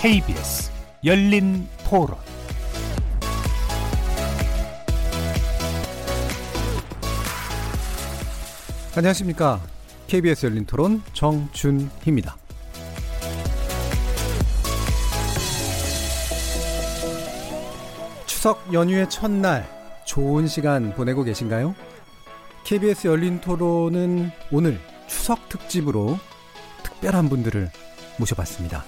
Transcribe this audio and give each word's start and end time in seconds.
KBS 0.00 0.70
열린 1.04 1.68
토론 1.86 2.16
안녕하십니까. 8.96 9.60
KBS 10.06 10.46
열린 10.46 10.64
토론 10.64 11.02
정준희입니다. 11.12 12.38
추석 18.24 18.72
연휴의 18.72 19.10
첫날 19.10 19.68
좋은 20.06 20.46
시간 20.46 20.94
보내고 20.94 21.24
계신가요? 21.24 21.74
KBS 22.64 23.06
열린 23.06 23.42
토론은 23.42 24.30
오늘 24.50 24.80
추석 25.08 25.50
특집으로 25.50 26.18
특별한 26.84 27.28
분들을 27.28 27.70
모셔봤습니다. 28.18 28.82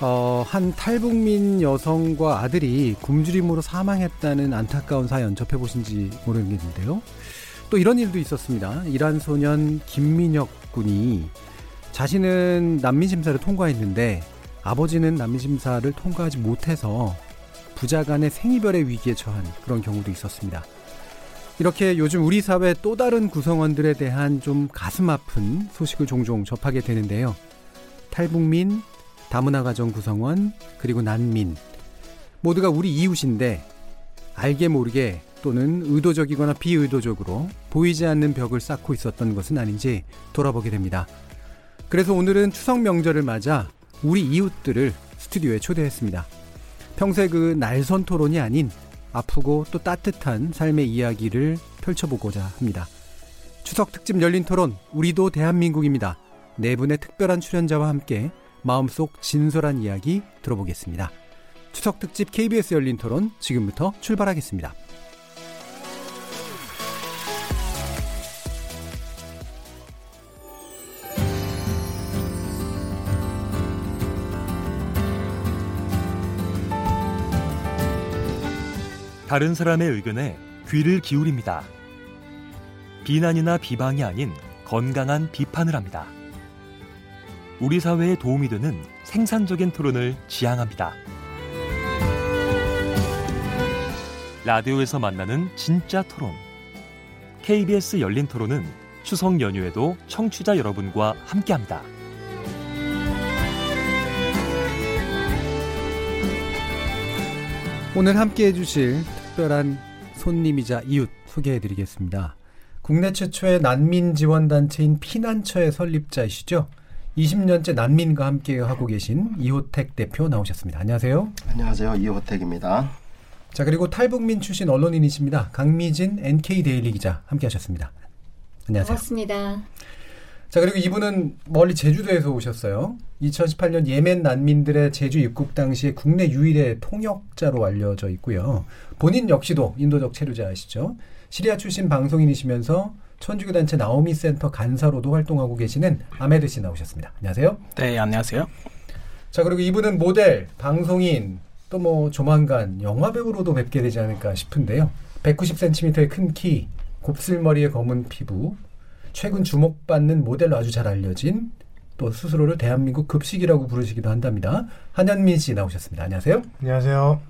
어, 0.00 0.44
한 0.46 0.74
탈북민 0.74 1.62
여성과 1.62 2.40
아들이 2.40 2.96
굶주림으로 3.00 3.60
사망했다는 3.60 4.52
안타까운 4.52 5.06
사연 5.06 5.36
접해보신지 5.36 6.10
모르겠는데요. 6.26 7.00
또 7.70 7.78
이런 7.78 7.98
일도 7.98 8.18
있었습니다. 8.18 8.84
이란 8.86 9.18
소년 9.18 9.80
김민혁 9.86 10.72
군이 10.72 11.28
자신은 11.92 12.80
난민 12.82 13.08
심사를 13.08 13.38
통과했는데 13.38 14.22
아버지는 14.62 15.14
난민 15.14 15.38
심사를 15.38 15.90
통과하지 15.92 16.38
못해서 16.38 17.14
부자 17.76 18.02
간의 18.02 18.30
생이별의 18.30 18.88
위기에 18.88 19.14
처한 19.14 19.44
그런 19.64 19.80
경우도 19.80 20.10
있었습니다. 20.10 20.64
이렇게 21.60 21.96
요즘 21.98 22.24
우리 22.24 22.40
사회 22.40 22.74
또 22.82 22.96
다른 22.96 23.28
구성원들에 23.28 23.92
대한 23.94 24.40
좀 24.40 24.68
가슴 24.72 25.08
아픈 25.08 25.68
소식을 25.72 26.06
종종 26.06 26.44
접하게 26.44 26.80
되는데요. 26.80 27.36
탈북민, 28.10 28.82
다문화 29.34 29.64
가정 29.64 29.90
구성원, 29.90 30.52
그리고 30.78 31.02
난민. 31.02 31.56
모두가 32.40 32.68
우리 32.68 32.94
이웃인데 32.94 33.64
알게 34.36 34.68
모르게 34.68 35.22
또는 35.42 35.82
의도적이거나 35.84 36.52
비의도적으로 36.52 37.48
보이지 37.68 38.06
않는 38.06 38.32
벽을 38.32 38.60
쌓고 38.60 38.94
있었던 38.94 39.34
것은 39.34 39.58
아닌지 39.58 40.04
돌아보게 40.34 40.70
됩니다. 40.70 41.08
그래서 41.88 42.14
오늘은 42.14 42.52
추석 42.52 42.80
명절을 42.82 43.22
맞아 43.22 43.68
우리 44.04 44.22
이웃들을 44.22 44.92
스튜디오에 45.18 45.58
초대했습니다. 45.58 46.24
평소에 46.94 47.26
그 47.26 47.56
날선 47.58 48.04
토론이 48.04 48.38
아닌 48.38 48.70
아프고 49.12 49.66
또 49.72 49.80
따뜻한 49.80 50.52
삶의 50.54 50.88
이야기를 50.88 51.58
펼쳐보고자 51.80 52.40
합니다. 52.40 52.86
추석 53.64 53.90
특집 53.90 54.22
열린 54.22 54.44
토론, 54.44 54.76
우리도 54.92 55.30
대한민국입니다. 55.30 56.18
네 56.56 56.76
분의 56.76 56.98
특별한 56.98 57.40
출연자와 57.40 57.88
함께 57.88 58.30
마음속 58.64 59.20
진솔한 59.22 59.82
이야기 59.82 60.22
들어보겠습니다. 60.42 61.10
추석 61.72 61.98
특집 62.00 62.32
KBS 62.32 62.74
열린 62.74 62.96
토론 62.96 63.30
지금부터 63.38 63.92
출발하겠습니다. 64.00 64.74
다른 79.28 79.54
사람의 79.54 79.90
의견에 79.90 80.38
귀를 80.70 81.00
기울입니다. 81.00 81.64
비난이나 83.04 83.58
비방이 83.58 84.04
아닌 84.04 84.32
건강한 84.64 85.30
비판을 85.32 85.74
합니다. 85.74 86.06
우리 87.60 87.78
사회에 87.78 88.16
도움이 88.16 88.48
되는 88.48 88.80
생산적인 89.04 89.70
토론을 89.70 90.16
지향합니다. 90.26 90.92
라디오에서 94.44 94.98
만나는 94.98 95.48
진짜 95.56 96.02
토론. 96.02 96.32
KBS 97.42 98.00
열린 98.00 98.26
토론은 98.26 98.64
추석 99.04 99.40
연휴에도 99.40 99.96
청취자 100.08 100.58
여러분과 100.58 101.14
함께합니다. 101.24 101.82
오늘 107.96 108.18
함께 108.18 108.48
해주실 108.48 109.04
특별한 109.04 109.78
손님이자 110.16 110.82
이웃 110.86 111.08
소개해드리겠습니다. 111.26 112.36
국내 112.82 113.12
최초의 113.12 113.60
난민 113.60 114.14
지원 114.14 114.48
단체인 114.48 114.98
피난처의 114.98 115.70
설립자이시죠. 115.70 116.68
20년째 117.16 117.74
난민과 117.74 118.26
함께 118.26 118.58
하고 118.58 118.86
계신 118.86 119.34
이호택 119.38 119.94
대표 119.94 120.28
나오셨습니다. 120.28 120.80
안녕하세요. 120.80 121.32
안녕하세요. 121.48 121.94
이호택입니다. 121.96 122.90
자 123.52 123.64
그리고 123.64 123.88
탈북민 123.88 124.40
출신 124.40 124.68
언론인이십니다. 124.68 125.50
강미진 125.52 126.18
NK 126.20 126.64
Daily 126.64 126.90
기자 126.90 127.22
함께 127.26 127.46
하셨습니다. 127.46 127.92
안녕하세요. 128.68 128.88
반갑습니다. 128.88 129.62
자 130.48 130.60
그리고 130.60 130.76
이분은 130.76 131.36
멀리 131.48 131.74
제주도에서 131.74 132.30
오셨어요. 132.30 132.96
2018년 133.22 133.86
예멘 133.86 134.22
난민들의 134.22 134.92
제주 134.92 135.20
입국 135.20 135.54
당시에 135.54 135.94
국내 135.94 136.28
유일의 136.28 136.78
통역자로 136.80 137.64
알려져 137.64 138.08
있고요. 138.10 138.64
본인 138.98 139.28
역시도 139.28 139.76
인도적 139.78 140.14
체류자이시죠. 140.14 140.96
시리아 141.30 141.56
출신 141.56 141.88
방송인이시면서 141.88 142.92
천주교 143.24 143.52
단체 143.52 143.78
나오미 143.78 144.12
센터 144.12 144.50
간사로도 144.50 145.14
활동하고 145.14 145.56
계시는 145.56 145.98
아메드 146.18 146.46
씨 146.46 146.60
나오셨습니다. 146.60 147.10
안녕하세요. 147.20 147.56
네, 147.76 147.98
안녕하세요. 147.98 148.46
자 149.30 149.42
그리고 149.42 149.62
이분은 149.62 149.96
모델, 149.96 150.46
방송인, 150.58 151.40
또 151.70 151.78
뭐 151.78 152.10
조만간 152.10 152.82
영화 152.82 153.12
배우로도 153.12 153.54
뵙게 153.54 153.80
되지 153.80 153.98
않을까 153.98 154.34
싶은데요. 154.34 154.90
190cm의 155.22 156.10
큰 156.10 156.34
키, 156.34 156.68
곱슬머리의 157.00 157.70
검은 157.72 158.10
피부, 158.10 158.56
최근 159.14 159.42
주목받는 159.42 160.22
모델로 160.22 160.58
아주 160.58 160.70
잘 160.70 160.86
알려진 160.86 161.50
또 161.96 162.10
스스로를 162.10 162.58
대한민국 162.58 163.08
급식이라고 163.08 163.68
부르시기도 163.68 164.10
한답니다. 164.10 164.66
한현민 164.92 165.38
씨 165.38 165.54
나오셨습니다. 165.54 166.04
안녕하세요. 166.04 166.42
안녕하세요. 166.60 167.22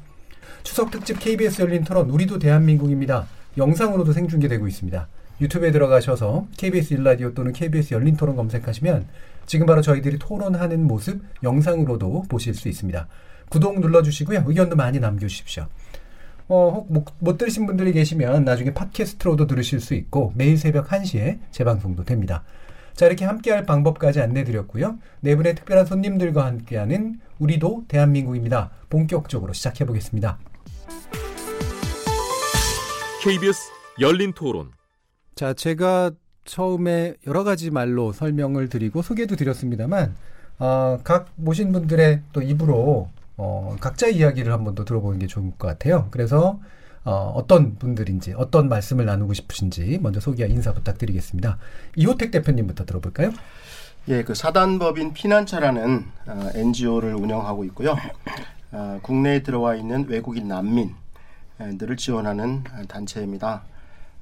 추석 0.64 0.90
특집 0.90 1.20
KBS 1.20 1.62
열린 1.62 1.84
토론 1.84 2.10
우리도 2.10 2.40
대한민국입니다. 2.40 3.28
영상으로도 3.56 4.12
생중계되고 4.12 4.66
있습니다. 4.66 5.06
유튜브에 5.40 5.72
들어가셔서 5.72 6.46
KBS 6.56 6.94
일라디오 6.94 7.34
또는 7.34 7.52
KBS 7.52 7.94
열린 7.94 8.16
토론 8.16 8.36
검색하시면 8.36 9.06
지금 9.46 9.66
바로 9.66 9.82
저희들이 9.82 10.18
토론하는 10.18 10.86
모습 10.86 11.22
영상으로도 11.42 12.24
보실 12.28 12.54
수 12.54 12.68
있습니다. 12.68 13.08
구독 13.48 13.80
눌러주시고요. 13.80 14.44
의견도 14.46 14.76
많이 14.76 15.00
남겨주십시오. 15.00 15.66
어, 16.48 16.70
혹 16.74 16.92
못, 16.92 17.06
못 17.18 17.38
들으신 17.38 17.66
분들이 17.66 17.92
계시면 17.92 18.44
나중에 18.44 18.74
팟캐스트로도 18.74 19.46
들으실 19.46 19.80
수 19.80 19.94
있고 19.94 20.32
매일 20.34 20.58
새벽 20.58 20.88
1시에 20.88 21.38
재방송도 21.50 22.04
됩니다. 22.04 22.44
자 22.94 23.06
이렇게 23.06 23.24
함께할 23.24 23.64
방법까지 23.66 24.20
안내드렸고요. 24.20 24.98
네 25.20 25.34
분의 25.36 25.56
특별한 25.56 25.86
손님들과 25.86 26.46
함께하는 26.46 27.18
우리도 27.38 27.84
대한민국입니다. 27.88 28.70
본격적으로 28.88 29.52
시작해 29.52 29.84
보겠습니다. 29.84 30.38
KBS 33.22 33.60
열린 34.00 34.32
토론. 34.32 34.83
자 35.34 35.52
제가 35.52 36.12
처음에 36.44 37.14
여러 37.26 37.42
가지 37.42 37.70
말로 37.70 38.12
설명을 38.12 38.68
드리고 38.68 39.02
소개도 39.02 39.34
드렸습니다만 39.34 40.14
어, 40.58 41.00
각 41.02 41.30
모신 41.34 41.72
분들의 41.72 42.20
또 42.32 42.40
입으로 42.40 43.08
어, 43.36 43.76
각자 43.80 44.06
이야기를 44.06 44.52
한번 44.52 44.76
더 44.76 44.84
들어보는 44.84 45.18
게 45.18 45.26
좋을 45.26 45.50
것 45.58 45.66
같아요. 45.66 46.06
그래서 46.12 46.60
어, 47.04 47.32
어떤 47.34 47.76
분들인지 47.76 48.34
어떤 48.36 48.68
말씀을 48.68 49.06
나누고 49.06 49.34
싶으신지 49.34 49.98
먼저 50.00 50.20
소개 50.20 50.46
인사 50.46 50.72
부탁드리겠습니다. 50.72 51.58
이호택 51.96 52.30
대표님부터 52.30 52.84
들어볼까요? 52.84 53.32
예, 54.08 54.22
그 54.22 54.34
사단법인 54.34 55.14
피난처라는 55.14 56.04
어, 56.26 56.50
NGO를 56.54 57.14
운영하고 57.14 57.64
있고요. 57.64 57.96
어, 58.70 59.00
국내에 59.02 59.42
들어와 59.42 59.74
있는 59.74 60.06
외국인 60.08 60.46
난민들을 60.46 61.96
지원하는 61.96 62.62
단체입니다. 62.86 63.64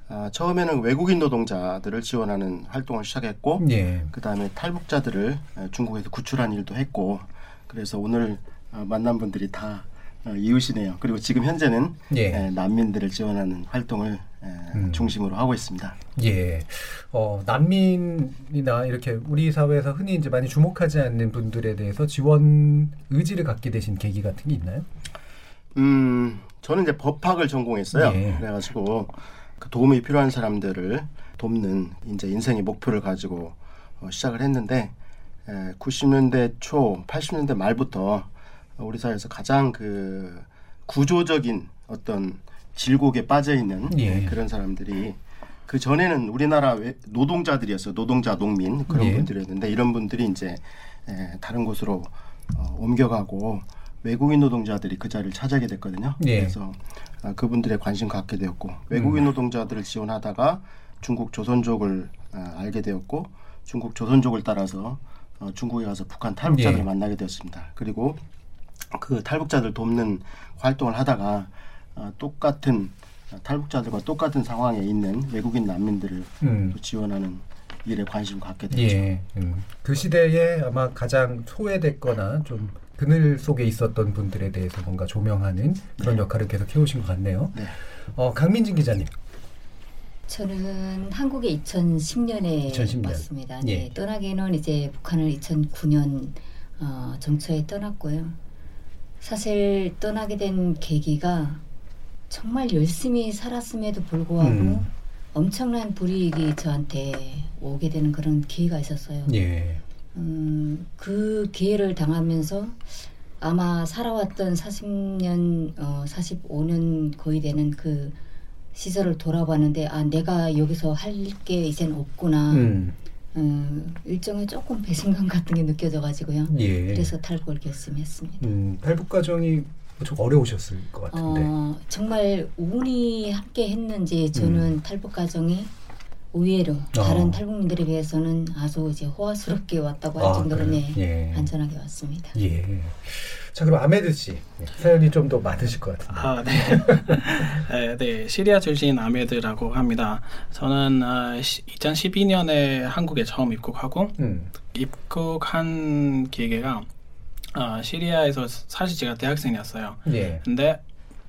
어, 0.09 0.29
처음에는 0.31 0.81
외국인 0.81 1.19
노동자들을 1.19 2.01
지원하는 2.01 2.65
활동을 2.67 3.03
시작했고, 3.05 3.65
예. 3.71 4.03
그 4.11 4.21
다음에 4.21 4.49
탈북자들을 4.53 5.37
중국에서 5.71 6.09
구출한 6.09 6.53
일도 6.53 6.75
했고, 6.75 7.19
그래서 7.67 7.97
오늘 7.97 8.37
어, 8.71 8.85
만난 8.87 9.17
분들이 9.17 9.49
다 9.51 9.83
어, 10.25 10.33
이웃이네요. 10.35 10.97
그리고 10.99 11.19
지금 11.19 11.43
현재는 11.43 11.95
예. 12.15 12.27
에, 12.27 12.49
난민들을 12.51 13.09
지원하는 13.09 13.65
활동을 13.69 14.13
에, 14.13 14.47
음. 14.75 14.91
중심으로 14.91 15.35
하고 15.35 15.53
있습니다. 15.53 15.95
예. 16.23 16.61
어, 17.11 17.41
난민이나 17.45 18.85
이렇게 18.85 19.19
우리 19.27 19.51
사회에서 19.51 19.93
흔히 19.93 20.15
이제 20.15 20.29
많이 20.29 20.47
주목하지 20.47 21.01
않는 21.01 21.31
분들에 21.31 21.75
대해서 21.75 22.05
지원 22.05 22.91
의지를 23.09 23.43
갖게 23.43 23.69
되신 23.69 23.95
계기 23.95 24.21
같은 24.21 24.49
게 24.49 24.55
있나요? 24.55 24.83
음, 25.77 26.39
저는 26.61 26.83
이제 26.83 26.95
법학을 26.97 27.47
전공했어요. 27.47 28.13
예. 28.15 28.35
그래가지고 28.39 29.07
그 29.63 29.69
도움이 29.69 30.01
필요한 30.01 30.29
사람들을 30.29 31.05
돕는 31.37 31.91
이제 32.07 32.27
인생의 32.27 32.63
목표를 32.63 32.99
가지고 32.99 33.53
어, 34.01 34.09
시작을 34.11 34.41
했는데 34.41 34.91
에, 35.47 35.71
90년대 35.79 36.55
초, 36.59 37.01
80년대 37.07 37.55
말부터 37.55 38.25
우리 38.77 38.97
사회에서 38.97 39.29
가장 39.29 39.71
그 39.71 40.37
구조적인 40.85 41.69
어떤 41.87 42.37
질곡에 42.75 43.25
빠져 43.25 43.55
있는 43.55 43.87
예. 43.99 44.25
그런 44.25 44.49
사람들이 44.49 45.15
그 45.65 45.79
전에는 45.79 46.27
우리나라 46.27 46.73
외- 46.73 46.97
노동자들이었어요. 47.07 47.93
노동자, 47.93 48.37
농민 48.37 48.85
그런 48.85 49.05
예. 49.07 49.13
분들이었는데 49.15 49.69
이런 49.71 49.93
분들이 49.93 50.25
이제 50.25 50.57
에, 51.07 51.37
다른 51.39 51.63
곳으로 51.63 52.03
어, 52.57 52.75
옮겨가고 52.79 53.61
외국인 54.03 54.41
노동자들이 54.41 54.97
그 54.97 55.09
자리를 55.09 55.31
차지하게 55.31 55.67
됐거든요. 55.67 56.15
예. 56.25 56.41
그래서 56.41 56.71
아, 57.23 57.33
그분들의 57.33 57.79
관심 57.79 58.07
갖게 58.07 58.37
되었고 58.37 58.69
음. 58.69 58.75
외국인 58.89 59.23
노동자들을 59.23 59.83
지원하다가 59.83 60.61
중국 61.01 61.33
조선족을 61.33 62.09
아, 62.33 62.53
알게 62.57 62.81
되었고 62.81 63.25
중국 63.63 63.95
조선족을 63.95 64.43
따라서 64.43 64.97
어, 65.39 65.51
중국에 65.53 65.85
가서 65.85 66.05
북한 66.05 66.35
탈북자들을 66.35 66.79
예. 66.79 66.83
만나게 66.83 67.15
되었습니다. 67.15 67.71
그리고 67.75 68.17
그 68.99 69.23
탈북자들 69.23 69.73
돕는 69.73 70.21
활동을 70.57 70.97
하다가 70.97 71.47
어, 71.95 72.13
똑같은 72.17 72.91
어, 73.31 73.37
탈북자들과 73.41 73.99
똑같은 73.99 74.43
상황에 74.43 74.79
있는 74.79 75.23
외국인 75.31 75.65
난민들을 75.65 76.23
음. 76.43 76.71
또 76.73 76.81
지원하는 76.81 77.39
일에 77.85 78.03
관심 78.03 78.39
갖게 78.39 78.67
되죠. 78.67 78.95
예. 78.95 79.21
음. 79.37 79.63
그 79.81 79.93
시대에 79.93 80.61
아마 80.61 80.89
가장 80.89 81.43
소외됐거나 81.45 82.43
좀 82.43 82.69
그늘 83.03 83.37
속에 83.37 83.65
있었던 83.65 84.13
분들에 84.13 84.49
대해서 84.53 84.81
뭔가 84.83 85.05
조명하는 85.05 85.75
그런 85.99 86.17
역할을 86.17 86.47
계속 86.47 86.73
해오신 86.73 87.01
것 87.01 87.07
같네요. 87.07 87.51
네. 87.53 87.63
어, 88.15 88.33
강민진 88.33 88.75
기자님. 88.75 89.05
저는 90.27 91.11
한국에 91.11 91.49
2010년에 91.59 92.71
2010년. 92.71 93.07
왔습니다. 93.07 93.59
예. 93.67 93.75
네, 93.75 93.89
떠나기는 93.93 94.53
이제 94.55 94.89
북한을 94.93 95.31
2009년 95.33 96.29
어, 96.79 97.15
정초에 97.19 97.67
떠났고요. 97.67 98.25
사실 99.19 99.93
떠나게 99.99 100.37
된 100.37 100.73
계기가 100.75 101.59
정말 102.29 102.71
열심히 102.71 103.33
살았음에도 103.33 104.03
불구하고 104.03 104.49
음. 104.49 104.87
엄청난 105.33 105.93
불이익이 105.93 106.55
저한테 106.55 107.11
오게 107.59 107.89
되는 107.89 108.13
그런 108.13 108.41
기회가 108.41 108.79
있었어요. 108.79 109.25
예. 109.33 109.81
음, 110.15 110.85
그 110.95 111.49
기회를 111.51 111.95
당하면서 111.95 112.67
아마 113.39 113.85
살아왔던 113.85 114.53
40년, 114.53 115.73
어, 115.77 116.05
45년 116.07 117.17
거의 117.17 117.41
되는 117.41 117.71
그 117.71 118.11
시절을 118.73 119.17
돌아봤는데, 119.17 119.87
아, 119.87 120.03
내가 120.03 120.57
여기서 120.57 120.93
할 120.93 121.13
게 121.45 121.65
이젠 121.65 121.93
없구나. 121.93 122.53
음. 122.53 122.93
음, 123.35 123.93
일종의 124.05 124.45
조금 124.47 124.81
배신감 124.81 125.27
같은 125.27 125.55
게 125.55 125.63
느껴져가지고요. 125.63 126.47
예. 126.59 126.85
그래서 126.87 127.17
탈북을 127.19 127.59
결심했습니다. 127.59 128.47
음, 128.47 128.77
탈북 128.79 129.09
과정이 129.09 129.63
좀 130.03 130.19
어려우셨을 130.19 130.77
것 130.91 131.01
같은데. 131.11 131.41
어, 131.43 131.75
정말 131.89 132.47
운이 132.57 133.31
함께 133.31 133.69
했는지 133.69 134.31
저는 134.31 134.83
탈북 134.83 135.13
과정이 135.13 135.65
의외로 136.33 136.75
다른 136.91 137.27
어. 137.27 137.31
탈북민들에 137.31 137.85
비해서는 137.85 138.47
아주 138.57 138.89
이제 138.91 139.05
호화스럽게 139.05 139.77
왔다고 139.79 140.19
할 140.19 140.27
아, 140.27 140.33
정도로? 140.33 140.65
네, 140.65 140.91
예. 140.97 141.33
안전하게 141.37 141.77
왔습니다. 141.77 142.29
예. 142.39 142.81
자, 143.53 143.65
그럼 143.65 143.81
아메드 143.83 144.11
씨. 144.13 144.31
네, 144.57 144.65
사연이 144.77 145.11
좀 145.11 145.29
더 145.29 145.37
많으실 145.39 145.79
것 145.79 145.95
같은데. 145.97 146.19
아, 146.19 146.43
네. 146.43 146.57
네, 147.69 147.97
네. 147.97 148.27
시리아 148.27 148.59
출신 148.59 148.97
아메드라고 148.97 149.73
합니다. 149.73 150.21
저는 150.51 151.03
어, 151.03 151.39
2012년에 151.39 152.81
한국에 152.81 153.23
처음 153.23 153.53
입국하고 153.53 154.09
음. 154.19 154.49
입국한 154.73 156.29
기계가 156.31 156.81
어, 157.55 157.81
시리아에서 157.83 158.47
사실 158.47 158.97
제가 158.97 159.13
대학생이었어요. 159.13 159.97
예. 160.13 160.41
근데 160.43 160.81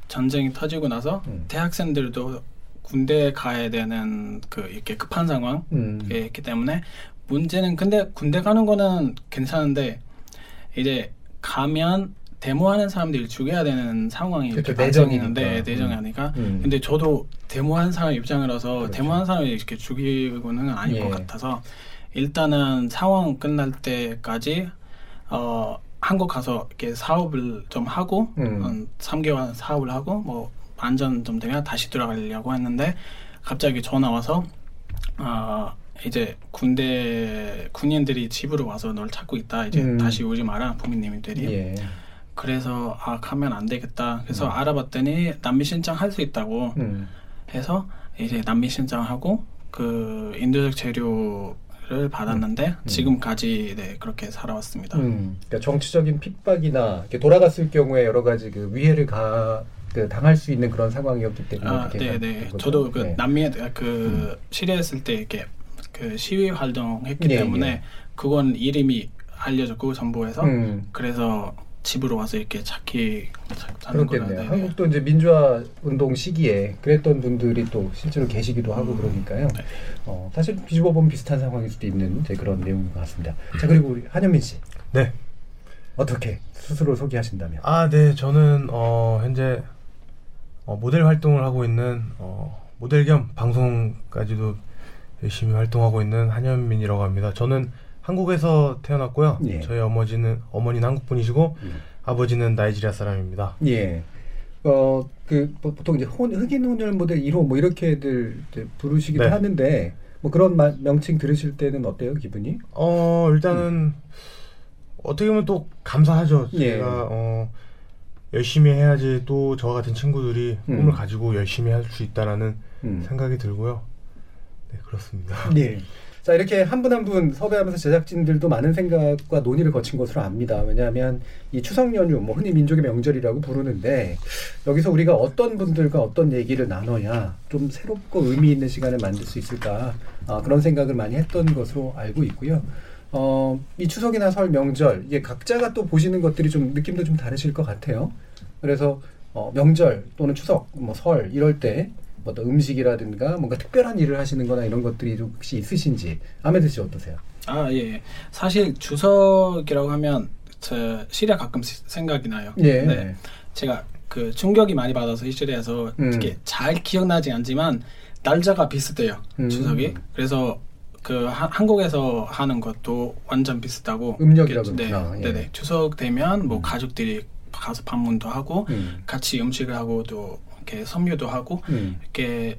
전쟁이 0.08 0.50
터지고 0.52 0.88
나서 0.88 1.22
음. 1.26 1.44
대학생들도 1.48 2.40
군대에 2.84 3.32
가야 3.32 3.70
되는 3.70 4.40
그 4.48 4.60
이렇게 4.70 4.96
급한 4.96 5.26
상황이 5.26 5.60
음. 5.72 6.06
있기 6.10 6.42
때문에 6.42 6.82
문제는 7.26 7.76
근데 7.76 8.10
군대 8.14 8.42
가는 8.42 8.66
거는 8.66 9.16
괜찮은데 9.30 10.00
이제 10.76 11.10
가면 11.40 12.14
데모하는 12.40 12.90
사람들이 12.90 13.26
죽여야 13.26 13.64
되는 13.64 14.10
상황이 14.10 14.50
그렇죠. 14.50 14.72
이렇게. 14.72 14.82
발생했는데 14.84 15.60
음. 15.60 15.64
내정이니까 15.64 16.34
음. 16.36 16.58
근데 16.62 16.78
저도 16.78 17.26
데모한 17.48 17.90
사람 17.90 18.12
입장이라서 18.12 18.74
그렇죠. 18.74 18.90
데모한 18.92 19.24
사람이 19.24 19.48
이렇게 19.48 19.76
죽이고는 19.76 20.68
아닐 20.68 20.96
예. 20.96 21.00
것 21.00 21.08
같아서 21.08 21.62
일단은 22.12 22.90
상황 22.90 23.38
끝날 23.38 23.72
때까지 23.72 24.68
어 25.30 25.78
한국 26.00 26.28
가서 26.28 26.68
이렇게 26.68 26.94
사업을 26.94 27.64
좀 27.70 27.86
하고 27.86 28.28
음. 28.36 28.62
한 28.62 28.88
3개월 28.98 29.54
사업을 29.54 29.90
하고 29.90 30.20
뭐 30.20 30.50
안전 30.76 31.24
좀 31.24 31.38
되면 31.38 31.62
다시 31.64 31.90
들어가려고 31.90 32.54
했는데 32.54 32.94
갑자기 33.42 33.82
전화 33.82 34.10
와서 34.10 34.44
어 35.18 35.72
이제 36.04 36.36
군대 36.50 37.68
군인들이 37.72 38.28
집으로 38.28 38.66
와서 38.66 38.92
널 38.92 39.08
찾고 39.10 39.36
있다 39.36 39.66
이제 39.66 39.80
음. 39.80 39.98
다시 39.98 40.24
오지 40.24 40.42
마라 40.42 40.74
부모님들이 40.76 41.44
예. 41.52 41.74
그래서 42.34 42.96
아 43.00 43.20
가면 43.20 43.52
안 43.52 43.66
되겠다 43.66 44.22
그래서 44.24 44.46
음. 44.46 44.50
알아봤더니 44.50 45.34
난민 45.40 45.64
신청 45.64 45.94
할 45.94 46.10
수 46.10 46.20
있다고 46.20 46.74
음. 46.76 47.08
해서 47.54 47.86
이제 48.18 48.42
난민 48.44 48.70
신청하고 48.70 49.44
그 49.70 50.32
인도적 50.36 50.76
재료 50.76 51.56
를 51.88 52.08
받았는데 52.08 52.76
지금까지 52.86 53.74
네 53.76 53.96
그렇게 53.98 54.30
살아왔습니다. 54.30 54.96
음. 54.96 55.36
그러니까 55.46 55.70
정치적인 55.70 56.18
핍박이나 56.18 57.04
돌아갔을 57.20 57.70
경우에 57.70 58.06
여러 58.06 58.22
가지 58.22 58.50
그 58.50 58.74
위해를 58.74 59.04
가, 59.04 59.62
그 59.94 60.08
당할 60.08 60.36
수 60.36 60.52
있는 60.52 60.70
그런 60.70 60.90
상황이었기 60.90 61.48
때문에 61.48 61.70
아, 61.70 61.88
그렇게 61.88 61.98
네, 61.98 62.10
간 62.10 62.20
네. 62.20 62.50
저도 62.58 62.90
그 62.90 62.98
네. 62.98 63.14
남미에 63.16 63.50
그 63.72 64.36
시리아 64.50 64.74
있을 64.74 65.04
때 65.04 65.14
이렇게 65.14 65.46
그 65.92 66.16
시위 66.16 66.50
활동했기 66.50 67.28
예, 67.30 67.38
때문에 67.38 67.66
예. 67.68 67.82
그건 68.16 68.56
이름이 68.56 69.08
알려졌고 69.38 69.94
정부에서 69.94 70.42
음. 70.42 70.88
그래서 70.90 71.54
집으로 71.84 72.16
와서 72.16 72.38
이렇게 72.38 72.64
찾기. 72.64 73.28
그렇겠네요. 73.88 74.40
네. 74.40 74.46
한국도 74.48 74.86
이제 74.86 74.98
민주화 74.98 75.62
운동 75.82 76.14
시기에 76.14 76.76
그랬던 76.80 77.20
분들이 77.20 77.64
또 77.66 77.88
실제로 77.94 78.26
계시기도 78.26 78.74
하고 78.74 78.92
음. 78.92 78.96
그러니까요. 78.96 79.46
네. 79.48 79.64
어, 80.06 80.28
사실 80.34 80.56
뒤집어 80.66 80.90
보면 80.90 81.08
비슷한 81.08 81.38
상황일 81.38 81.70
수도 81.70 81.86
있는 81.86 82.20
이제 82.22 82.34
그런 82.34 82.60
내용인 82.60 82.92
것 82.92 82.98
같습니다. 83.00 83.36
자 83.60 83.68
그리고 83.68 83.90
우리 83.90 84.02
한현민 84.08 84.40
씨 84.40 84.56
네. 84.92 85.12
어떻게 85.96 86.40
스스로 86.52 86.96
소개하신다면? 86.96 87.60
아, 87.62 87.88
네. 87.88 88.14
저는 88.14 88.68
어, 88.70 89.20
현재 89.22 89.62
어, 90.66 90.76
모델 90.76 91.04
활동을 91.06 91.42
하고 91.44 91.64
있는 91.64 92.02
어, 92.18 92.62
모델 92.78 93.04
겸 93.04 93.30
방송까지도 93.34 94.56
열심히 95.22 95.52
활동하고 95.54 96.02
있는 96.02 96.30
한현민이라고 96.30 97.02
합니다. 97.02 97.32
저는 97.34 97.70
한국에서 98.00 98.80
태어났고요. 98.82 99.38
예. 99.46 99.60
저희 99.60 99.78
어머니는 99.80 100.40
어머니는 100.50 100.86
한국 100.86 101.06
분이시고 101.06 101.56
음. 101.62 101.72
아버지는 102.04 102.54
나이지리아 102.54 102.92
사람입니다. 102.92 103.56
예. 103.66 104.02
어, 104.64 105.08
그 105.26 105.54
보- 105.62 105.74
보통 105.74 105.96
이제 105.96 106.04
혼, 106.04 106.34
흑인 106.34 106.64
혼혈 106.64 106.92
모델 106.92 107.22
1호 107.22 107.46
뭐 107.46 107.56
이렇게들 107.56 108.38
부르시기도 108.78 109.24
네. 109.24 109.30
하는데 109.30 109.94
뭐 110.20 110.30
그런 110.30 110.56
마- 110.56 110.74
명칭 110.78 111.18
들으실 111.18 111.56
때는 111.56 111.84
어때요 111.86 112.14
기분이? 112.14 112.58
어, 112.72 113.28
일단은 113.30 113.94
어떻게 115.02 115.28
보면 115.28 115.44
또 115.44 115.68
감사하죠. 115.82 116.48
예. 116.54 116.72
제가 116.72 117.08
어, 117.10 117.50
열심히 118.34 118.70
해야지 118.72 119.22
또 119.24 119.56
저와 119.56 119.74
같은 119.74 119.94
친구들이 119.94 120.58
음. 120.68 120.76
꿈을 120.76 120.92
가지고 120.92 121.34
열심히 121.34 121.70
할 121.72 121.84
수 121.84 122.02
있다라는 122.02 122.56
음. 122.84 123.04
생각이 123.08 123.38
들고요. 123.38 123.80
네, 124.72 124.78
그렇습니다. 124.84 125.34
예. 125.56 125.78
자 126.24 126.32
이렇게 126.32 126.62
한분 126.62 126.90
한 126.90 127.04
분 127.04 127.34
섭외하면서 127.34 127.76
제작진들도 127.76 128.48
많은 128.48 128.72
생각과 128.72 129.40
논의를 129.40 129.70
거친 129.70 129.98
것으로 129.98 130.22
압니다. 130.22 130.62
왜냐하면 130.62 131.20
이 131.52 131.60
추석 131.60 131.94
연휴, 131.94 132.18
뭐 132.18 132.34
흔히 132.34 132.50
민족의 132.50 132.82
명절이라고 132.82 133.42
부르는데 133.42 134.16
여기서 134.66 134.90
우리가 134.90 135.14
어떤 135.14 135.58
분들과 135.58 136.00
어떤 136.00 136.32
얘기를 136.32 136.66
나눠야 136.66 137.36
좀 137.50 137.68
새롭고 137.70 138.24
의미 138.24 138.52
있는 138.52 138.68
시간을 138.68 138.98
만들 139.02 139.22
수 139.26 139.38
있을까 139.38 139.92
아, 140.26 140.40
그런 140.40 140.62
생각을 140.62 140.94
많이 140.94 141.14
했던 141.14 141.44
것으로 141.54 141.92
알고 141.94 142.24
있고요. 142.24 142.62
어, 143.12 143.62
이 143.76 143.86
추석이나 143.86 144.30
설 144.30 144.48
명절 144.48 145.04
이게 145.06 145.20
각자가 145.20 145.74
또 145.74 145.84
보시는 145.86 146.22
것들이 146.22 146.48
좀 146.48 146.72
느낌도 146.72 147.04
좀 147.04 147.16
다르실 147.18 147.52
것 147.52 147.64
같아요. 147.64 148.10
그래서 148.64 148.98
어, 149.34 149.50
명절 149.54 150.04
또는 150.16 150.34
추석, 150.34 150.68
뭐 150.72 150.94
설 150.94 151.30
이럴 151.34 151.60
때뭐 151.60 151.86
어떤 152.24 152.46
음식이라든가 152.46 153.36
뭔가 153.36 153.58
특별한 153.58 153.98
일을 153.98 154.18
하시는거나 154.18 154.64
이런 154.64 154.82
것들이 154.82 155.18
좀 155.18 155.32
혹시 155.34 155.58
있으신지 155.58 156.18
아메드 156.42 156.66
씨 156.68 156.80
어떠세요? 156.80 157.18
아 157.46 157.70
예. 157.72 158.00
사실 158.30 158.72
주석이라고 158.74 159.90
하면 159.90 160.30
저 160.60 161.04
시리아 161.10 161.36
가끔 161.36 161.62
시- 161.62 161.82
생각이 161.86 162.26
나요. 162.28 162.54
예. 162.58 162.80
네. 162.82 163.14
제가 163.52 163.84
그 164.08 164.30
충격이 164.32 164.72
많이 164.74 164.94
받아서 164.94 165.30
시리아에서 165.30 165.92
음. 165.98 166.10
이렇게 166.10 166.38
잘 166.44 166.74
기억나지 166.82 167.30
않지만 167.30 167.82
날짜가 168.22 168.66
비슷해요. 168.70 169.20
음. 169.40 169.50
추석이. 169.50 169.92
그래서 170.14 170.58
그 171.02 171.26
하- 171.26 171.48
한국에서 171.52 172.24
하는 172.30 172.60
것도 172.60 173.14
완전 173.26 173.60
비슷하고 173.60 174.16
음력이라고 174.22 174.74
네, 174.76 174.86
그러구나. 174.88 175.18
예. 175.18 175.22
네네. 175.22 175.48
추석 175.52 175.98
되면 175.98 176.48
뭐 176.48 176.56
음. 176.58 176.62
가족들이 176.62 177.26
가서 177.60 177.82
방문도 177.84 178.28
하고 178.28 178.66
음. 178.70 179.02
같이 179.06 179.40
음식을 179.40 179.74
하고 179.74 180.02
또 180.02 180.40
이렇게 180.56 180.84
섬유도 180.84 181.28
하고 181.28 181.62
음. 181.68 181.98
이렇게 182.02 182.58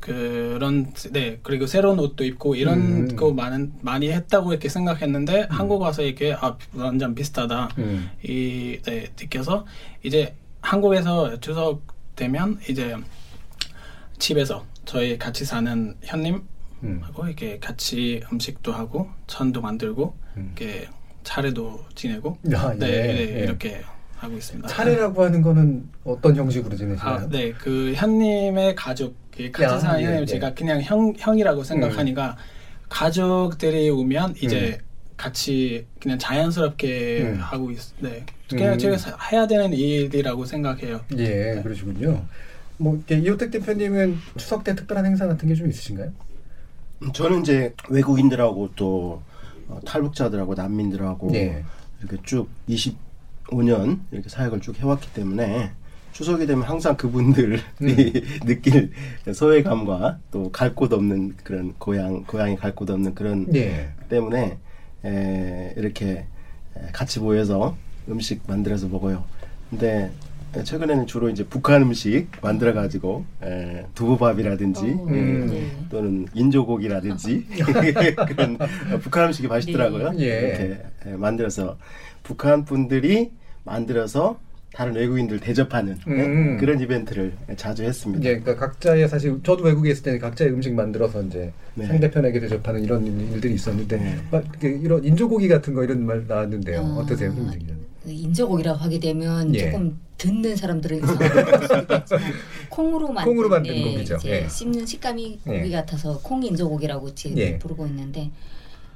그런 0.00 0.92
네 1.10 1.40
그리고 1.42 1.66
새로운 1.66 1.98
옷도 1.98 2.24
입고 2.24 2.54
이런 2.54 2.78
음. 3.10 3.16
거 3.16 3.32
많은 3.32 3.72
많이 3.80 4.10
했다고 4.10 4.52
이렇게 4.52 4.68
생각했는데 4.68 5.48
한국 5.50 5.82
와서 5.82 6.02
이게 6.02 6.32
아 6.32 6.56
완전 6.74 7.14
비슷하다 7.14 7.70
음. 7.78 8.10
이 8.22 8.78
네, 8.84 9.08
느껴서 9.20 9.66
이제 10.04 10.36
한국에서 10.60 11.40
추석 11.40 11.82
되면 12.14 12.58
이제 12.68 12.96
집에서 14.18 14.64
저희 14.84 15.18
같이 15.18 15.44
사는 15.44 15.96
현님 16.02 16.42
음. 16.84 17.00
하고 17.02 17.26
이렇게 17.26 17.58
같이 17.58 18.22
음식도 18.32 18.72
하고 18.72 19.10
전도 19.26 19.60
만들고 19.60 20.16
음. 20.36 20.54
이렇게 20.56 20.88
차례도 21.24 21.84
지내고 21.94 22.38
야, 22.52 22.72
네, 22.78 22.86
예, 22.86 23.26
네, 23.26 23.38
예. 23.40 23.44
이렇게 23.44 23.82
하고 24.16 24.36
있습니다. 24.36 24.68
차례라고 24.68 25.24
하는 25.24 25.42
거는 25.42 25.88
어떤 26.04 26.34
형식으로 26.36 26.76
지내시나요? 26.76 27.14
아, 27.16 27.28
네, 27.28 27.52
그 27.52 27.92
현님의 27.94 28.74
가족, 28.74 29.14
이 29.38 29.50
같이 29.52 29.74
야, 29.74 29.78
사는 29.78 30.00
예, 30.02 30.20
예. 30.22 30.24
제가 30.26 30.54
그냥 30.54 30.80
형 30.82 31.12
형이라고 31.16 31.62
생각하니까 31.62 32.36
가족들이 32.88 33.90
오면 33.90 34.34
이제 34.42 34.78
같이 35.16 35.86
그냥 36.00 36.18
자연스럽게 36.18 37.22
음. 37.22 37.38
하고 37.40 37.70
있, 37.70 37.78
네, 38.00 38.24
그냥 38.48 38.74
음. 38.74 38.78
제가 38.78 38.96
사- 38.98 39.16
해야 39.32 39.46
되는 39.46 39.72
일이라고 39.72 40.44
생각해요. 40.44 41.00
예, 41.18 41.60
그러시군요. 41.62 42.24
뭐 42.78 42.94
이렇게 42.96 43.18
이호택 43.18 43.50
대표님은 43.50 44.16
추석 44.36 44.64
때 44.64 44.74
특별한 44.74 45.04
행사 45.06 45.26
같은 45.26 45.48
게 45.48 45.54
좀 45.54 45.68
있으신가요? 45.68 46.10
저는 47.14 47.40
이제 47.42 47.74
외국인들하고 47.90 48.70
또 48.76 49.22
어, 49.68 49.80
탈북자들하고 49.84 50.54
난민들하고 50.54 51.34
예. 51.34 51.64
이렇게 52.00 52.16
쭉 52.24 52.48
25년 53.50 54.00
이렇게 54.10 54.28
사역을 54.28 54.60
쭉 54.60 54.78
해왔기 54.78 55.12
때문에 55.12 55.70
추석이 56.12 56.46
되면 56.46 56.64
항상 56.64 56.96
그분들이 56.96 57.60
느낄 58.46 58.90
소외감과 59.32 60.18
또 60.30 60.50
갈 60.50 60.74
곳 60.74 60.92
없는 60.92 61.36
그런 61.44 61.74
고향 61.78 62.24
고향이 62.24 62.56
갈 62.56 62.74
곳 62.74 62.88
없는 62.90 63.14
그런 63.14 63.46
예. 63.54 63.88
때문에 64.08 64.56
에, 65.04 65.74
이렇게 65.76 66.24
에, 66.76 66.80
같이 66.92 67.20
모여서 67.20 67.76
음식 68.08 68.40
만들어서 68.46 68.88
먹어요. 68.88 69.24
근데 69.68 70.10
에, 70.56 70.64
최근에는 70.64 71.06
주로 71.06 71.28
이제 71.28 71.44
북한 71.44 71.82
음식 71.82 72.28
만들어 72.40 72.72
가지고 72.72 73.26
두부밥이라든지 73.94 74.80
어, 74.80 75.06
음. 75.08 75.46
네. 75.50 75.70
또는 75.90 76.26
인조고기라든지 76.32 77.46
그런 78.28 78.56
북한 79.02 79.26
음식이 79.26 79.48
맛있더라고요. 79.48 80.12
네. 80.12 80.20
예. 80.24 80.40
이렇게 80.48 80.82
에, 81.04 81.10
만들어서 81.16 81.76
북한 82.26 82.64
분들이 82.64 83.30
만들어서 83.62 84.40
다른 84.74 84.94
외국인들 84.94 85.38
대접하는 85.38 85.96
예, 86.08 86.10
음. 86.10 86.56
그런 86.58 86.80
이벤트를 86.80 87.32
자주 87.56 87.84
했습니다. 87.84 88.20
이제 88.20 88.40
그러니까 88.40 88.66
각자의 88.66 89.08
사실 89.08 89.40
저도 89.44 89.62
외국에 89.62 89.90
있을 89.90 90.02
때는 90.02 90.18
각자의 90.18 90.50
음식 90.50 90.74
만들어서 90.74 91.22
이제 91.22 91.52
네. 91.74 91.86
상대편에게 91.86 92.40
대접하는 92.40 92.84
이런 92.84 93.06
일들이 93.32 93.54
있었는데 93.54 93.96
네. 93.96 94.16
막 94.30 94.44
이런 94.60 95.04
인조고기 95.04 95.48
같은 95.48 95.72
거 95.72 95.84
이런 95.84 96.04
말 96.04 96.26
나왔는데요. 96.26 96.80
아, 96.80 96.82
어떠세요, 96.98 97.32
선생님? 97.32 97.68
그 98.02 98.10
인조고기라고 98.10 98.78
하게 98.78 98.98
되면 98.98 99.54
예. 99.54 99.70
조금 99.70 99.98
듣는 100.18 100.56
사람들은 100.56 101.00
콩으로 102.68 103.12
만든, 103.12 103.32
콩으로 103.32 103.48
만든 103.48 103.74
예, 103.74 103.82
고기죠. 103.82 104.18
예. 104.26 104.48
씹는 104.48 104.84
식감이 104.84 105.40
예. 105.46 105.58
고기 105.58 105.70
같아서 105.70 106.18
콩 106.22 106.42
인조고기라고 106.42 107.14
지금 107.14 107.38
예. 107.38 107.58
부르고 107.58 107.86
있는데 107.86 108.30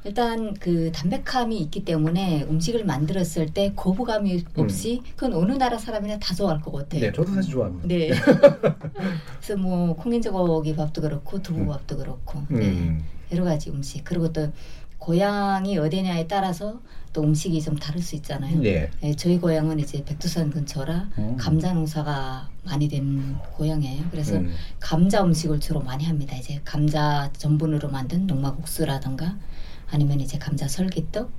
일단 0.04 0.54
그 0.54 0.90
담백함이 0.92 1.58
있기 1.60 1.84
때문에 1.84 2.44
음식을 2.44 2.84
만들었을 2.84 3.52
때 3.52 3.72
거부감이 3.76 4.44
없이 4.56 5.02
그건 5.14 5.34
어느 5.34 5.52
나라 5.52 5.76
사람이나 5.76 6.18
다 6.18 6.34
좋아할 6.34 6.60
것 6.60 6.72
같아요. 6.72 7.00
음. 7.00 7.02
네, 7.02 7.12
저도 7.12 7.34
사실 7.34 7.52
좋아합니다. 7.52 7.88
네. 7.88 8.10
그래서 9.40 9.56
뭐 9.60 9.94
콩인조고기 9.96 10.74
밥도 10.74 11.02
그렇고 11.02 11.42
두부밥도 11.42 11.98
그렇고 11.98 12.42
네. 12.48 12.66
음. 12.66 13.04
여러 13.32 13.44
가지 13.44 13.70
음식 13.70 14.02
그리고 14.04 14.32
또 14.32 14.50
고향이 14.98 15.78
어디냐에 15.78 16.26
따라서 16.26 16.80
또 17.12 17.22
음식이 17.22 17.60
좀 17.62 17.76
다를 17.76 18.00
수 18.00 18.14
있잖아요. 18.16 18.62
예. 18.64 18.90
네, 19.00 19.16
저희 19.16 19.38
고향은 19.38 19.80
이제 19.80 20.04
백두산 20.04 20.50
근처라 20.50 21.08
음. 21.18 21.36
감자 21.36 21.72
농사가 21.72 22.48
많이 22.64 22.88
된 22.88 23.36
고향이에요. 23.56 24.04
그래서 24.10 24.36
음. 24.36 24.52
감자 24.78 25.22
음식을 25.24 25.58
주로 25.58 25.80
많이 25.80 26.04
합니다. 26.04 26.36
이제 26.36 26.60
감자 26.64 27.30
전분으로 27.36 27.88
만든 27.88 28.26
농마국수라든가 28.26 29.36
아니면 29.90 30.20
이제 30.20 30.38
감자 30.38 30.68
설기떡 30.68 31.30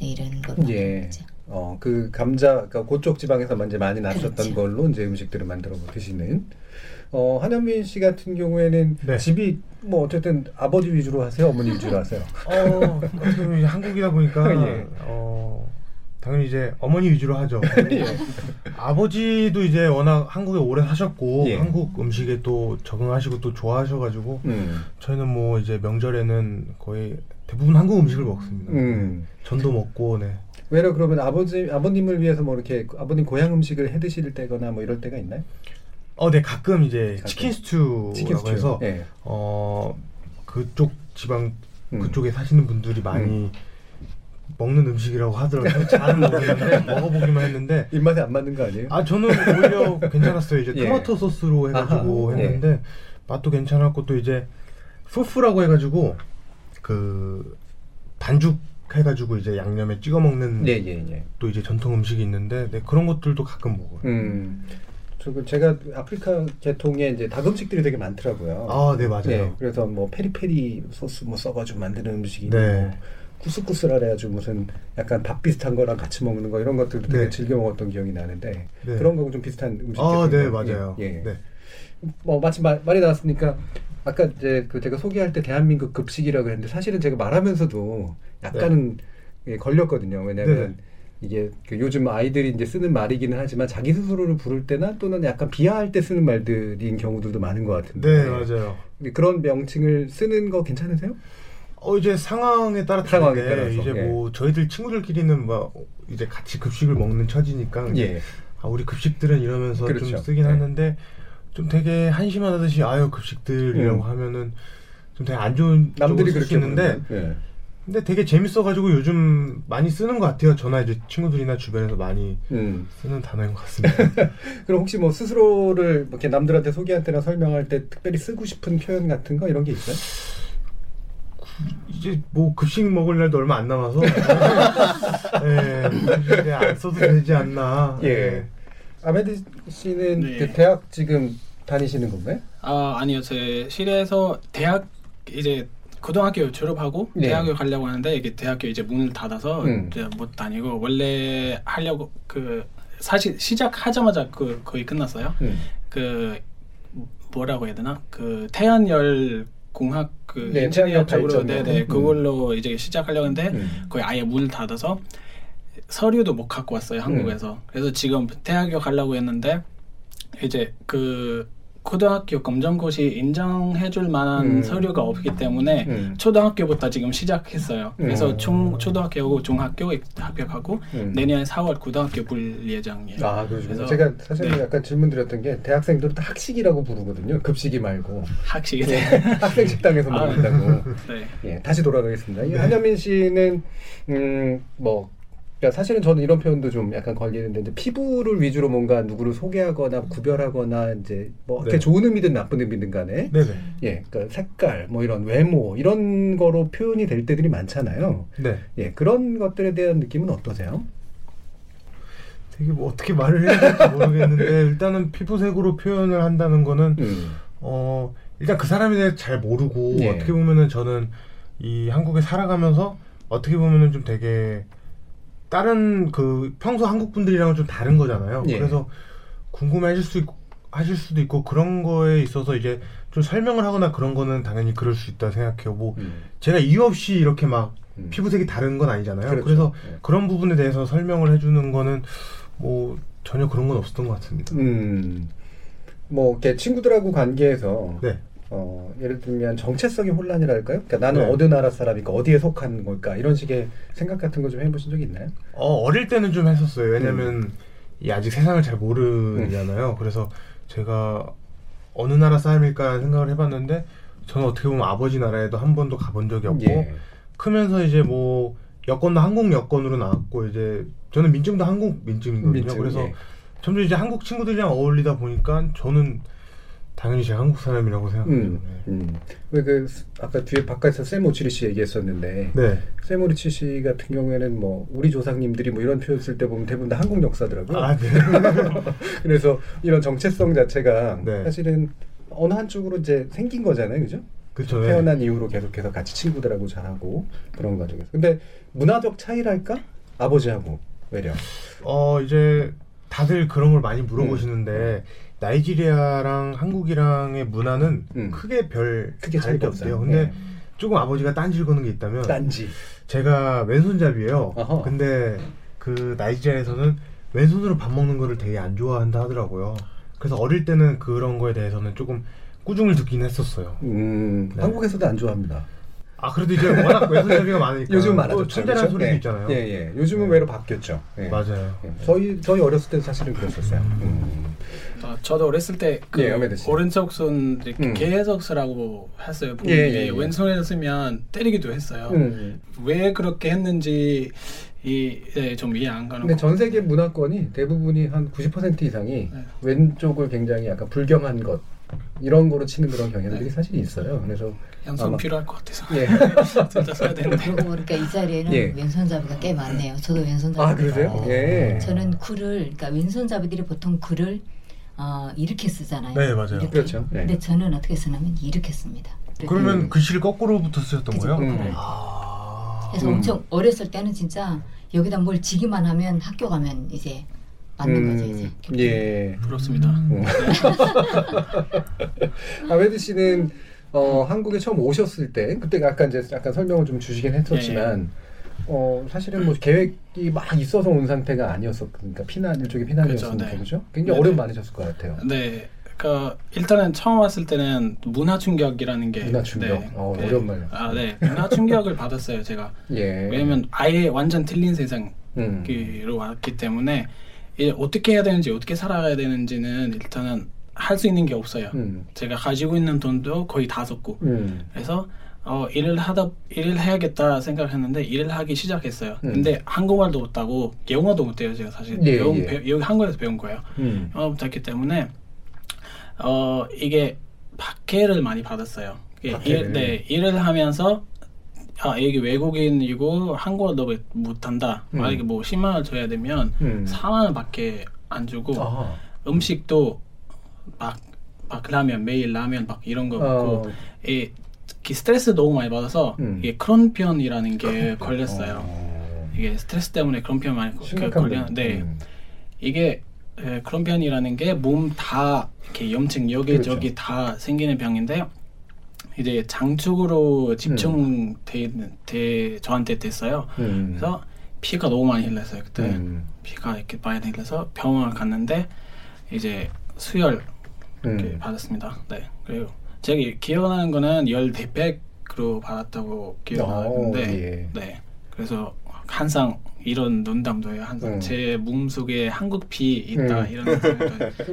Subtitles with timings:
[0.00, 1.00] 네, 이런 걸 예.
[1.00, 1.24] 만들죠.
[1.46, 4.54] 어, 그 감자, 그러니까 그쪽 지방에서 이제 많이 나셨던 그렇죠.
[4.54, 6.46] 걸로 이제 음식들을 만들어 드시는.
[7.10, 9.18] 어, 한현민 씨 같은 경우에는 네.
[9.18, 12.22] 집이 뭐 어쨌든 아버지 위주로 하세요, 어머니 위주로 하세요.
[12.46, 13.00] 어,
[13.66, 14.86] 한국이다 보니까 예.
[15.00, 15.70] 어,
[16.22, 17.60] 당연히 이제 어머니 위주로 하죠.
[17.90, 18.04] 예.
[18.76, 21.56] 아버지도 이제 워낙 한국에 오래 사셨고 예.
[21.56, 24.84] 한국 음식에 또 적응하시고 또 좋아하셔가지고 음.
[25.00, 28.72] 저희는 뭐 이제 명절에는 거의 대부분 한국 음식을 먹습니다.
[28.72, 29.26] 음.
[29.42, 30.36] 전도 먹고 네.
[30.70, 35.00] 왜냐 그러면 아버지 아버님을 위해서 뭐 이렇게 아버님 고향 음식을 해 드실 때거나 뭐 이럴
[35.00, 35.42] 때가 있나요?
[36.14, 37.26] 어, 네 가끔 이제 가끔.
[37.26, 38.50] 치킨 스튜라고 치킨 스튜.
[38.52, 39.04] 해서 예.
[39.24, 39.98] 어
[40.44, 41.52] 그쪽 지방
[41.92, 41.98] 음.
[41.98, 43.50] 그쪽에 사시는 분들이 많이
[44.62, 45.86] 먹는 음식이라고 하더라고요.
[45.88, 48.88] 잘은 모르겠는데 먹어보기만 했는데 입맛에 안 맞는 거 아니에요?
[48.90, 50.60] 아 저는 오히려 괜찮았어요.
[50.60, 50.86] 이제 예.
[50.86, 52.80] 토마토 소스로 해가지고 아하, 했는데
[53.26, 54.46] 맛도 괜찮았고 또 이제
[55.08, 56.16] 소프라고 해가지고
[56.80, 57.56] 그
[58.18, 58.58] 반죽
[58.94, 61.24] 해가지고 이제 양념에 찍어 먹는 예, 예, 예.
[61.38, 64.00] 또 이제 전통 음식이 있는데 네, 그런 것들도 가끔 먹어요.
[64.04, 64.64] 음.
[65.18, 68.66] 저그 제가 아프리카 계통에 이제 닭 음식들이 되게 많더라고요.
[68.68, 69.22] 아, 네 맞아요.
[69.24, 72.82] 네, 그래서 뭐 페리페리 소스 뭐 써가지고 만드는 음식이 네.
[72.82, 72.90] 뭐
[73.44, 74.66] 해가지고 무슨
[74.98, 77.30] 약간 밥 비슷한 거랑 같이 먹는 거 이런 것들도 되게 네.
[77.30, 78.96] 즐겨 먹었던 기억이 나는데 네.
[78.96, 80.00] 그런 거하고 좀 비슷한 음식.
[80.00, 80.52] 아, 네 계통인가요?
[80.52, 80.96] 맞아요.
[81.00, 81.04] 예.
[81.04, 81.22] 예.
[81.24, 81.36] 네.
[82.24, 83.56] 뭐 마침 말, 말이 나왔으니까
[84.04, 88.98] 아까 이제 그 제가 소개할 때 대한민국 급식이라고 했는데 사실은 제가 말하면서도 약간은
[89.46, 90.22] 예, 걸렸거든요.
[90.22, 90.74] 왜냐하면 네네.
[91.20, 95.92] 이게 그 요즘 아이들이 이제 쓰는 말이기는 하지만 자기 스스로를 부를 때나 또는 약간 비하할
[95.92, 98.24] 때 쓰는 말들인 경우들도 많은 것 같은데.
[98.24, 98.76] 네 맞아요.
[99.14, 101.14] 그런 명칭을 쓰는 거 괜찮으세요?
[101.82, 104.02] 어 이제 상황에 따라 상황에 따라서, 이제 예.
[104.04, 105.72] 뭐 저희들 친구들끼리는 뭐
[106.08, 108.20] 이제 같이 급식을 먹는 처지니까 이제 예.
[108.60, 110.06] 아 우리 급식들은 이러면서 그렇죠.
[110.06, 110.50] 좀 쓰긴 네.
[110.50, 110.96] 하는데
[111.54, 114.08] 좀 되게 한심하듯이 아유 급식들이라고 음.
[114.08, 114.52] 하면은
[115.14, 117.36] 좀 되게 안 좋은 남들이 그렇게 수 있는데 예.
[117.84, 120.54] 근데 되게 재밌어가지고 요즘 많이 쓰는 것 같아요.
[120.54, 122.86] 저나 이제 친구들이나 주변에서 많이 음.
[123.00, 123.96] 쓰는 단어인 것 같습니다.
[124.66, 129.36] 그럼 혹시 뭐 스스로를 이렇게 남들한테 소개할 때나 설명할 때 특별히 쓰고 싶은 표현 같은
[129.36, 129.96] 거 이런 게 있어요?
[131.88, 134.00] 이제 뭐 급식 먹을 날도 얼마 안 남아서
[135.44, 135.90] 예,
[136.40, 137.98] 이제 안 써도 되지 않나.
[138.02, 138.44] 예.
[139.04, 140.38] 아메드 씨는 네.
[140.38, 142.38] 그 대학 지금 다니시는 건가요?
[142.60, 144.86] 아 아니요 제 실에서 대학
[145.28, 145.68] 이제
[146.00, 147.28] 고등학교 졸업하고 네.
[147.28, 149.88] 대학을 가려고 하는데 이게 대학교 이제 문을 닫아서 음.
[149.90, 152.64] 이제 못 다니고 원래 하려고 그
[152.98, 155.34] 사실 시작하자마자 그 거의 끝났어요.
[155.40, 155.58] 음.
[155.88, 156.38] 그
[157.32, 158.00] 뭐라고 해야 되나?
[158.10, 161.44] 그 태양열 공학 그 네, 태양열 쪽으로.
[161.44, 161.86] 네네 음.
[161.88, 163.84] 그걸로 이제 시작하려고 했는데 음.
[163.88, 165.00] 거의 아예 문을 닫아서
[165.88, 167.60] 서류도 못 갖고 왔어요 한국에서.
[167.66, 169.62] 그래서 지금 대학교 가려고 했는데
[170.42, 171.48] 이제 그
[171.82, 174.62] 고등학교 검정고시 인정해줄 만한 음.
[174.62, 176.14] 서류가 없기 때문에 음.
[176.16, 177.92] 초등학교부터 지금 시작했어요.
[177.96, 178.38] 그래서 음.
[178.38, 181.12] 중 초등학교하고 중학교 합격하고 음.
[181.14, 183.26] 내년 4월 고등학교 볼 예정이에요.
[183.26, 183.46] 아.
[183.48, 184.60] 그래서- 제가 사실 네.
[184.60, 187.40] 약간 질문 드렸던 게 대학생들은 다 학식이라고 부르거든요.
[187.42, 188.22] 급식이 말고.
[188.44, 188.96] 학식이 예,
[189.40, 190.26] 학생 식당에서 아.
[190.26, 190.90] 먹는다고.
[191.08, 191.26] 네.
[191.50, 192.44] 예, 다시 돌아가겠습니다.
[192.44, 193.62] 이 한현민 씨는
[194.08, 195.10] 음, 뭐
[195.62, 200.94] 그러니까 사실은 저는 이런 표현도 좀 약간 걸리는데 이제 피부를 위주로 뭔가 누구를 소개하거나 구별하거나
[200.94, 201.78] 이제 뭐 그게 네.
[201.78, 203.50] 좋은 의미든 나쁜 의미든 간에 네네.
[203.84, 208.26] 예, 그러니까 색깔 뭐 이런 외모 이런 거로 표현이 될 때들이 많잖아요.
[208.40, 208.58] 네.
[208.76, 210.82] 예, 그런 것들에 대한 느낌은 어떠세요?
[212.58, 217.36] 되게 뭐 어떻게 말을 해야 될지 모르겠는데 일단은 피부색으로 표현을 한다는 거는 음.
[217.60, 220.08] 어 일단 그 사람에 대해 잘 모르고 예.
[220.08, 221.10] 어떻게 보면은 저는
[221.60, 224.64] 이 한국에 살아가면서 어떻게 보면은 좀 되게
[225.52, 228.42] 다른 그 평소 한국 분들이랑은 좀 다른 거잖아요.
[228.48, 228.58] 예.
[228.58, 228.88] 그래서
[229.50, 230.34] 궁금해하실 수 있고
[230.70, 232.80] 하실 수도 있고 그런 거에 있어서 이제
[233.10, 235.74] 좀 설명을 하거나 그런 거는 당연히 그럴 수 있다 생각해요.
[235.74, 236.22] 뭐 음.
[236.40, 238.08] 제가 이유 없이 이렇게 막 음.
[238.08, 239.28] 피부색이 다른 건 아니잖아요.
[239.28, 239.44] 그렇죠.
[239.44, 239.98] 그래서 예.
[240.00, 242.02] 그런 부분에 대해서 설명을 해주는 거는
[242.56, 244.56] 뭐 전혀 그런 건 없었던 것 같습니다.
[244.56, 245.28] 음.
[246.08, 248.18] 뭐 이렇게 친구들하고 관계에서 네.
[248.54, 250.82] 어, 예를 들면 정체성의 혼란이랄까요?
[250.86, 251.32] 그러니까 나는 네.
[251.32, 253.16] 어느 나라 사람이니까 어디에 속한 걸까?
[253.16, 255.28] 이런 식의 생각 같은 거 좀 해보신 적 있나요?
[255.54, 256.90] 어, 어릴 때는 좀 했었어요.
[256.92, 257.52] 왜냐면 음.
[258.00, 259.96] 이 아직 세상을 잘 모르잖아요.
[259.98, 260.28] 그래서
[260.66, 261.32] 제가
[261.94, 263.84] 어느 나라 사람일까 생각을 해봤는데
[264.26, 266.92] 저는 어떻게 보면 아버지 나라에도 한 번도 가본 적이 없고 예.
[267.38, 268.54] 크면서 이제 뭐
[268.86, 272.52] 여권도 한국 여권으로 나왔고 이제 저는 민증도 한국 민증이거든요.
[272.52, 273.14] 민증, 그래서 예.
[273.62, 276.20] 점점 이제 한국 친구들이랑 어울리다 보니까 저는
[276.94, 278.36] 당연히 제가 한국 사람이라고 생각해요.
[278.36, 279.16] 음, 음.
[279.50, 279.86] 왜그
[280.20, 282.78] 아까 뒤에 바깥에서 세모치리 씨 얘기했었는데 네.
[283.02, 286.98] 세모리치 씨 같은 경우에는 뭐 우리 조상님들이 뭐 이런 표현 쓸 때 보면 대부분 다
[287.00, 287.78] 한국 역사더라고요.
[287.78, 288.08] 아, 네.
[289.22, 291.44] 그래서 이런 정체성 자체가 네.
[291.44, 291.90] 사실은
[292.30, 294.20] 어느 한쪽으로 이제 생긴 거잖아요, 그죠?
[294.54, 294.80] 그쵸.
[294.80, 294.88] 네.
[294.88, 297.26] 태어난 이후로 계속해서 같이 친구들하고 자라고
[297.56, 298.06] 그런 과정에서.
[298.12, 298.38] 근데
[298.72, 299.82] 문화적 차이랄까?
[300.18, 300.78] 아버지하고
[301.10, 301.32] 외려.
[301.82, 302.72] 어 이제
[303.08, 305.31] 다들 그런 걸 많이 물어보시는데 음.
[305.42, 308.30] 나이지리아랑 한국이랑의 문화는 음.
[308.30, 309.66] 크게 별 크게 다를 게.
[309.66, 309.98] 없어요.
[309.98, 310.32] 근데 네.
[310.76, 312.68] 조금 아버지가 딴질 거는 게 있다면 딴지.
[313.08, 314.52] 제가 왼손잡이에요.
[314.56, 314.82] 어허.
[314.82, 315.38] 근데
[315.78, 316.96] 그 나이지리아에서는
[317.32, 319.76] 왼손으로 밥 먹는 거를 되게 안 좋아한다 하더라고요.
[320.18, 322.24] 그래서 어릴 때는 그런 거에 대해서는 조금
[322.62, 323.76] 꾸중을 듣긴 했었어요.
[323.82, 324.62] 음, 네.
[324.62, 325.64] 한국에서도 안 좋아합니다.
[326.18, 328.46] 아 그래도 이제 워낙 왼손잡이가 많으니까 요즘 또 많아졌죠.
[328.46, 328.92] 친절한 그렇죠?
[328.92, 329.14] 소리도 예.
[329.16, 329.46] 있잖아요.
[329.50, 329.92] 예, 예.
[329.96, 330.34] 요즘은 네.
[330.34, 331.02] 외로 바뀌었죠.
[331.18, 331.28] 예.
[331.28, 331.74] 맞아요.
[331.84, 331.92] 예.
[332.04, 333.80] 저희 저희 어렸을 때 사실은 그랬었어요.
[333.80, 334.54] 음.
[335.04, 336.30] 어, 저도 어렸을 때그 예.
[336.68, 337.94] 오른쪽 손 이렇게 음.
[337.94, 339.56] 계속 쓰라고 했어요.
[339.66, 340.10] 예, 예, 예.
[340.10, 342.10] 왼손에 쓰면 때리기도 했어요.
[342.12, 342.60] 음.
[342.84, 344.30] 왜 그렇게 했는지
[344.84, 346.40] 이, 예, 좀 이해 안 가는 근데 거.
[346.48, 349.44] 전 세계 문화권이 대부분이 한 90% 이상이 네.
[349.62, 351.60] 왼쪽을 굉장히 약간 불경한 것
[352.20, 353.50] 이런 거로 치는 그런 경향들이 네.
[353.50, 354.20] 사실 있어요.
[354.24, 354.52] 그래서
[354.86, 356.06] 양손 아마- 필요할 것 같아서 예.
[356.68, 357.44] 진짜 써야 되는데.
[357.44, 358.72] 그러고 보니까 이 자리에는 예.
[358.74, 359.94] 왼손잡이가 꽤 많네요.
[359.96, 360.66] 저도 왼손잡이.
[360.70, 361.24] 아 그러세요?
[361.28, 361.78] 예.
[361.80, 364.40] 저는 글을 그러니까 왼손잡이들이 보통 글을
[364.96, 366.14] 어, 이렇게 쓰잖아요.
[366.14, 366.56] 네, 맞아요.
[366.56, 366.70] 이렇게.
[366.70, 367.06] 그렇죠.
[367.10, 367.20] 네.
[367.20, 369.10] 근데 저는 어떻게 쓰냐면 이렇게 씁니다.
[369.46, 369.88] 그러면 음.
[369.88, 371.36] 글씨를 거꾸로부터 쓰셨던 그죠.
[371.36, 371.52] 거예요?
[371.52, 371.72] 음.
[371.74, 372.88] 아.
[372.90, 373.14] 그래서 음.
[373.14, 374.60] 엄청 어렸을 때는 진짜
[374.92, 377.24] 여기다 뭘 지기만 하면 학교 가면 이제
[377.78, 378.44] 맞는 거죠 이제.
[378.44, 379.36] 음, 예.
[379.40, 379.88] 부럽습니다.
[379.88, 380.22] 음.
[382.70, 383.50] 아베드 씨는
[383.92, 388.10] 어, 한국에 처음 오셨을 때 그때 아까 이제 약간 설명을 좀 주시긴 했었지만
[388.66, 393.58] 어, 사실은 뭐 계획이 막 있어서 온 상태가 아니었었 그러니까 피난 일종의 피난이었으니까 그렇죠, 네.
[393.58, 393.84] 그죠?
[393.92, 394.42] 굉장히 네, 어려움 네.
[394.42, 395.16] 많으셨을 것 같아요.
[395.28, 395.68] 네.
[395.96, 399.68] 그 일단은 처음 왔을 때는 문화 충격이라는 게 문화 충격.
[399.80, 399.90] 네.
[399.94, 400.26] 어, 네.
[400.26, 400.68] 어려운 말.
[400.70, 401.16] 아, 네.
[401.20, 402.72] 문화 충격을 받았어요, 제가.
[402.92, 403.28] 예.
[403.30, 405.64] 왜냐면 아예 완전 틀린 세상으로 음.
[406.16, 407.06] 왔기 때문에
[407.56, 411.70] 이제 어떻게 해야 되는지 어떻게 살아가야 되는지는 일단은 할 수 있는 게 없어요.
[411.74, 412.06] 음.
[412.14, 414.64] 제가 가지고 있는 돈도 거의 다 썼고 음.
[414.72, 415.06] 그래서
[415.44, 419.16] 어, 일을 하다 일을 해야겠다 생각했는데 일을 하기 시작했어요.
[419.24, 419.32] 음.
[419.32, 421.52] 근데 한국말도 못하고 영어도 못해요.
[421.54, 422.46] 제가 사실 예, 배운, 예.
[422.46, 423.60] 배- 여기 한국에서 배운 거예요.
[423.78, 424.10] 음.
[424.14, 425.08] 영어 못했기 때문에
[426.22, 427.16] 어 이게
[427.56, 428.96] 박해를 많이 받았어요.
[429.22, 431.04] 일, 네 일을 하면서
[431.80, 434.84] 아 이게 외국인이고 한국어도 못- 못한다.
[434.94, 435.00] 음.
[435.00, 436.84] 만약에 뭐 10만 원 줘야 되면 음.
[436.88, 438.94] 4만 원밖에 안 주고 아.
[439.26, 440.00] 음식도
[440.78, 440.96] 막,
[441.48, 443.72] 막 라면 매일 라면 막 이런 거 먹고 어.
[444.06, 444.28] 이,
[444.88, 446.38] 이 스트레스 너무 많이 받아서 음.
[446.40, 448.62] 이게 크론편이라는 게 걸렸어요.
[448.66, 449.30] 어.
[449.36, 451.10] 이게 스트레스 때문에 크론편 많이 걸려.
[451.46, 451.46] 거.
[451.54, 451.80] 네.
[451.82, 451.98] 음.
[452.60, 453.02] 이게
[453.38, 456.94] 에, 그런 병이라는 게 몸 다 이렇게 염증 여기저기 그렇죠.
[456.94, 458.24] 다 생기는 병인데
[459.18, 463.46] 이제 장축으로 집중돼 있는 돼 저한테 됐어요.
[463.58, 463.86] 음.
[463.98, 464.22] 그래서
[464.60, 466.24] 피가 너무 많이 흘렀어요 그때 음.
[466.42, 468.68] 피가 이렇게 많이 흘러서 병원을 갔는데
[469.30, 470.42] 이제 수혈
[471.04, 471.38] 이렇게 음.
[471.40, 471.98] 받았습니다.
[472.08, 472.66] 네 그리고
[473.02, 477.68] 제가 기억나는 거는 열 대백으로 받았다고 기억나는데 어, 예.
[477.74, 478.74] 네 그래서
[479.08, 480.84] 항상 이런 농담도 해요.
[480.86, 481.20] 항상 음.
[481.20, 483.46] 제 몸속에 한국 피 있다 음.
[483.50, 483.64] 이런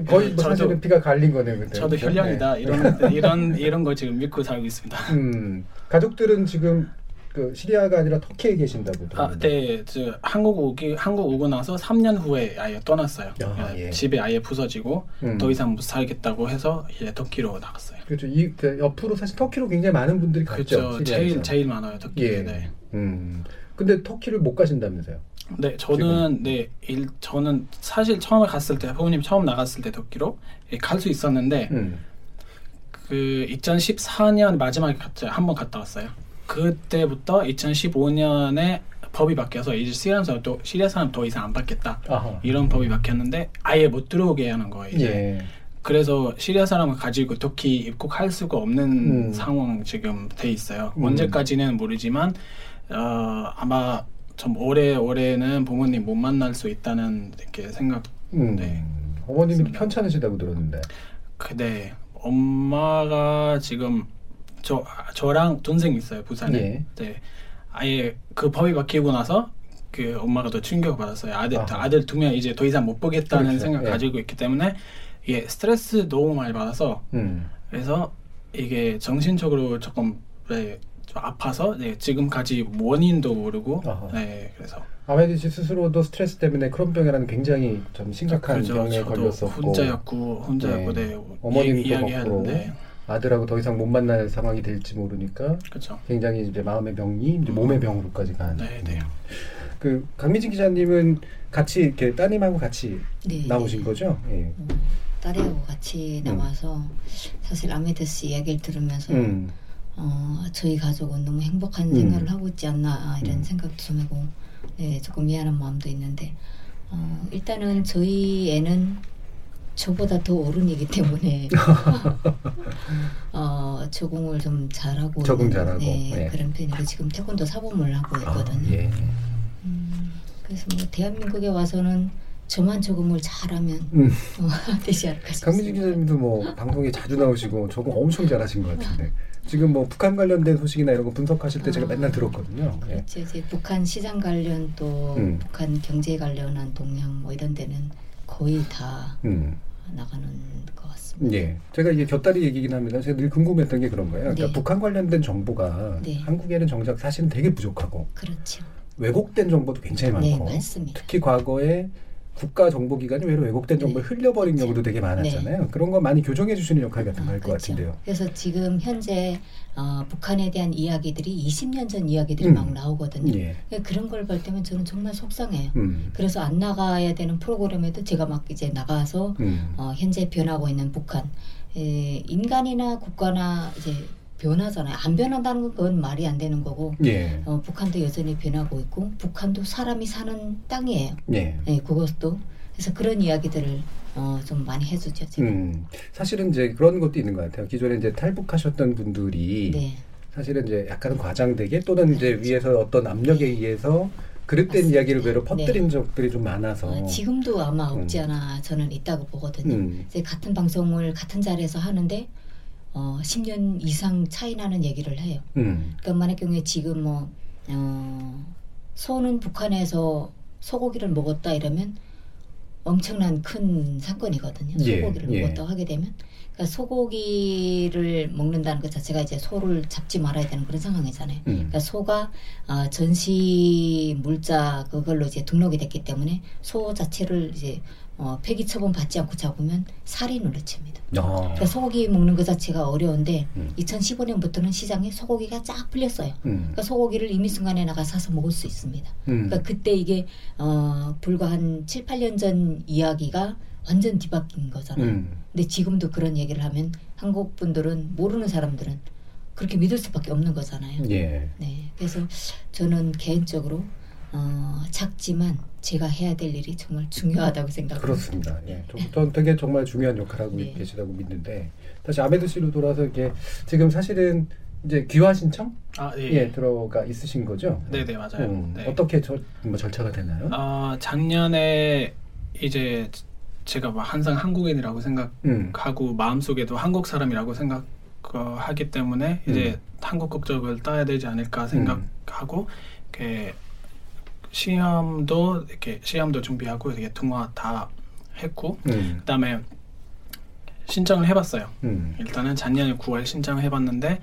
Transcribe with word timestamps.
거의 0.07 0.29
뭐 0.33 0.43
저도- 0.43 0.81
피가 0.81 0.99
갈린 0.99 1.31
거네 1.31 1.55
그때. 1.55 1.73
저도 1.73 1.89
그죠? 1.95 2.07
혈량이다 2.07 2.55
네. 2.55 2.61
이런 2.61 3.11
이런 3.13 3.55
이런 3.55 3.83
거 3.83 3.93
지금 3.93 4.17
믿고 4.17 4.41
살고 4.41 4.65
있습니다. 4.65 4.97
음. 5.13 5.65
가족들은 5.87 6.47
지금 6.47 6.89
그 7.39 7.55
시리아가 7.55 7.99
아니라 7.99 8.19
터키에 8.19 8.57
계신다고 8.57 9.07
아. 9.15 9.33
네, 9.39 9.81
저 9.85 10.13
한국 10.21 10.59
오기 10.59 10.95
한국 10.95 11.25
오고 11.33 11.47
나서 11.47 11.75
3년 11.77 12.19
후에 12.19 12.57
아예 12.59 12.81
떠났어요. 12.83 13.33
아, 13.45 13.73
예, 13.77 13.85
예. 13.85 13.89
집에 13.91 14.19
아예 14.19 14.39
부서지고 14.39 15.07
음. 15.23 15.37
더 15.37 15.49
이상 15.49 15.71
못 15.73 15.81
살겠다고 15.81 16.49
해서 16.49 16.85
이제 16.93 17.13
터키로 17.13 17.59
나갔어요. 17.59 17.99
그렇죠. 18.05 18.27
이 18.27 18.51
그, 18.57 18.77
옆으로 18.77 19.15
사실 19.15 19.37
터키로 19.37 19.69
굉장히 19.69 19.93
많은 19.93 20.19
분들이 20.19 20.43
갔죠. 20.43 20.89
그렇죠. 20.89 21.03
제일 21.05 21.41
제일 21.41 21.65
많아요 21.65 21.97
터키. 21.97 22.23
예. 22.25 22.41
네. 22.41 22.69
음. 22.93 23.45
근데 23.77 24.03
터키를 24.03 24.39
못 24.39 24.53
가신다면서요? 24.55 25.17
네, 25.59 25.77
저는 25.77 26.43
네, 26.43 26.67
일, 26.81 27.07
저는 27.21 27.69
사실 27.79 28.19
처음에 28.19 28.47
갔을 28.47 28.77
때 28.77 28.91
부모님 28.93 29.21
처음 29.21 29.45
나갔을 29.45 29.81
때 29.81 29.91
터키로 29.91 30.37
예, 30.73 30.77
갈수 30.77 31.07
있었는데 31.07 31.69
음. 31.71 31.99
그 33.07 33.45
2014년 33.49 34.57
마지막에 34.57 34.95
갔죠. 34.97 35.27
한 35.27 35.45
번 35.45 35.55
갔다 35.55 35.79
왔어요. 35.79 36.09
그때부터 36.49 37.41
2015년에 37.43 38.81
법이 39.11 39.35
바뀌어서 39.35 39.75
이제 39.75 39.91
시리아 39.91 40.23
사람 40.23 40.41
또 40.41 40.59
시리아 40.63 40.89
사람 40.89 41.11
더 41.11 41.23
이상 41.25 41.43
안 41.45 41.53
받겠다. 41.53 42.01
아하. 42.09 42.39
이런 42.41 42.67
법이 42.67 42.89
바뀌었는데 42.89 43.51
아예 43.63 43.87
못 43.87 44.09
들어오게 44.09 44.49
하는 44.49 44.69
거예요. 44.69 44.95
이제. 44.95 45.05
예. 45.05 45.45
그래서 45.83 46.33
시리아 46.37 46.65
사람을 46.65 46.95
가지고 46.95 47.35
터키 47.35 47.75
입국할 47.77 48.31
수가 48.31 48.57
없는 48.57 48.83
음. 49.29 49.33
상황 49.33 49.83
지금 49.83 50.27
돼 50.35 50.51
있어요. 50.51 50.91
음. 50.97 51.03
언제까지는 51.05 51.77
모르지만 51.77 52.33
어, 52.89 52.95
아마 53.55 54.03
좀 54.35 54.57
오래 54.57 54.95
오래는 54.95 55.65
부모님 55.65 56.05
못 56.05 56.15
만날 56.15 56.55
수 56.55 56.67
있다는 56.67 57.31
이렇게 57.39 57.69
생각. 57.69 58.03
음. 58.33 58.55
네. 58.55 58.83
어머님이. 59.27 59.71
편찮으시다고 59.71 60.37
들었는데. 60.37 60.81
그네 61.37 61.93
엄마가 62.15 63.59
지금 63.59 64.05
저 64.61 64.83
저랑 65.13 65.61
동생 65.61 65.93
있어요 65.95 66.23
부산에. 66.23 66.57
예. 66.57 66.85
네. 66.95 67.15
아예 67.71 68.15
그 68.33 68.49
법이 68.51 68.73
바뀌고 68.73 69.11
나서 69.11 69.51
그 69.91 70.17
엄마가 70.19 70.49
더 70.49 70.61
충격 70.61 70.93
을 70.93 70.97
받았어요. 70.97 71.33
아들 71.35 71.57
아하. 71.59 71.83
아들 71.83 72.05
두 72.05 72.17
명 72.17 72.33
이제 72.33 72.53
더 72.55 72.65
이상 72.65 72.85
못 72.85 72.99
보겠다는 72.99 73.45
그렇죠. 73.45 73.59
생각 73.59 73.85
예. 73.85 73.89
가지고 73.89 74.19
있기 74.19 74.35
때문에 74.35 74.75
이게 75.25 75.45
스트레스 75.47 76.07
너무 76.07 76.33
많이 76.35 76.53
받아서 76.53 77.01
음. 77.13 77.49
그래서 77.69 78.11
이게 78.53 78.97
정신적으로 78.97 79.79
조금 79.79 80.19
네, 80.49 80.79
좀 81.05 81.21
아파서 81.23 81.75
네, 81.77 81.97
지금까지 81.97 82.67
원인도 82.79 83.33
모르고 83.35 83.83
아하. 83.85 84.09
네 84.13 84.51
그래서 84.57 84.77
아메디 85.05 85.37
씨 85.37 85.49
스스로도 85.49 86.03
스트레스 86.03 86.37
때문에 86.37 86.69
크론병이라는 86.69 87.25
굉장히 87.27 87.81
좀 87.93 88.11
심각한 88.13 88.57
그죠. 88.61 88.75
병에 88.75 88.91
저도 88.91 89.05
걸렸었고 89.09 89.47
혼자였고 89.67 90.35
혼자였고 90.47 90.93
네. 90.93 91.07
네, 91.07 91.19
어머님도 91.41 91.87
이야기하는데 91.87 92.73
아들하고 93.09 93.45
더 93.45 93.57
이상 93.57 93.77
못 93.77 93.87
만날 93.87 94.29
상황이 94.29 94.61
될지 94.61 94.93
모르니까 94.95 95.57
그렇죠. 95.69 95.99
굉장히 96.07 96.47
이제 96.47 96.61
마음의 96.61 96.95
병이 96.95 97.39
이제 97.41 97.51
몸의 97.51 97.79
병으로까지 97.79 98.33
간. 98.33 98.55
네, 98.57 98.83
네. 98.83 98.99
그 99.79 100.07
강미진 100.15 100.51
기자님은 100.51 101.19
같이 101.51 101.81
이렇게 101.81 102.13
따님하고 102.13 102.57
같이 102.57 102.99
네. 103.25 103.45
나오신 103.47 103.83
거죠? 103.83 104.19
예. 104.29 104.53
어, 104.57 104.67
딸하고 105.21 105.61
같이 105.63 106.21
나와서 106.23 106.85
사실 107.41 107.71
아메드 107.71 108.05
씨 108.05 108.27
이야기를 108.27 108.61
들으면서 108.61 109.13
음. 109.13 109.49
어, 109.95 110.43
저희 110.51 110.77
가족은 110.77 111.25
너무 111.25 111.41
행복한 111.41 111.89
음. 111.89 111.95
생활을 111.95 112.29
하고 112.29 112.47
있지 112.47 112.67
않나 112.67 113.17
이런 113.23 113.37
음. 113.37 113.43
생각도 113.43 113.75
좀 113.77 113.99
하고 113.99 114.23
네, 114.77 115.01
조금 115.01 115.25
미안한 115.25 115.57
마음도 115.57 115.89
있는데 115.89 116.33
어, 116.91 117.27
일단은 117.31 117.83
저희 117.83 118.51
애는 118.55 118.97
저보다 119.79 120.21
더 120.21 120.35
어른이기 120.35 120.85
때문에 120.89 121.47
어, 123.31 123.81
적응을 123.89 124.37
좀 124.37 124.67
잘하고 124.73 125.23
적응 125.23 125.45
있는, 125.45 125.55
잘하고, 125.55 125.79
네, 125.79 126.11
네. 126.13 126.27
그런 126.27 126.51
편이고 126.51 126.83
지금 126.83 127.07
태권도 127.07 127.45
사범을 127.45 127.95
하고 127.95 128.17
아, 128.17 128.19
있거든요. 128.19 128.73
예. 128.73 128.91
음, 129.63 130.11
그래서 130.43 130.65
뭐 130.75 130.85
대한민국에 130.91 131.47
와서는 131.47 132.11
저만 132.47 132.81
적응을 132.81 133.21
잘하면 133.21 133.79
음. 133.93 134.11
어, 134.41 134.49
되지 134.83 135.07
않을까 135.07 135.31
싶습니다. 135.31 135.71
기자님도 135.71 136.17
뭐 136.17 136.55
방송에 136.55 136.91
자주 136.91 137.15
나오시고 137.15 137.69
적응 137.69 137.93
엄청 137.95 138.27
잘하신 138.27 138.63
것 138.63 138.77
같은데 138.77 139.13
지금 139.47 139.71
뭐 139.71 139.87
북한 139.87 140.17
관련된 140.17 140.57
소식이나 140.57 140.91
이런 140.91 141.05
거 141.05 141.11
분석하실 141.11 141.63
때 141.63 141.71
제가 141.71 141.85
아, 141.85 141.89
맨날 141.89 142.11
들었거든요. 142.11 142.77
예. 142.87 142.95
그렇죠. 142.95 143.21
이제 143.21 143.41
북한 143.49 143.85
시장 143.85 144.19
관련 144.19 144.73
또 144.75 145.15
음. 145.15 145.39
북한 145.39 145.81
경제 145.81 146.17
관련한 146.17 146.73
동향 146.73 147.21
뭐 147.21 147.31
이런 147.31 147.53
데는 147.53 147.89
거의 148.27 148.61
다 148.67 149.17
음. 149.23 149.55
나가는 149.95 150.27
것 150.75 150.87
같습니다. 150.89 151.37
예. 151.37 151.57
제가 151.73 151.91
이게 151.91 152.05
곁다리 152.05 152.43
얘기긴 152.43 152.73
합니다. 152.73 153.01
제가 153.01 153.17
늘 153.17 153.29
궁금했던 153.29 153.79
게 153.81 153.89
그런 153.89 154.09
거예요. 154.11 154.23
그러니까 154.35 154.47
네. 154.47 154.53
북한 154.53 154.79
관련된 154.79 155.21
정보가 155.21 155.99
네. 156.03 156.19
한국에는 156.19 156.67
정작 156.67 156.99
사실은 156.99 157.29
되게 157.29 157.53
부족하고 157.53 158.07
그렇죠. 158.13 158.63
왜곡된 158.97 159.49
정보도 159.49 159.81
굉장히 159.81 160.13
네, 160.13 160.31
많고 160.31 160.45
맞습니다. 160.45 160.99
특히 160.99 161.19
과거에 161.19 161.89
국가 162.39 162.69
정보기관이 162.69 163.25
외로 163.25 163.41
왜곡된 163.43 163.79
정보를 163.79 164.07
네. 164.07 164.15
흘려버린 164.15 164.55
그렇죠. 164.55 164.65
경우도 164.67 164.81
되게 164.81 165.01
많았잖아요. 165.01 165.67
그런 165.71 165.91
거 165.91 165.99
많이 165.99 166.21
교정해 166.21 166.55
주시는 166.55 166.81
역할 166.83 167.03
같은 167.03 167.25
거할것 167.25 167.43
그렇죠. 167.45 167.73
같은데요. 167.73 167.97
그래서 168.05 168.33
지금 168.33 168.79
현재 168.79 169.39
어, 169.75 170.05
북한에 170.07 170.49
대한 170.49 170.73
이야기들이 170.73 171.45
20년 171.47 171.89
전 171.89 172.07
이야기들이 172.07 172.47
음. 172.49 172.53
막 172.53 172.71
나오거든요. 172.71 173.33
예. 173.37 173.55
그러니까 173.67 173.89
그런 173.89 174.07
걸 174.09 174.25
볼 174.25 174.41
때면 174.41 174.63
저는 174.63 174.85
정말 174.85 175.13
속상해요. 175.13 175.71
음. 175.75 176.11
그래서 176.13 176.39
안 176.39 176.59
나가야 176.59 177.13
되는 177.15 177.39
프로그램에도 177.39 178.03
제가 178.03 178.25
막 178.25 178.45
이제 178.49 178.69
나가서 178.69 179.35
음. 179.41 179.73
어, 179.77 179.91
현재 179.97 180.29
변하고 180.29 180.69
있는 180.69 180.91
북한 180.93 181.29
에, 181.75 182.23
인간이나 182.27 182.99
국가나 182.99 183.71
이제 183.77 183.91
변하잖아요. 184.39 184.95
안 185.05 185.15
변한다는 185.15 185.75
건 185.75 186.01
말이 186.01 186.25
안 186.25 186.37
되는 186.37 186.63
거고 186.63 186.95
예. 187.05 187.41
어, 187.45 187.61
북한도 187.61 188.01
여전히 188.01 188.35
변하고 188.35 188.79
있고 188.79 189.11
북한도 189.17 189.63
사람이 189.63 190.05
사는 190.07 190.57
땅이에요. 190.67 191.15
예. 191.33 191.59
네, 191.65 191.79
그것도 191.85 192.39
그래서 192.73 192.93
그런 192.93 193.21
이야기들을 193.21 193.81
어, 194.15 194.39
좀 194.45 194.65
많이 194.65 194.85
해주죠. 194.85 195.29
제가. 195.29 195.47
음. 195.47 195.85
사실은 196.11 196.49
이제 196.49 196.73
그런 196.73 196.99
것도 196.99 197.19
있는 197.19 197.33
것 197.33 197.43
같아요. 197.43 197.67
기존에 197.67 197.97
이제 197.97 198.11
탈북하셨던 198.11 198.95
분들이 198.95 199.71
네, 199.73 199.97
사실은 200.33 200.65
이제 200.65 200.87
약간 200.89 201.17
과장되게 201.17 201.81
또는 201.81 202.15
이제 202.15 202.31
그렇죠. 202.31 202.49
위에서 202.49 202.79
어떤 202.79 203.05
압력에 203.05 203.45
의해서 203.45 204.09
그릇된 204.45 204.67
맞습니다. 204.67 204.97
이야기를 204.97 205.21
외로 205.21 205.43
퍼뜨린 205.43 205.83
네. 205.83 205.89
적들이 205.89 206.31
좀 206.31 206.43
많아서 206.43 206.87
어, 206.87 207.05
지금도 207.05 207.61
아마 207.61 207.83
없지 207.83 208.19
않아 208.19 208.61
저는 208.63 208.91
있다고 208.91 209.25
보거든요. 209.27 209.75
음. 209.75 210.05
이제 210.07 210.23
같은 210.23 210.53
방송을 210.55 211.13
같은 211.13 211.39
자리에서 211.39 211.77
하는데 211.77 212.27
어, 212.93 213.19
10년 213.21 213.85
이상 213.85 214.27
차이 214.27 214.55
나는 214.55 214.83
얘기를 214.83 215.19
해요. 215.19 215.41
음. 215.57 215.95
그러니까 215.99 216.13
만약 216.13 216.35
경우에 216.35 216.63
지금 216.63 217.03
뭐 217.03 217.29
어, 217.67 218.45
소는 218.95 219.39
북한에서 219.39 220.31
소고기를 220.59 221.09
먹었다 221.09 221.53
이러면 221.53 221.95
엄청난 222.83 223.41
큰 223.41 223.99
사건이거든요. 223.99 224.75
예, 224.85 225.01
소고기를 225.01 225.31
예. 225.33 225.41
먹었다 225.41 225.67
하게 225.67 225.85
되면 225.85 226.13
그러니까 226.53 226.65
소고기를 226.65 228.31
먹는다는 228.33 228.81
것 228.81 228.91
자체가 228.91 229.21
이제 229.21 229.37
소를 229.37 229.85
잡지 229.87 230.19
말아야 230.19 230.47
되는 230.47 230.65
그런 230.65 230.81
상황이잖아요. 230.81 231.37
음. 231.39 231.53
그러니까 231.53 231.79
소가 231.79 232.31
아, 232.67 232.89
전시 232.89 234.17
물자 234.21 234.85
그걸로 234.89 235.25
이제 235.25 235.45
등록이 235.45 235.77
됐기 235.77 236.03
때문에 236.03 236.41
소 236.61 236.93
자체를 236.93 237.51
이제 237.55 237.81
어, 238.19 238.37
폐기 238.43 238.67
처분 238.67 238.91
받지 238.91 239.17
않고 239.17 239.35
잡으면 239.37 239.85
살인으로 240.03 240.59
칩니다. 240.65 241.01
아. 241.17 241.35
그러니까 241.39 241.65
소고기 241.65 242.09
먹는 242.09 242.35
것 242.35 242.43
자체가 242.43 242.89
어려운데 242.89 243.47
음. 243.55 243.71
2015년부터는 243.77 244.73
시장에 244.73 245.09
소고기가 245.09 245.63
쫙 245.63 245.89
풀렸어요. 245.89 246.33
음. 246.45 246.57
그러니까 246.57 246.83
소고기를 246.83 247.31
이미 247.31 247.47
순간에 247.47 247.85
나가 247.85 248.03
사서 248.03 248.33
먹을 248.33 248.51
수 248.51 248.67
있습니다. 248.67 249.09
음. 249.29 249.47
그러니까 249.47 249.61
그때 249.61 249.93
이게 249.93 250.25
어, 250.57 251.15
불과 251.21 251.49
한 251.49 251.87
7, 251.87 252.05
8년 252.05 252.37
전 252.37 252.83
이야기가 252.87 253.57
완전 253.87 254.19
뒤바뀐 254.19 254.69
거잖아요. 254.69 255.07
음. 255.07 255.31
근데 255.53 255.65
지금도 255.65 256.11
그런 256.11 256.37
얘기를 256.37 256.61
하면 256.65 256.91
한국 257.15 257.55
분들은 257.55 258.17
모르는 258.17 258.49
사람들은 258.49 258.99
그렇게 259.55 259.77
믿을 259.77 259.97
수밖에 259.97 260.31
없는 260.31 260.53
거잖아요. 260.53 261.03
예. 261.09 261.49
네, 261.57 261.91
그래서 261.97 262.19
저는 262.71 263.13
개인적으로 263.13 263.83
어, 264.31 264.81
작지만 264.91 265.57
제가 265.81 266.07
해야 266.07 266.35
될 266.35 266.53
일이 266.53 266.75
정말 266.75 267.09
중요하다고 267.09 267.69
생각합니다. 267.69 267.99
그렇습니다. 267.99 268.59
예, 268.67 268.83
좀, 268.87 268.99
전 269.11 269.31
되게 269.31 269.55
정말 269.55 269.85
중요한 269.85 270.17
역할을 270.17 270.45
하고 270.45 270.57
네. 270.57 270.73
계시다고 270.73 271.11
믿는데 271.13 271.71
다시 272.03 272.21
아베드 272.21 272.47
씨로 272.47 272.71
돌아서 272.71 273.05
이게 273.05 273.31
지금 273.65 273.89
사실은 273.89 274.47
이제 274.83 275.05
귀화 275.09 275.33
신청 275.33 275.75
아, 275.97 276.13
예. 276.17 276.31
예 276.31 276.51
들어가 276.51 277.03
있으신 277.05 277.43
거죠? 277.43 277.81
네, 277.89 278.05
네, 278.05 278.15
맞아요. 278.15 278.45
음, 278.45 278.73
네. 278.75 278.85
어떻게 278.87 279.19
저, 279.19 279.37
뭐 279.63 279.77
절차가 279.77 280.11
되나요? 280.11 280.49
어, 280.53 280.95
작년에 280.99 282.13
이제 282.61 283.09
제가 283.65 283.91
뭐 283.91 284.01
항상 284.01 284.35
한국인이라고 284.35 285.01
생각하고 285.01 286.11
음. 286.11 286.17
마음속에도 286.17 286.77
한국 286.77 287.07
사람이라고 287.07 287.53
생각하기 287.53 288.91
때문에 288.91 289.41
이제 289.47 289.79
한국 290.01 290.29
국적을 290.29 290.79
따야 290.81 291.05
되지 291.05 291.27
않을까 291.27 291.67
생각하고 291.67 292.67
이렇게 293.11 293.53
시험도 294.51 295.65
이렇게 295.69 295.99
시험도 296.03 296.41
준비하고 296.41 296.91
이렇게 296.91 297.11
통화 297.13 297.49
다 297.53 297.89
했고 298.37 298.77
음. 298.87 299.17
그다음에 299.19 299.59
신청을 300.87 301.27
해봤어요. 301.27 301.69
음. 301.83 302.15
일단은 302.19 302.55
작년에 302.55 302.95
9월 302.97 303.25
신청을 303.25 303.61
해봤는데 303.63 304.21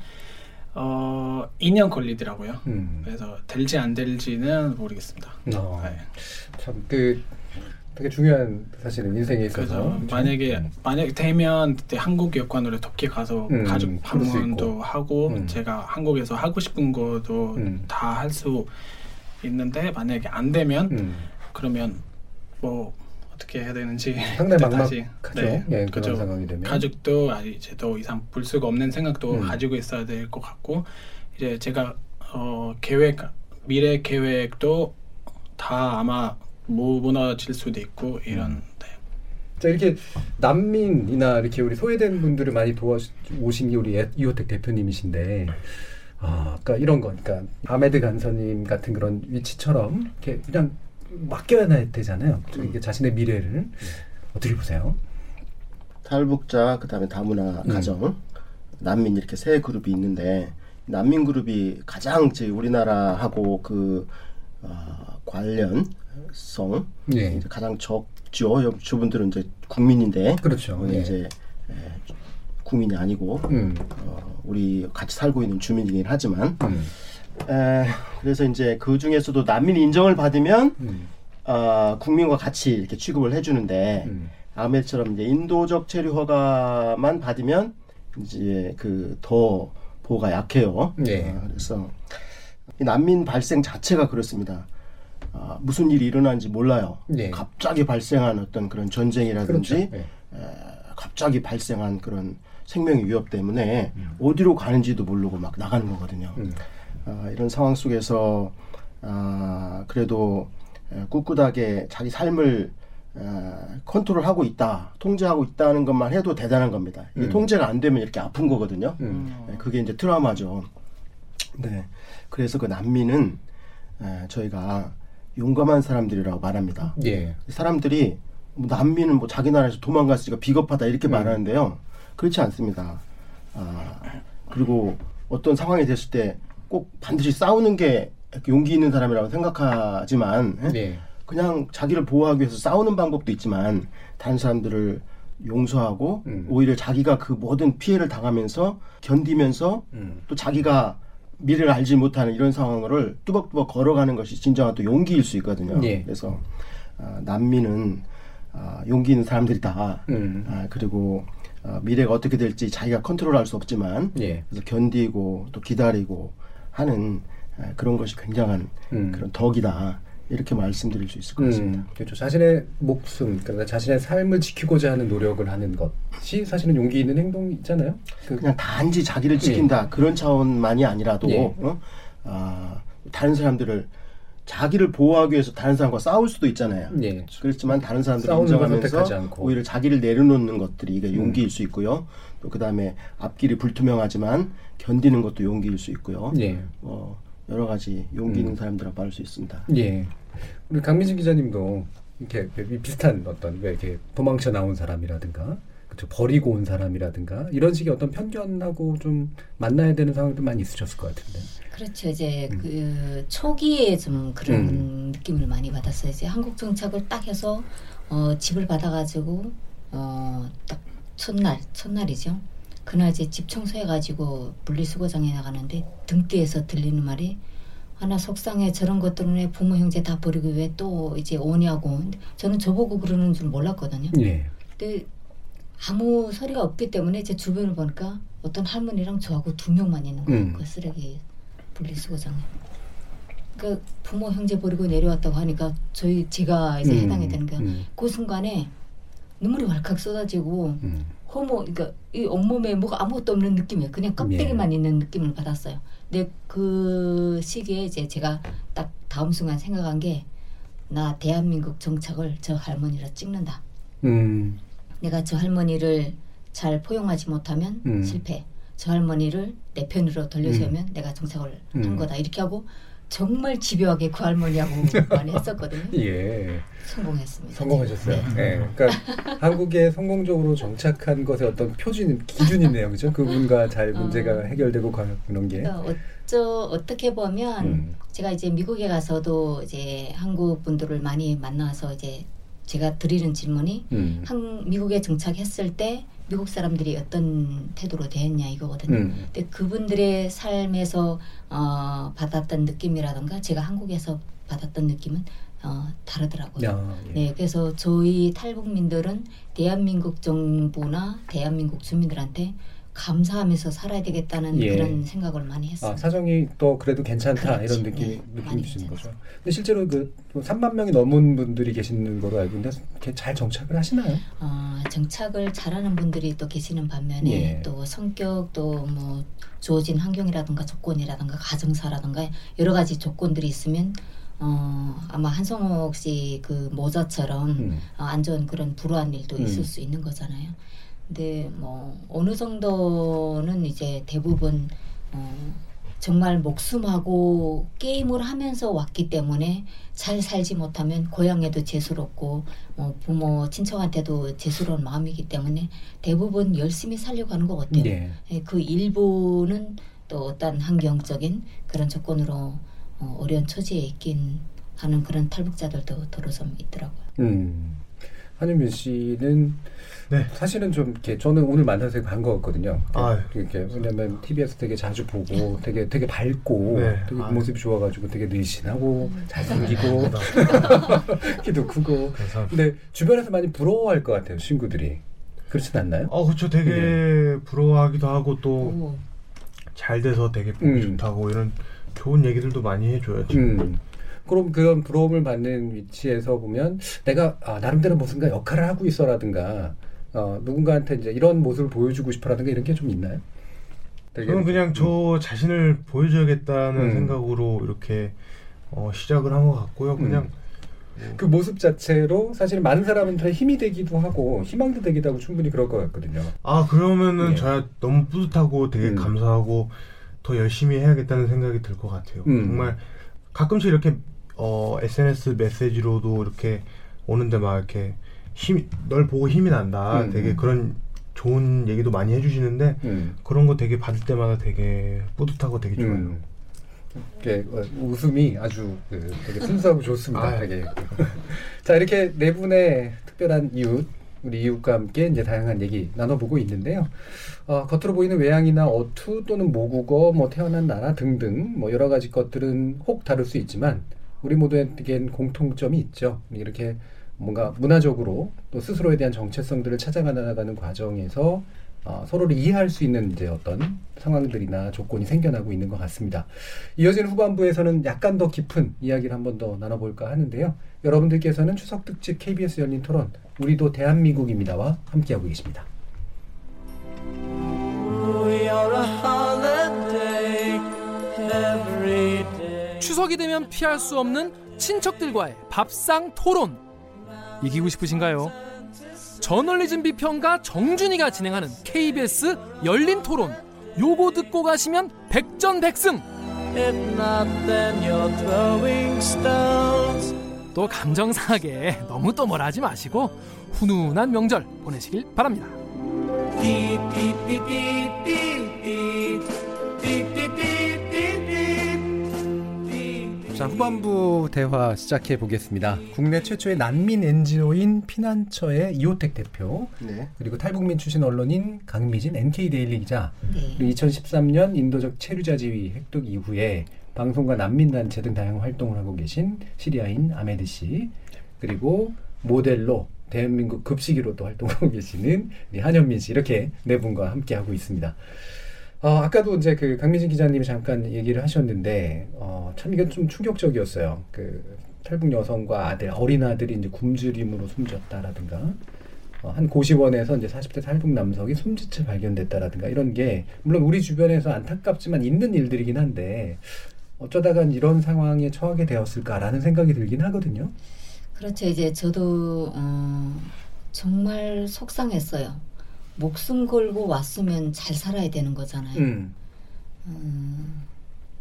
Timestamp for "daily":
522.48-522.78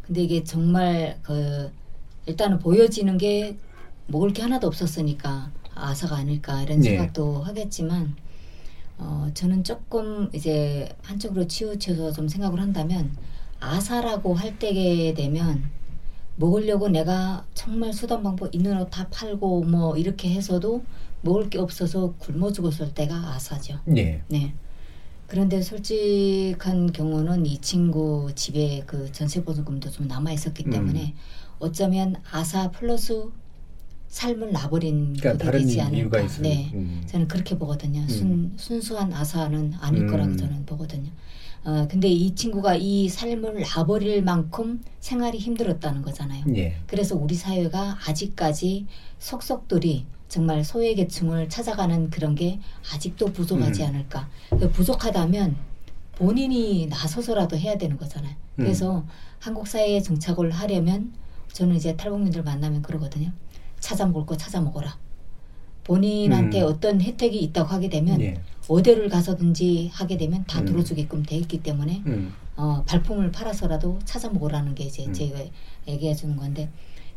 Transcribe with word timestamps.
근데 0.02 0.22
이게 0.22 0.44
정말 0.44 1.18
그 1.22 1.70
일단은 2.26 2.58
보여지는 2.58 3.18
게 3.18 3.56
먹을 4.06 4.32
게 4.32 4.42
하나도 4.42 4.66
없었으니까 4.66 5.50
아사가 5.74 6.16
아닐까 6.16 6.62
이런 6.62 6.84
예. 6.84 6.90
생각도 6.90 7.42
하겠지만 7.42 8.14
어, 8.98 9.28
저는 9.34 9.62
조금 9.64 10.30
이제 10.34 10.88
한쪽으로 11.02 11.46
치우쳐서 11.46 12.12
좀 12.12 12.28
생각을 12.28 12.60
한다면 12.60 13.14
아사라고 13.60 14.34
할 14.34 14.58
때게 14.58 15.14
되면 15.14 15.70
먹으려고 16.36 16.88
내가 16.88 17.46
정말 17.54 17.92
수단 17.92 18.22
방법 18.22 18.54
있는 18.54 18.78
옷 18.80 18.90
다 18.90 19.08
팔고 19.08 19.64
뭐 19.64 19.96
이렇게 19.96 20.30
해서도 20.30 20.84
먹을 21.22 21.48
게 21.50 21.58
없어서 21.58 22.14
굶어 22.18 22.52
죽었을 22.52 22.94
때가 22.94 23.14
아사죠. 23.34 23.78
예. 23.96 24.22
네. 24.28 24.54
그런데 25.26 25.60
솔직한 25.60 26.92
경우는 26.92 27.46
이 27.46 27.58
친구 27.60 28.30
집에 28.34 28.82
그 28.86 29.10
전세 29.12 29.42
보증금도 29.42 29.90
좀 29.90 30.06
남아 30.06 30.32
있었기 30.32 30.64
음. 30.66 30.70
때문에 30.70 31.14
어쩌면 31.58 32.16
아사 32.30 32.70
플러스 32.70 33.30
삶을 34.08 34.52
놔버린 34.52 35.14
그러니까 35.14 35.44
그게 35.44 35.58
되지 35.58 35.80
않을까. 35.80 36.26
네. 36.40 36.70
음. 36.74 37.02
저는 37.06 37.28
그렇게 37.28 37.58
보거든요. 37.58 38.00
음. 38.00 38.08
순, 38.08 38.52
순수한 38.56 39.12
아사는 39.12 39.74
아닐 39.80 40.02
음. 40.02 40.10
거라고 40.10 40.36
저는 40.36 40.64
보거든요. 40.64 41.10
어, 41.64 41.88
근데 41.90 42.08
이 42.08 42.32
친구가 42.34 42.76
이 42.76 43.08
삶을 43.08 43.64
놔버릴 43.76 44.22
만큼 44.22 44.80
생활이 45.00 45.38
힘들었다는 45.38 46.02
거잖아요. 46.02 46.44
예. 46.54 46.76
그래서 46.86 47.16
우리 47.16 47.34
사회가 47.34 47.98
아직까지 48.06 48.86
속속들이 49.18 50.06
정말 50.28 50.64
소외계층을 50.64 51.48
찾아가는 51.48 52.10
그런 52.10 52.34
게 52.34 52.58
아직도 52.92 53.32
부족하지 53.32 53.82
음. 53.82 53.88
않을까. 53.88 54.28
그 54.50 54.70
부족하다면 54.70 55.56
본인이 56.16 56.86
나서서라도 56.86 57.56
해야 57.56 57.78
되는 57.78 57.96
거잖아요. 57.96 58.32
음. 58.32 58.36
그래서 58.56 59.06
한국 59.38 59.66
사회에 59.66 60.00
정착을 60.00 60.50
하려면 60.50 61.12
저는 61.52 61.76
이제 61.76 61.96
탈북민들 61.96 62.42
만나면 62.42 62.82
그러거든요. 62.82 63.30
찾아 63.80 64.06
먹을 64.06 64.26
거 64.26 64.36
찾아 64.36 64.60
먹어라. 64.60 64.98
본인한테 65.84 66.62
음. 66.62 66.66
어떤 66.66 67.00
혜택이 67.00 67.38
있다고 67.38 67.68
하게 67.68 67.88
되면 67.88 68.20
예. 68.20 68.40
어디를 68.66 69.08
가서든지 69.08 69.90
하게 69.92 70.16
되면 70.16 70.44
다 70.46 70.60
음. 70.60 70.64
들어주게끔 70.64 71.22
돼 71.22 71.36
있기 71.36 71.62
때문에 71.62 72.02
음. 72.06 72.32
어, 72.56 72.82
발품을 72.86 73.30
팔아서라도 73.30 74.00
찾아 74.04 74.28
먹으라는 74.30 74.74
게 74.74 74.84
이제 74.84 75.06
음. 75.06 75.12
제가 75.12 75.38
얘기해 75.86 76.14
주는 76.14 76.36
건데 76.36 76.70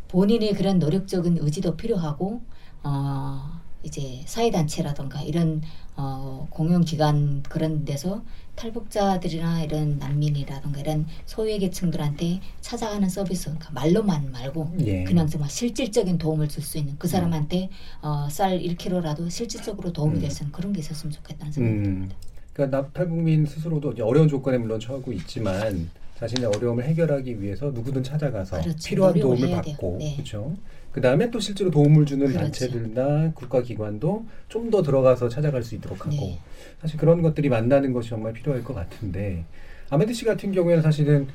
본인의 0.10 0.54
그런 0.54 0.78
노력적인 0.78 1.40
의지도 1.42 1.76
필요하고 1.76 2.42
어, 2.84 3.60
이제 3.84 4.22
사회단체라던가 4.26 5.22
이런 5.22 5.62
어, 5.96 6.48
공용기관 6.50 7.44
그런 7.44 7.86
데서 7.86 8.24
탈북자들이나 8.56 9.64
이런 9.64 10.00
난민이라던가 10.00 10.80
이런 10.82 11.06
소외계층들한테 11.26 12.42
찾아가는 12.62 13.08
서비스 13.08 13.46
그러니까 13.46 13.72
말로만 13.72 14.32
말고 14.32 14.76
예. 14.86 15.04
그냥 15.06 15.28
정말 15.28 15.50
실질적인 15.50 16.18
도움을 16.18 16.50
줄 16.50 16.62
수 16.64 16.78
있는 16.78 16.96
그 17.00 17.08
사람한테 17.08 17.70
어, 18.02 18.28
쌀 18.30 18.60
1kg라도 18.60 19.30
실질적으로 19.30 19.94
도움이 19.94 20.16
음. 20.16 20.20
될수 20.22 20.44
있는 20.44 20.52
그런 20.52 20.74
게 20.74 20.80
있었으면 20.80 21.14
좋겠다는 21.14 21.54
생각입니다. 21.54 21.90
음. 21.90 22.10
그러니까 22.54 22.78
납탈국민 22.78 23.46
스스로도 23.46 23.96
어려운 24.02 24.28
조건에 24.28 24.58
물론 24.58 24.80
처하고 24.80 25.14
있지만 25.14 25.90
자신의 26.20 26.50
어려움을 26.54 26.84
해결하기 26.84 27.42
위해서 27.42 27.72
누구든 27.72 28.04
찾아가서 28.04 28.62
그렇죠. 28.62 28.78
필요한 28.90 29.18
도움을. 29.20 29.52
받고 29.52 29.98
네. 30.00 30.14
그렇죠. 30.16 30.54
그 30.92 31.00
다음에 31.02 31.30
또 31.32 31.40
실제로 31.40 31.70
도움을 31.72 32.06
주는 32.06 32.26
그렇죠. 32.28 32.40
단체들이나 32.42 33.32
국가기관도 33.34 34.26
좀 34.50 34.70
더 34.70 34.82
들어가서 34.82 35.30
찾아갈 35.30 35.64
수 35.64 35.76
있도록 35.76 36.06
하고 36.06 36.16
네. 36.16 36.40
사실 36.82 37.00
그런 37.00 37.22
것들이 37.22 37.48
만나는 37.50 37.94
것이 37.94 38.10
정말 38.10 38.34
필요할 38.34 38.64
것 38.64 38.74
같은데 38.74 39.46
아메드 39.90 40.14
씨 40.14 40.26
같은 40.26 40.52
경우에는 40.52 40.84
사실은 40.84 41.28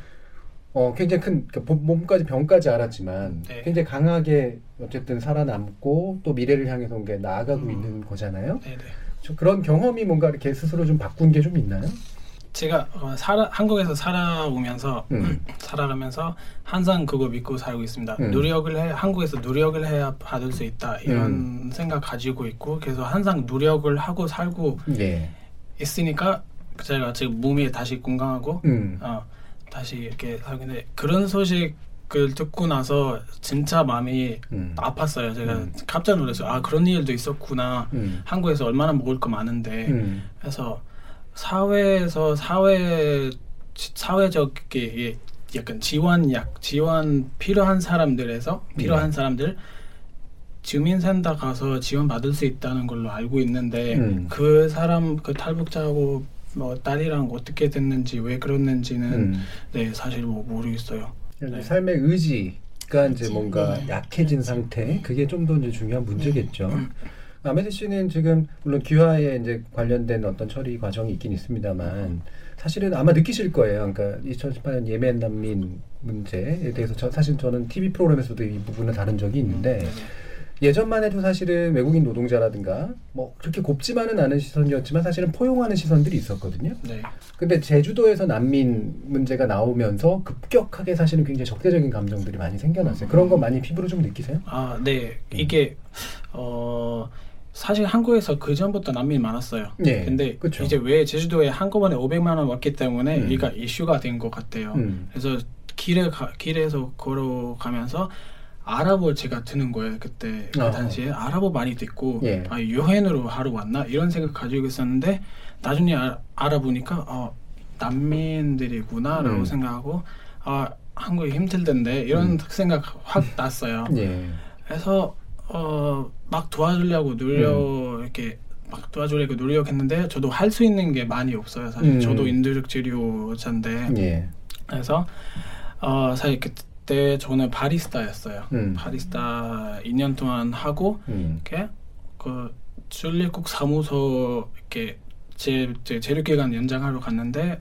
어, 0.74 0.92
굉장히 0.96 1.22
큰 1.22 1.46
그러니까 1.46 1.72
몸- 1.74 1.86
몸까지 1.86 2.24
병까지 2.24 2.68
알았지만 2.68 3.44
네. 3.48 3.62
굉장히 3.62 3.86
강하게 3.86 4.58
어쨌든 4.80 5.18
살아남고 5.20 6.20
또 6.22 6.32
미래를 6.34 6.66
향해서 6.68 6.98
나아가고 7.20 7.62
음. 7.62 7.70
있는 7.70 8.00
거잖아요. 8.04 8.60
네네. 8.60 8.76
저 9.22 9.34
그런 9.36 9.62
경험이 9.62 10.04
뭔가 10.04 10.28
이렇게 10.28 10.52
스스로 10.52 10.84
좀 10.84 10.98
바꾼 10.98 11.32
게 11.32 11.40
좀 11.40 11.56
있나요? 11.56 11.84
제가 12.54 12.86
어, 12.94 13.14
살아, 13.18 13.48
한국에서 13.50 13.94
살아오면서 13.96 15.06
음. 15.10 15.40
살아가면서 15.58 16.34
항상 16.62 17.04
그거 17.04 17.28
믿고 17.28 17.58
살고 17.58 17.82
있습니다. 17.82 18.16
음. 18.20 18.30
노력을 18.30 18.74
해 18.76 18.90
한국에서 18.92 19.40
노력을 19.40 19.84
해야 19.84 20.14
받을 20.20 20.52
수 20.52 20.62
있다 20.62 20.98
이런 21.00 21.26
음. 21.26 21.70
생각 21.72 22.00
가지고 22.00 22.46
있고 22.46 22.78
그래서 22.80 23.04
항상 23.04 23.44
노력을 23.44 23.94
하고 23.96 24.28
살고 24.28 24.78
예. 25.00 25.28
있으니까 25.80 26.42
제가 26.80 27.12
지금 27.12 27.40
몸이 27.40 27.72
다시 27.72 28.00
건강하고 28.00 28.62
음. 28.64 28.98
어, 29.00 29.24
다시 29.68 29.96
이렇게 29.96 30.38
살고 30.38 30.62
있는데 30.62 30.86
그런 30.94 31.26
소식을 31.26 32.34
듣고 32.36 32.68
나서 32.68 33.18
진짜 33.40 33.82
마음이 33.82 34.38
음. 34.52 34.74
아팠어요. 34.76 35.34
제가 35.34 35.54
음. 35.54 35.72
깜짝 35.88 36.18
놀랐어요. 36.18 36.48
아 36.48 36.62
그런 36.62 36.86
일도 36.86 37.12
있었구나. 37.12 37.88
음. 37.94 38.22
한국에서 38.24 38.64
얼마나 38.64 38.92
먹을 38.92 39.18
거 39.18 39.28
많은데 39.28 39.88
음. 39.88 40.30
그래서 40.38 40.80
사회에서 41.34 42.36
사회 42.36 43.30
사회적게 43.76 45.18
약간 45.56 45.80
지원약 45.80 46.60
지원 46.62 47.30
필요한 47.38 47.80
사람들에서 47.80 48.64
필요한 48.76 49.06
네. 49.10 49.12
사람들 49.12 49.56
주민센터 50.62 51.36
가서 51.36 51.78
지원 51.80 52.08
받을 52.08 52.32
수 52.32 52.44
있다는 52.44 52.86
걸로 52.86 53.10
알고 53.10 53.40
있는데 53.40 53.94
음. 53.96 54.26
그 54.30 54.68
사람 54.68 55.16
그 55.16 55.34
탈북자하고 55.34 56.24
뭐 56.54 56.76
딸이랑 56.76 57.28
어떻게 57.32 57.68
됐는지 57.68 58.18
왜 58.20 58.38
그랬는지는 58.38 59.12
음. 59.12 59.42
네 59.72 59.92
사실 59.92 60.22
뭐 60.22 60.44
모르겠어요. 60.44 61.12
그러니까 61.38 61.58
네. 61.58 61.64
삶의 61.64 61.96
의지가 61.98 63.08
이제. 63.08 63.28
뭔가 63.28 63.76
네. 63.78 63.88
약해진 63.88 64.38
그렇지. 64.38 64.46
상태 64.46 65.00
그게 65.02 65.26
좀 65.26 65.46
더 65.46 65.56
이제 65.56 65.70
중요한 65.70 66.04
문제겠죠. 66.04 66.70
아메드 67.44 67.70
씨는 67.70 68.08
지금 68.08 68.46
물론 68.62 68.80
귀화에 68.80 69.36
이제 69.36 69.62
관련된 69.72 70.24
어떤 70.24 70.48
처리 70.48 70.78
과정이 70.78 71.12
있긴 71.12 71.32
있습니다만 71.32 72.22
사실은 72.56 72.94
아마 72.94 73.12
느끼실 73.12 73.52
거예요. 73.52 73.92
그러니까 73.92 74.18
2018년 74.26 74.86
예멘 74.86 75.18
난민 75.18 75.80
문제에 76.00 76.72
대해서 76.72 76.94
저, 76.94 77.10
사실 77.10 77.36
저는 77.36 77.68
TV 77.68 77.92
프로그램에서도 77.92 78.42
이 78.42 78.58
부분을 78.60 78.94
다룬 78.94 79.18
적이 79.18 79.40
있는데 79.40 79.86
예전만 80.62 81.04
해도 81.04 81.20
사실은 81.20 81.74
외국인 81.74 82.04
노동자라든가 82.04 82.94
뭐 83.12 83.34
그렇게 83.38 83.60
곱지만은 83.60 84.18
않은 84.18 84.38
시선이었지만 84.38 85.02
사실은 85.02 85.32
포용하는 85.32 85.76
시선들이 85.76 86.16
있었거든요. 86.16 86.74
네. 86.82 87.02
근데 87.36 87.60
제주도에서 87.60 88.24
난민 88.24 88.94
문제가 89.04 89.46
나오면서 89.46 90.22
급격하게 90.24 90.94
사실은 90.94 91.24
굉장히 91.24 91.46
적대적인 91.46 91.90
감정들이 91.90 92.38
많이 92.38 92.56
생겨났어요. 92.56 93.08
그런 93.08 93.28
거 93.28 93.36
많이 93.36 93.60
피부로 93.60 93.88
좀 93.88 94.00
느끼세요? 94.00 94.40
아, 94.46 94.80
네. 94.82 95.18
이게 95.32 95.76
어 96.32 97.10
사실 97.54 97.86
한국에서 97.86 98.36
그 98.38 98.54
전부터 98.54 98.90
난민이 98.92 99.20
많았어요. 99.20 99.68
예, 99.86 100.04
근데 100.04 100.36
그쵸. 100.36 100.64
이제 100.64 100.76
왜 100.76 101.04
제주도에 101.04 101.48
한꺼번에 101.48 101.94
500만 101.94 102.36
원 102.36 102.48
왔기 102.48 102.72
때문에 102.74 103.18
음. 103.20 103.30
이가 103.32 103.50
이슈가 103.50 104.00
된 104.00 104.18
것 104.18 104.28
같아요. 104.30 104.72
음. 104.74 105.08
그래서 105.10 105.38
길에 105.76 106.10
가, 106.10 106.32
길에서 106.36 106.92
걸어가면서 106.96 108.10
아랍어 108.64 109.12
제가 109.14 109.44
듣는 109.44 109.72
거예요 109.72 109.96
그때 110.00 110.48
그 110.52 110.62
어. 110.64 110.70
당시에 110.70 111.10
아랍어 111.10 111.50
많이 111.50 111.74
듣고 111.76 112.20
예. 112.24 112.42
아 112.48 112.58
여행으로 112.60 113.28
하러 113.28 113.52
왔나 113.52 113.84
이런 113.84 114.08
생각 114.10 114.32
가지고 114.32 114.66
있었는데 114.66 115.20
나중에 115.60 115.94
아, 115.94 116.18
알아보니까 116.34 117.04
어 117.06 117.36
난민들이구나라고 117.78 119.36
음. 119.36 119.44
생각하고 119.44 120.02
아 120.44 120.70
한국이 120.94 121.30
힘들던데 121.32 122.02
이런 122.02 122.32
음. 122.32 122.38
생각 122.48 122.84
확 123.04 123.24
났어요. 123.36 123.84
예. 123.96 124.26
그래서 124.66 125.14
어, 125.48 126.10
막 126.30 126.50
도와주려고 126.50 127.16
노력 127.16 128.00
이렇게 128.00 128.38
막 128.70 128.90
도와주려고 128.90 129.34
노력했는데 129.34 130.08
저도 130.08 130.30
할 130.30 130.50
수 130.50 130.64
있는 130.64 130.92
게 130.92 131.04
많이 131.04 131.34
없어요. 131.34 131.70
사실 131.70 131.90
음. 131.92 132.00
저도 132.00 132.26
인도적 132.26 132.68
치료자인데 132.68 133.88
예. 133.96 134.28
그래서 134.66 135.06
어, 135.80 136.14
사실 136.16 136.40
그때 136.40 137.18
저는 137.18 137.50
바리스타였어요. 137.50 138.44
음. 138.52 138.74
바리스타 138.76 139.80
2년 139.84 140.16
동안 140.16 140.52
하고 140.52 141.00
음. 141.08 141.40
이렇게 141.44 141.68
그 142.18 142.54
출입국 142.88 143.48
사무소 143.48 144.50
이렇게 144.56 144.98
제, 145.36 145.72
제 145.84 146.00
재료기간 146.00 146.54
연장하러 146.54 147.00
갔는데 147.00 147.60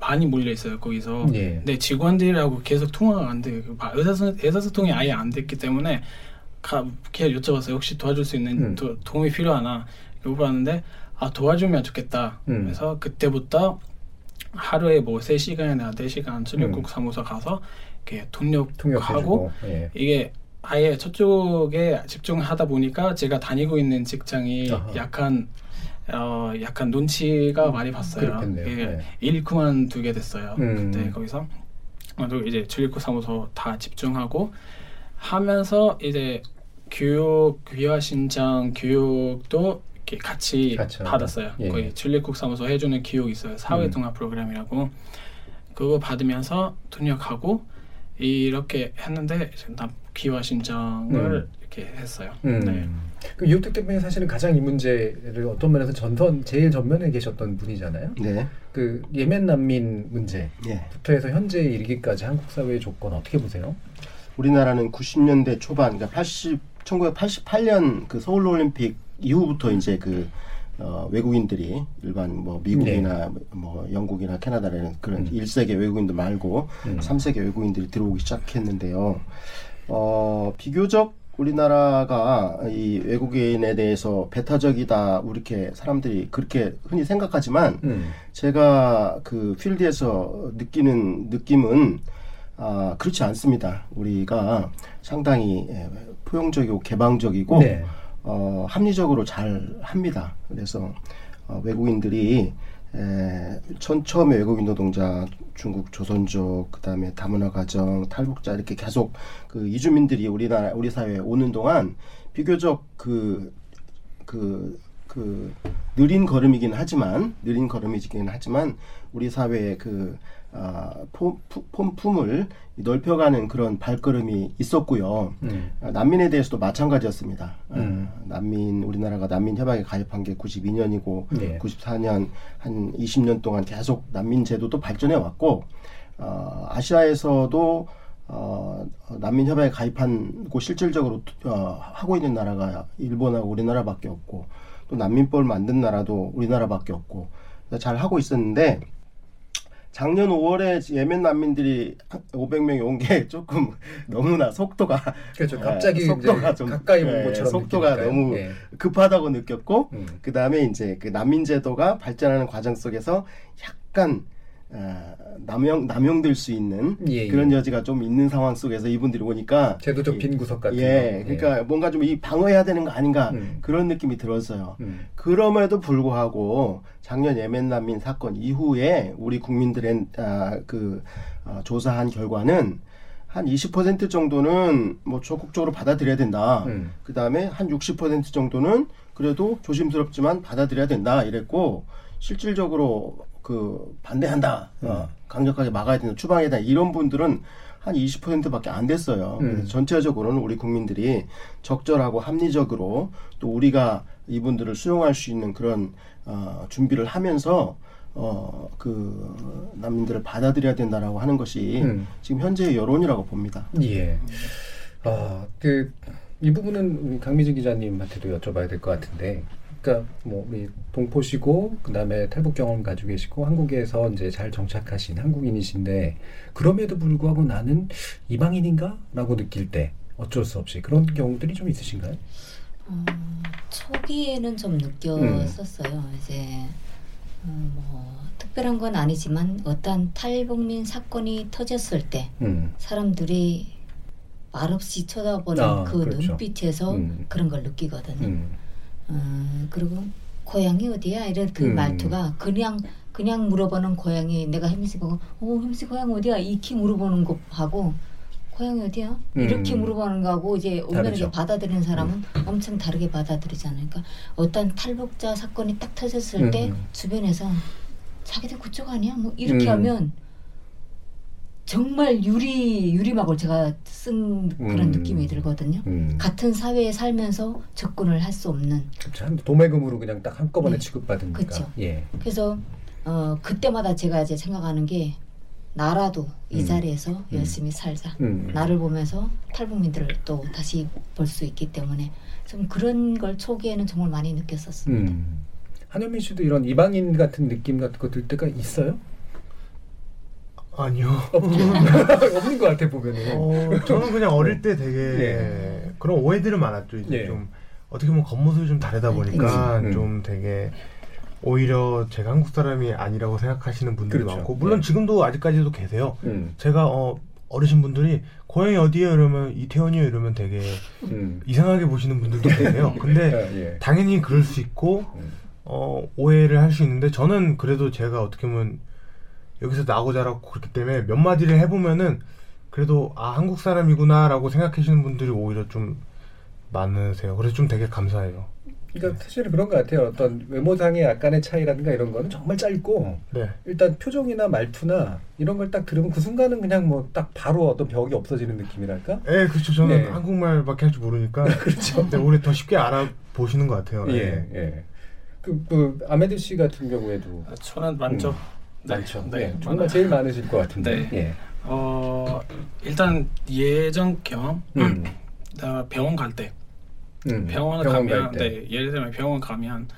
많이 0.00 0.26
몰려 0.26 0.50
있어요 0.52 0.78
거기서. 0.78 1.26
예. 1.34 1.54
근데 1.56 1.76
직원들하고 1.78 2.62
계속 2.62 2.90
통화가 2.92 3.28
안 3.28 3.42
돼. 3.42 3.62
의사소 3.94 4.34
의사소통이 4.40 4.92
아예 4.92 5.10
안 5.12 5.28
됐기 5.30 5.56
때문에 5.56 6.02
가, 6.62 6.84
걔 7.12 7.32
여쭤봤어요. 7.32 7.72
혹시 7.72 7.96
도와줄 7.96 8.24
수 8.24 8.36
있는 8.36 8.58
음. 8.58 8.74
도, 8.74 8.98
도움이 9.00 9.30
필요하나? 9.30 9.86
물어봤는데 10.22 10.82
아 11.18 11.30
도와주면 11.30 11.82
좋겠다. 11.84 12.40
음. 12.48 12.64
그래서 12.64 12.98
그때부터 12.98 13.80
하루에 14.52 15.00
뭐 15.00 15.18
3시간이나 15.20 15.94
4시간 15.94 16.44
출입국 16.44 16.78
음. 16.78 16.88
사무소 16.88 17.22
가서 17.22 17.60
이렇게 18.06 18.26
통역하고 18.32 18.72
통역해주고. 18.78 19.52
예. 19.64 19.90
이게 19.94 20.32
아예 20.62 20.96
저쪽에 20.96 22.02
집중하다 22.06 22.66
보니까 22.66 23.14
제가 23.14 23.38
다니고 23.40 23.78
있는 23.78 24.04
직장이 24.04 24.70
아하. 24.72 24.94
약간 24.96 25.48
어 26.12 26.52
약간 26.60 26.90
눈치가 26.90 27.70
많이 27.70 27.92
봤어요. 27.92 28.40
이게 28.66 28.86
네. 28.86 29.00
일 29.20 29.44
그만두게 29.44 30.12
됐어요. 30.12 30.56
음. 30.58 30.90
그때 30.90 31.10
거기서 31.10 31.46
저도 32.18 32.40
이제 32.46 32.66
출입국 32.66 33.00
사무소 33.00 33.48
다 33.54 33.78
집중하고 33.78 34.52
하면서 35.18 35.98
이제 36.02 36.42
교육 36.90 37.64
귀화 37.66 38.00
신청 38.00 38.72
교육도 38.74 39.82
이렇게 39.94 40.16
같이 40.16 40.76
하고. 40.76 41.04
받았어요. 41.04 41.52
예. 41.60 41.68
거기 41.68 41.92
출입국 41.92 42.36
사무소 42.36 42.66
해주는 42.66 43.02
교육 43.02 43.30
있어요. 43.30 43.58
사회통합 43.58 44.14
프로그램이라고 44.14 44.88
그거 45.74 45.98
받으면서 45.98 46.76
통역하고 46.90 47.62
이렇게 48.18 48.92
했는데 48.98 49.50
이제 49.54 49.66
납 49.76 49.92
귀화 50.14 50.40
신청을 50.40 51.48
이렇게 51.60 51.86
했어요. 51.96 52.32
음. 52.44 52.60
네. 52.60 52.88
그 53.36 53.46
이혁택 53.46 53.72
대표님 53.72 54.00
사실은 54.00 54.26
가장 54.26 54.56
이 54.56 54.60
문제를 54.60 55.46
어떤 55.46 55.72
면에서 55.72 55.92
전선 55.92 56.44
제일 56.44 56.70
전면에 56.70 57.10
계셨던 57.10 57.56
분이잖아요. 57.58 58.14
네. 58.20 58.46
그 58.72 59.02
예멘 59.14 59.46
난민 59.46 60.06
문제부터 60.10 60.68
예. 61.12 61.16
해서 61.16 61.28
현재 61.28 61.60
이르기까지 61.60 62.24
한국 62.24 62.50
사회의 62.50 62.80
조건 62.80 63.12
어떻게 63.12 63.38
보세요? 63.38 63.74
우리나라는 64.38 64.92
90년대 64.92 65.60
초반, 65.60 65.98
그러니까 65.98 66.16
80, 66.16 66.60
1988년 66.84 68.08
그 68.08 68.20
서울 68.20 68.46
올림픽 68.46 68.96
이후부터 69.20 69.72
이제 69.72 69.98
그 69.98 70.28
어, 70.78 71.08
외국인들이 71.10 71.82
일반 72.04 72.36
뭐 72.36 72.60
미국이나 72.62 73.32
뭐 73.50 73.88
영국이나 73.92 74.38
캐나다라는 74.38 74.94
그런 75.00 75.22
음. 75.22 75.28
일 75.32 75.42
1세계 75.42 75.76
외국인들 75.76 76.14
말고 76.14 76.68
음. 76.86 77.00
삼 77.00 77.16
3세계 77.16 77.38
외국인들이 77.38 77.88
들어오기 77.88 78.20
시작했는데요. 78.20 79.20
어, 79.88 80.52
비교적 80.56 81.14
우리나라가 81.36 82.58
이 82.68 83.00
외국인에 83.04 83.74
대해서 83.74 84.28
배타적이다, 84.30 85.22
이렇게 85.32 85.70
사람들이 85.74 86.28
그렇게 86.30 86.74
흔히 86.84 87.04
생각하지만 87.04 87.78
음. 87.84 88.10
제가 88.32 89.20
그 89.24 89.56
필드에서 89.58 90.52
느끼는 90.56 91.30
느낌은 91.30 92.00
아, 92.58 92.96
그렇지 92.98 93.22
않습니다. 93.24 93.84
우리가 93.92 94.70
상당히 95.00 95.66
예, 95.70 95.88
포용적이고 96.24 96.80
개방적이고 96.80 97.58
네. 97.60 97.84
어, 98.24 98.66
합리적으로 98.68 99.24
잘 99.24 99.78
합니다. 99.80 100.34
그래서 100.48 100.92
어, 101.46 101.62
외국인들이 101.64 102.52
에, 102.94 103.60
천, 103.78 104.02
처음에 104.02 104.36
외국인 104.36 104.64
노동자, 104.66 105.24
중국 105.54 105.92
조선족, 105.92 106.72
그 106.72 106.80
다음에 106.80 107.14
다문화 107.14 107.50
가정, 107.50 108.08
탈북자 108.08 108.54
이렇게 108.54 108.74
계속 108.74 109.12
그 109.46 109.68
이주민들이 109.68 110.26
우리나라 110.26 110.72
우리 110.74 110.90
사회에 110.90 111.18
오는 111.18 111.52
동안 111.52 111.96
비교적 112.32 112.84
그 112.96 113.52
그, 114.28 114.78
그, 115.06 115.54
느린 115.96 116.26
걸음이긴 116.26 116.74
하지만, 116.74 117.34
느린 117.42 117.66
걸음이긴 117.66 118.28
하지만, 118.28 118.76
우리 119.14 119.30
사회의 119.30 119.78
그, 119.78 120.18
아, 120.52 120.94
폼, 121.12 121.38
품- 121.72 121.94
품을 121.94 122.48
넓혀가는 122.76 123.48
그런 123.48 123.78
발걸음이 123.78 124.54
있었고요. 124.58 125.34
음. 125.42 125.70
아, 125.80 125.90
난민에 125.90 126.30
대해서도 126.30 126.58
마찬가지였습니다. 126.58 127.54
아, 127.68 127.74
음. 127.76 128.08
난민, 128.24 128.82
우리나라가 128.82 129.26
난민 129.26 129.56
협약에 129.58 129.82
가입한 129.82 130.22
게 130.24 130.34
92년이고, 130.36 131.26
네. 131.38 131.58
94년, 131.58 132.28
한 132.58 132.92
20년 132.92 133.42
동안 133.42 133.64
계속 133.64 134.04
난민 134.12 134.44
제도도 134.44 134.80
발전해 134.80 135.14
왔고, 135.16 135.64
어, 136.18 136.66
아시아에서도 136.70 137.86
어, 138.30 138.86
난민 139.18 139.46
협약에 139.46 139.70
가입하고 139.70 140.60
실질적으로 140.60 141.22
어, 141.44 141.78
하고 141.80 142.16
있는 142.16 142.34
나라가 142.34 142.86
일본하고 142.98 143.48
우리나라밖에 143.48 144.08
없고 144.08 144.44
또 144.88 144.96
난민법을 144.96 145.44
만든 145.44 145.80
나라도 145.80 146.32
우리나라밖에 146.34 146.92
없고 146.92 147.28
잘 147.78 147.96
하고 147.96 148.18
있었는데 148.18 148.80
작년 149.98 150.28
5월에 150.28 150.94
예멘 150.94 151.22
난민들이 151.22 151.96
500명이 152.30 152.86
온 152.86 152.98
게 152.98 153.26
조금 153.26 153.72
너무나 154.06 154.48
속도가 154.52 155.02
그렇죠. 155.36 155.56
예, 155.56 155.60
갑자기 155.60 156.02
속도가 156.02 156.54
좀 156.54 156.70
가까이 156.70 157.02
온 157.02 157.08
예, 157.18 157.24
것처럼 157.24 157.50
속도가 157.50 157.96
느끼니까요. 157.96 158.12
너무 158.12 158.36
예. 158.38 158.50
급하다고 158.78 159.30
느꼈고 159.30 159.90
음. 159.94 160.06
그 160.22 160.32
다음에 160.32 160.60
이제 160.60 160.96
그 161.00 161.08
난민 161.08 161.44
제도가 161.44 161.98
발전하는 161.98 162.46
과정 162.46 162.76
속에서 162.76 163.26
약간 163.64 164.20
어, 164.20 164.37
남용 165.46 165.86
남용될 165.86 166.34
수 166.34 166.52
있는 166.52 166.96
예, 167.08 167.12
예. 167.24 167.28
그런 167.28 167.50
여지가 167.52 167.82
좀 167.84 168.02
있는 168.02 168.28
상황 168.28 168.54
속에서 168.54 168.88
이분들이 168.88 169.22
오니까 169.22 169.78
제도적 169.80 170.16
이- 170.16 170.18
빈 170.18 170.36
구석 170.36 170.60
같은 170.60 170.78
예, 170.78 171.24
거. 171.26 171.34
그러니까 171.34 171.62
뭔가 171.64 171.90
좀 171.90 172.02
이 172.02 172.20
방어해야 172.20 172.64
되는 172.64 172.84
거 172.84 172.90
아닌가 172.90 173.30
음. 173.30 173.58
그런 173.60 173.88
느낌이 173.88 174.16
들었어요. 174.18 174.76
음. 174.80 175.06
그럼에도 175.14 175.80
불구하고 175.80 176.82
작년 177.02 177.36
예멘 177.38 177.68
난민 177.68 177.98
사건 177.98 178.36
이후에 178.36 179.14
우리 179.18 179.38
국민들의 179.40 180.06
아, 180.18 180.60
그 180.66 181.02
아, 181.44 181.60
조사한 181.64 182.10
결과는 182.10 182.80
한 183.26 183.44
20% 183.46 184.08
정도는 184.10 184.98
뭐 185.04 185.20
적극적으로 185.20 185.72
받아들여야 185.72 186.16
된다. 186.16 186.64
음. 186.66 186.90
그 187.02 187.12
다음에 187.12 187.46
한 187.46 187.68
60% 187.68 188.32
정도는 188.32 188.86
그래도 189.14 189.58
조심스럽지만 189.62 190.42
받아들여야 190.42 190.86
된다. 190.86 191.22
이랬고 191.22 191.84
실질적으로 192.20 193.18
그 193.48 193.96
반대한다. 194.02 194.68
어, 194.82 195.08
강력하게 195.26 195.70
막아야 195.70 195.96
된다. 195.98 196.14
추방해야 196.14 196.50
된다. 196.50 196.62
이런 196.62 196.92
분들은 196.92 197.40
한 197.80 197.94
20%밖에 197.94 198.68
안 198.68 198.86
됐어요. 198.86 199.38
음. 199.40 199.64
전체적으로는 199.66 200.42
우리 200.42 200.56
국민들이 200.56 201.24
적절하고 201.62 202.20
합리적으로 202.20 203.10
또 203.40 203.48
우리가 203.48 204.04
이분들을 204.26 204.74
수용할 204.76 205.14
수 205.14 205.30
있는 205.30 205.54
그런 205.54 205.94
어, 206.26 206.66
준비를 206.68 207.06
하면서 207.06 207.78
어, 208.12 208.68
그 208.76 209.72
난민들을 209.80 210.22
받아들여야 210.24 210.74
된다라고 210.74 211.18
하는 211.18 211.38
것이 211.38 211.80
음. 211.82 212.06
지금 212.20 212.42
현재의 212.42 212.76
여론이라고 212.76 213.24
봅니다. 213.24 213.66
예. 213.80 214.18
아, 215.04 215.46
그, 215.58 215.90
이 216.42 216.52
부분은 216.52 217.20
강미진 217.20 217.54
기자님한테도 217.54 218.38
여쭤봐야 218.38 218.68
될 218.68 218.78
것 218.80 218.90
같은데, 219.00 219.42
그러니까 219.80 220.12
뭐 220.24 220.46
우리 220.48 220.68
동포시고 220.92 221.78
그다음에 221.82 222.28
탈북 222.28 222.54
경험 222.54 222.82
가지고 222.82 223.08
계시고 223.08 223.46
한국에서 223.46 224.10
이제 224.10 224.30
잘 224.30 224.50
정착하신 224.50 225.18
한국인이신데 225.18 226.16
그럼에도 226.52 226.98
불구하고 226.98 227.44
나는 227.44 227.88
이방인인가라고 228.28 229.36
느낄 229.36 229.70
때 229.70 229.92
어쩔 230.16 230.44
수 230.44 230.58
없이 230.58 230.82
그런 230.82 231.06
경우들이 231.06 231.54
좀 231.54 231.68
있으신가요? 231.68 232.16
어, 232.86 233.04
초기에는 233.70 234.56
좀 234.56 234.78
느꼈었어요. 234.78 236.04
이제 236.18 236.64
어, 237.44 237.46
뭐 237.46 238.18
특별한 238.38 238.78
건 238.78 238.96
아니지만 238.96 239.60
어떤 239.64 240.12
탈북민 240.12 240.84
사건이 240.84 241.48
터졌을 241.50 242.08
때 242.10 242.30
음. 242.40 242.74
사람들이 242.78 243.78
말없이 244.50 245.06
쳐다보는 245.06 245.62
아, 245.62 245.84
그 245.84 245.98
그렇죠. 245.98 246.18
눈빛에서 246.18 246.94
음. 246.94 247.26
그런 247.28 247.48
걸 247.48 247.62
느끼거든요. 247.62 248.26
음. 249.10 249.64
어, 249.64 249.66
그리고 249.70 250.04
고향이 250.44 250.88
어디야? 250.88 251.26
이런 251.26 251.52
그 251.52 251.64
음. 251.64 251.74
말투가 251.74 252.34
그냥 252.38 252.78
그냥 253.12 253.48
물어보는 253.48 253.96
고향이 253.96 254.46
내가 254.46 254.68
혜미씨 254.68 254.98
보고 254.98 255.18
어 255.40 255.60
혜미씨 255.60 255.86
고향 255.86 256.10
어디야? 256.12 256.38
이렇게 256.38 256.74
물어보는 256.74 257.24
거하고 257.24 257.92
고향이 258.52 258.82
어디야? 258.82 259.16
이렇게 259.34 259.74
음. 259.74 259.80
물어보는 259.80 260.22
거하고 260.22 260.56
이제. 260.56 260.80
음. 260.80 260.88
온전하게 260.88 261.30
받아들이는 261.30 261.82
사람은 261.82 262.24
엄청 262.46 262.76
다르게 262.78 263.10
받아들이잖아요. 263.10 263.86
그러니까 263.88 264.10
어떤 264.36 264.74
탈북자 264.74 265.34
사건이 265.34 265.78
딱 265.78 265.94
터졌을 265.94 266.50
때 266.50 266.68
음. 266.70 266.86
주변에서 266.92 267.48
자기들 268.24 268.58
그쪽 268.58 268.88
아니야? 268.88 269.14
뭐 269.16 269.32
이렇게 269.36 269.64
음. 269.66 269.70
하면 269.70 270.12
정말 271.78 272.24
유리 272.24 272.94
유리막을 272.94 273.36
제가 273.36 273.74
쓴 273.84 274.48
그런 274.56 274.80
음. 274.86 274.90
느낌이 274.90 275.26
들거든요. 275.26 275.82
음. 275.86 276.14
같은 276.16 276.54
사회에 276.54 276.92
살면서 276.92 277.60
접근을 277.74 278.24
할 278.24 278.32
수 278.32 278.48
없는 278.48 278.84
참 279.12 279.36
도매금으로 279.36 279.98
그냥 279.98 280.22
딱 280.22 280.40
한꺼번에 280.40 280.76
네. 280.76 280.80
취급받으니까. 280.80 281.38
그쵸. 281.40 281.70
예. 281.78 282.04
그래서 282.20 282.56
어 283.04 283.36
그때마다 283.42 283.94
제가 283.94 284.22
이제 284.22 284.34
생각하는 284.34 284.86
게 284.86 285.12
나라도 285.74 286.26
이 286.48 286.60
음. 286.60 286.64
자리에서 286.66 287.22
열심히 287.34 287.70
살자. 287.70 288.16
음. 288.22 288.50
나를 288.54 288.78
보면서 288.78 289.28
탈북민들을 289.54 290.08
또 290.24 290.42
다시 290.54 290.88
볼 291.14 291.26
수 291.26 291.44
있기 291.44 291.70
때문에 291.70 292.10
좀 292.46 292.66
그런 292.68 293.18
걸 293.18 293.36
초기에는 293.36 293.86
정말 293.86 294.08
많이 294.08 294.32
느꼈었습니다. 294.32 295.12
음. 295.12 295.44
한현민 295.88 296.20
씨도 296.20 296.42
이런 296.42 296.64
이방인 296.64 297.14
같은 297.18 297.48
느낌 297.48 297.78
같은 297.78 297.98
거 297.98 298.08
들 298.10 298.26
때가 298.26 298.46
있어요? 298.46 298.98
아니요. 300.84 301.08
없는 301.32 302.58
것 302.58 302.66
같아 302.66 302.88
보면은. 302.88 303.20
어, 303.36 303.80
저는 303.84 304.12
그냥 304.12 304.30
어릴 304.32 304.62
때 304.62 304.76
되게 304.76 304.92
네. 305.18 305.92
그런 305.98 306.18
오해들은 306.18 306.58
많았죠. 306.60 306.98
이제 306.98 307.18
네. 307.18 307.26
좀 307.26 307.48
어떻게 307.90 308.08
보면 308.10 308.24
겉모습이 308.24 308.66
좀 308.68 308.78
다르다 308.78 309.12
보니까 309.12 309.78
음, 309.78 309.86
음. 309.86 309.92
좀 309.92 310.22
되게 310.22 310.70
오히려 311.42 312.06
제가 312.10 312.30
한국 312.32 312.50
사람이 312.50 312.92
아니라고 312.92 313.38
생각하시는 313.38 313.96
분들이 313.96 314.20
그렇죠. 314.20 314.36
많고 314.36 314.54
물론 314.56 314.80
네. 314.80 314.86
지금도 314.86 315.24
아직까지도 315.24 315.70
계세요. 315.70 316.16
음. 316.24 316.54
제가 316.58 316.86
어 316.86 317.16
어르신 317.48 317.80
분들이 317.80 318.22
고향이 318.46 318.76
어디예요 318.76 319.12
이러면 319.14 319.52
이태원이요 319.56 320.02
이러면 320.04 320.34
되게 320.34 320.60
음. 321.04 321.40
이상하게 321.46 321.86
보시는 321.86 322.20
분들도 322.20 322.48
계세요. 322.48 322.94
근데 323.00 323.32
예. 323.54 323.78
당연히 323.78 324.20
그럴 324.20 324.42
수 324.42 324.60
있고 324.60 325.04
음. 325.16 325.32
어, 325.64 326.02
오해를 326.16 326.60
할 326.60 326.72
수 326.72 326.82
있는데 326.82 327.10
저는 327.10 327.56
그래도 327.56 327.90
제가 327.90 328.22
어떻게 328.22 328.46
보면 328.46 328.80
여기서 329.62 329.84
나고 329.84 330.12
자랐고 330.12 330.50
그렇기 330.50 330.72
때문에 330.72 331.06
몇 331.06 331.16
마디를 331.16 331.58
해보면은 331.60 332.20
그래도 332.70 333.12
아 333.16 333.30
한국 333.30 333.60
사람이구나라고 333.60 334.50
생각하시는 334.50 335.02
분들이 335.02 335.30
오히려 335.30 335.68
좀 335.68 336.00
많으세요. 336.72 337.36
그래서 337.36 337.54
좀 337.54 337.66
되게 337.68 337.86
감사해요. 337.86 338.46
그러니까 338.92 339.22
사실은 339.22 339.50
그런 339.50 339.68
것 339.68 339.76
같아요. 339.76 340.08
어떤 340.08 340.46
외모상의 340.48 341.02
약간의 341.02 341.42
차이라든가 341.42 341.92
이런 341.92 342.10
거는 342.10 342.30
정말 342.30 342.56
짧고 342.56 343.18
네. 343.32 343.50
일단 343.66 343.96
표정이나 343.98 344.48
말투나 344.48 345.20
이런 345.38 345.58
걸 345.58 345.70
딱 345.70 345.84
들으면 345.86 346.10
그 346.10 346.20
순간은 346.20 346.60
그냥 346.60 346.88
뭐 346.88 347.08
딱 347.12 347.30
바로 347.34 347.68
어떤 347.68 347.86
벽이 347.88 348.14
없어지는 348.14 348.56
느낌이랄까? 348.56 349.20
예, 349.28 349.46
그렇죠. 349.46 349.74
저는 349.74 350.04
네. 350.04 350.08
한국말밖에 350.08 350.86
할 350.86 350.92
줄 350.92 351.02
모르니까 351.02 351.44
그렇죠. 351.58 351.96
근데 352.02 352.16
오히려 352.16 352.42
더 352.42 352.52
쉽게 352.52 352.76
알아보시는 352.76 353.66
것 353.66 353.76
같아요. 353.76 354.06
예, 354.10 354.46
예. 354.54 354.84
그, 355.42 355.64
그 355.68 355.98
아메드 356.08 356.36
씨 356.38 356.56
같은 356.56 356.88
경우에도 356.90 357.44
아, 357.48 357.54
저는 357.60 357.98
많죠. 357.98 358.30
음. 358.30 358.57
네, 358.88 358.94
많죠. 358.96 359.22
네, 359.30 359.38
네, 359.38 359.50
정말 359.60 359.74
많아요. 359.76 359.88
제일 359.88 360.08
많으실 360.08 360.48
것 360.48 360.58
같은데. 360.58 361.08
네. 361.10 361.18
예. 361.18 361.34
어 361.64 362.40
일단 362.82 363.28
예전 363.50 364.18
경험 364.24 364.62
음. 364.76 365.04
나 365.58 365.84
병원 365.88 366.16
갈 366.16 366.32
때 366.32 366.52
음. 367.30 367.46
병원을 367.46 367.84
병원 367.84 368.06
가면. 368.08 368.32
네, 368.32 368.66
예를 368.70 368.90
들면 368.92 369.10
병원 369.10 369.40
가면 369.40 369.88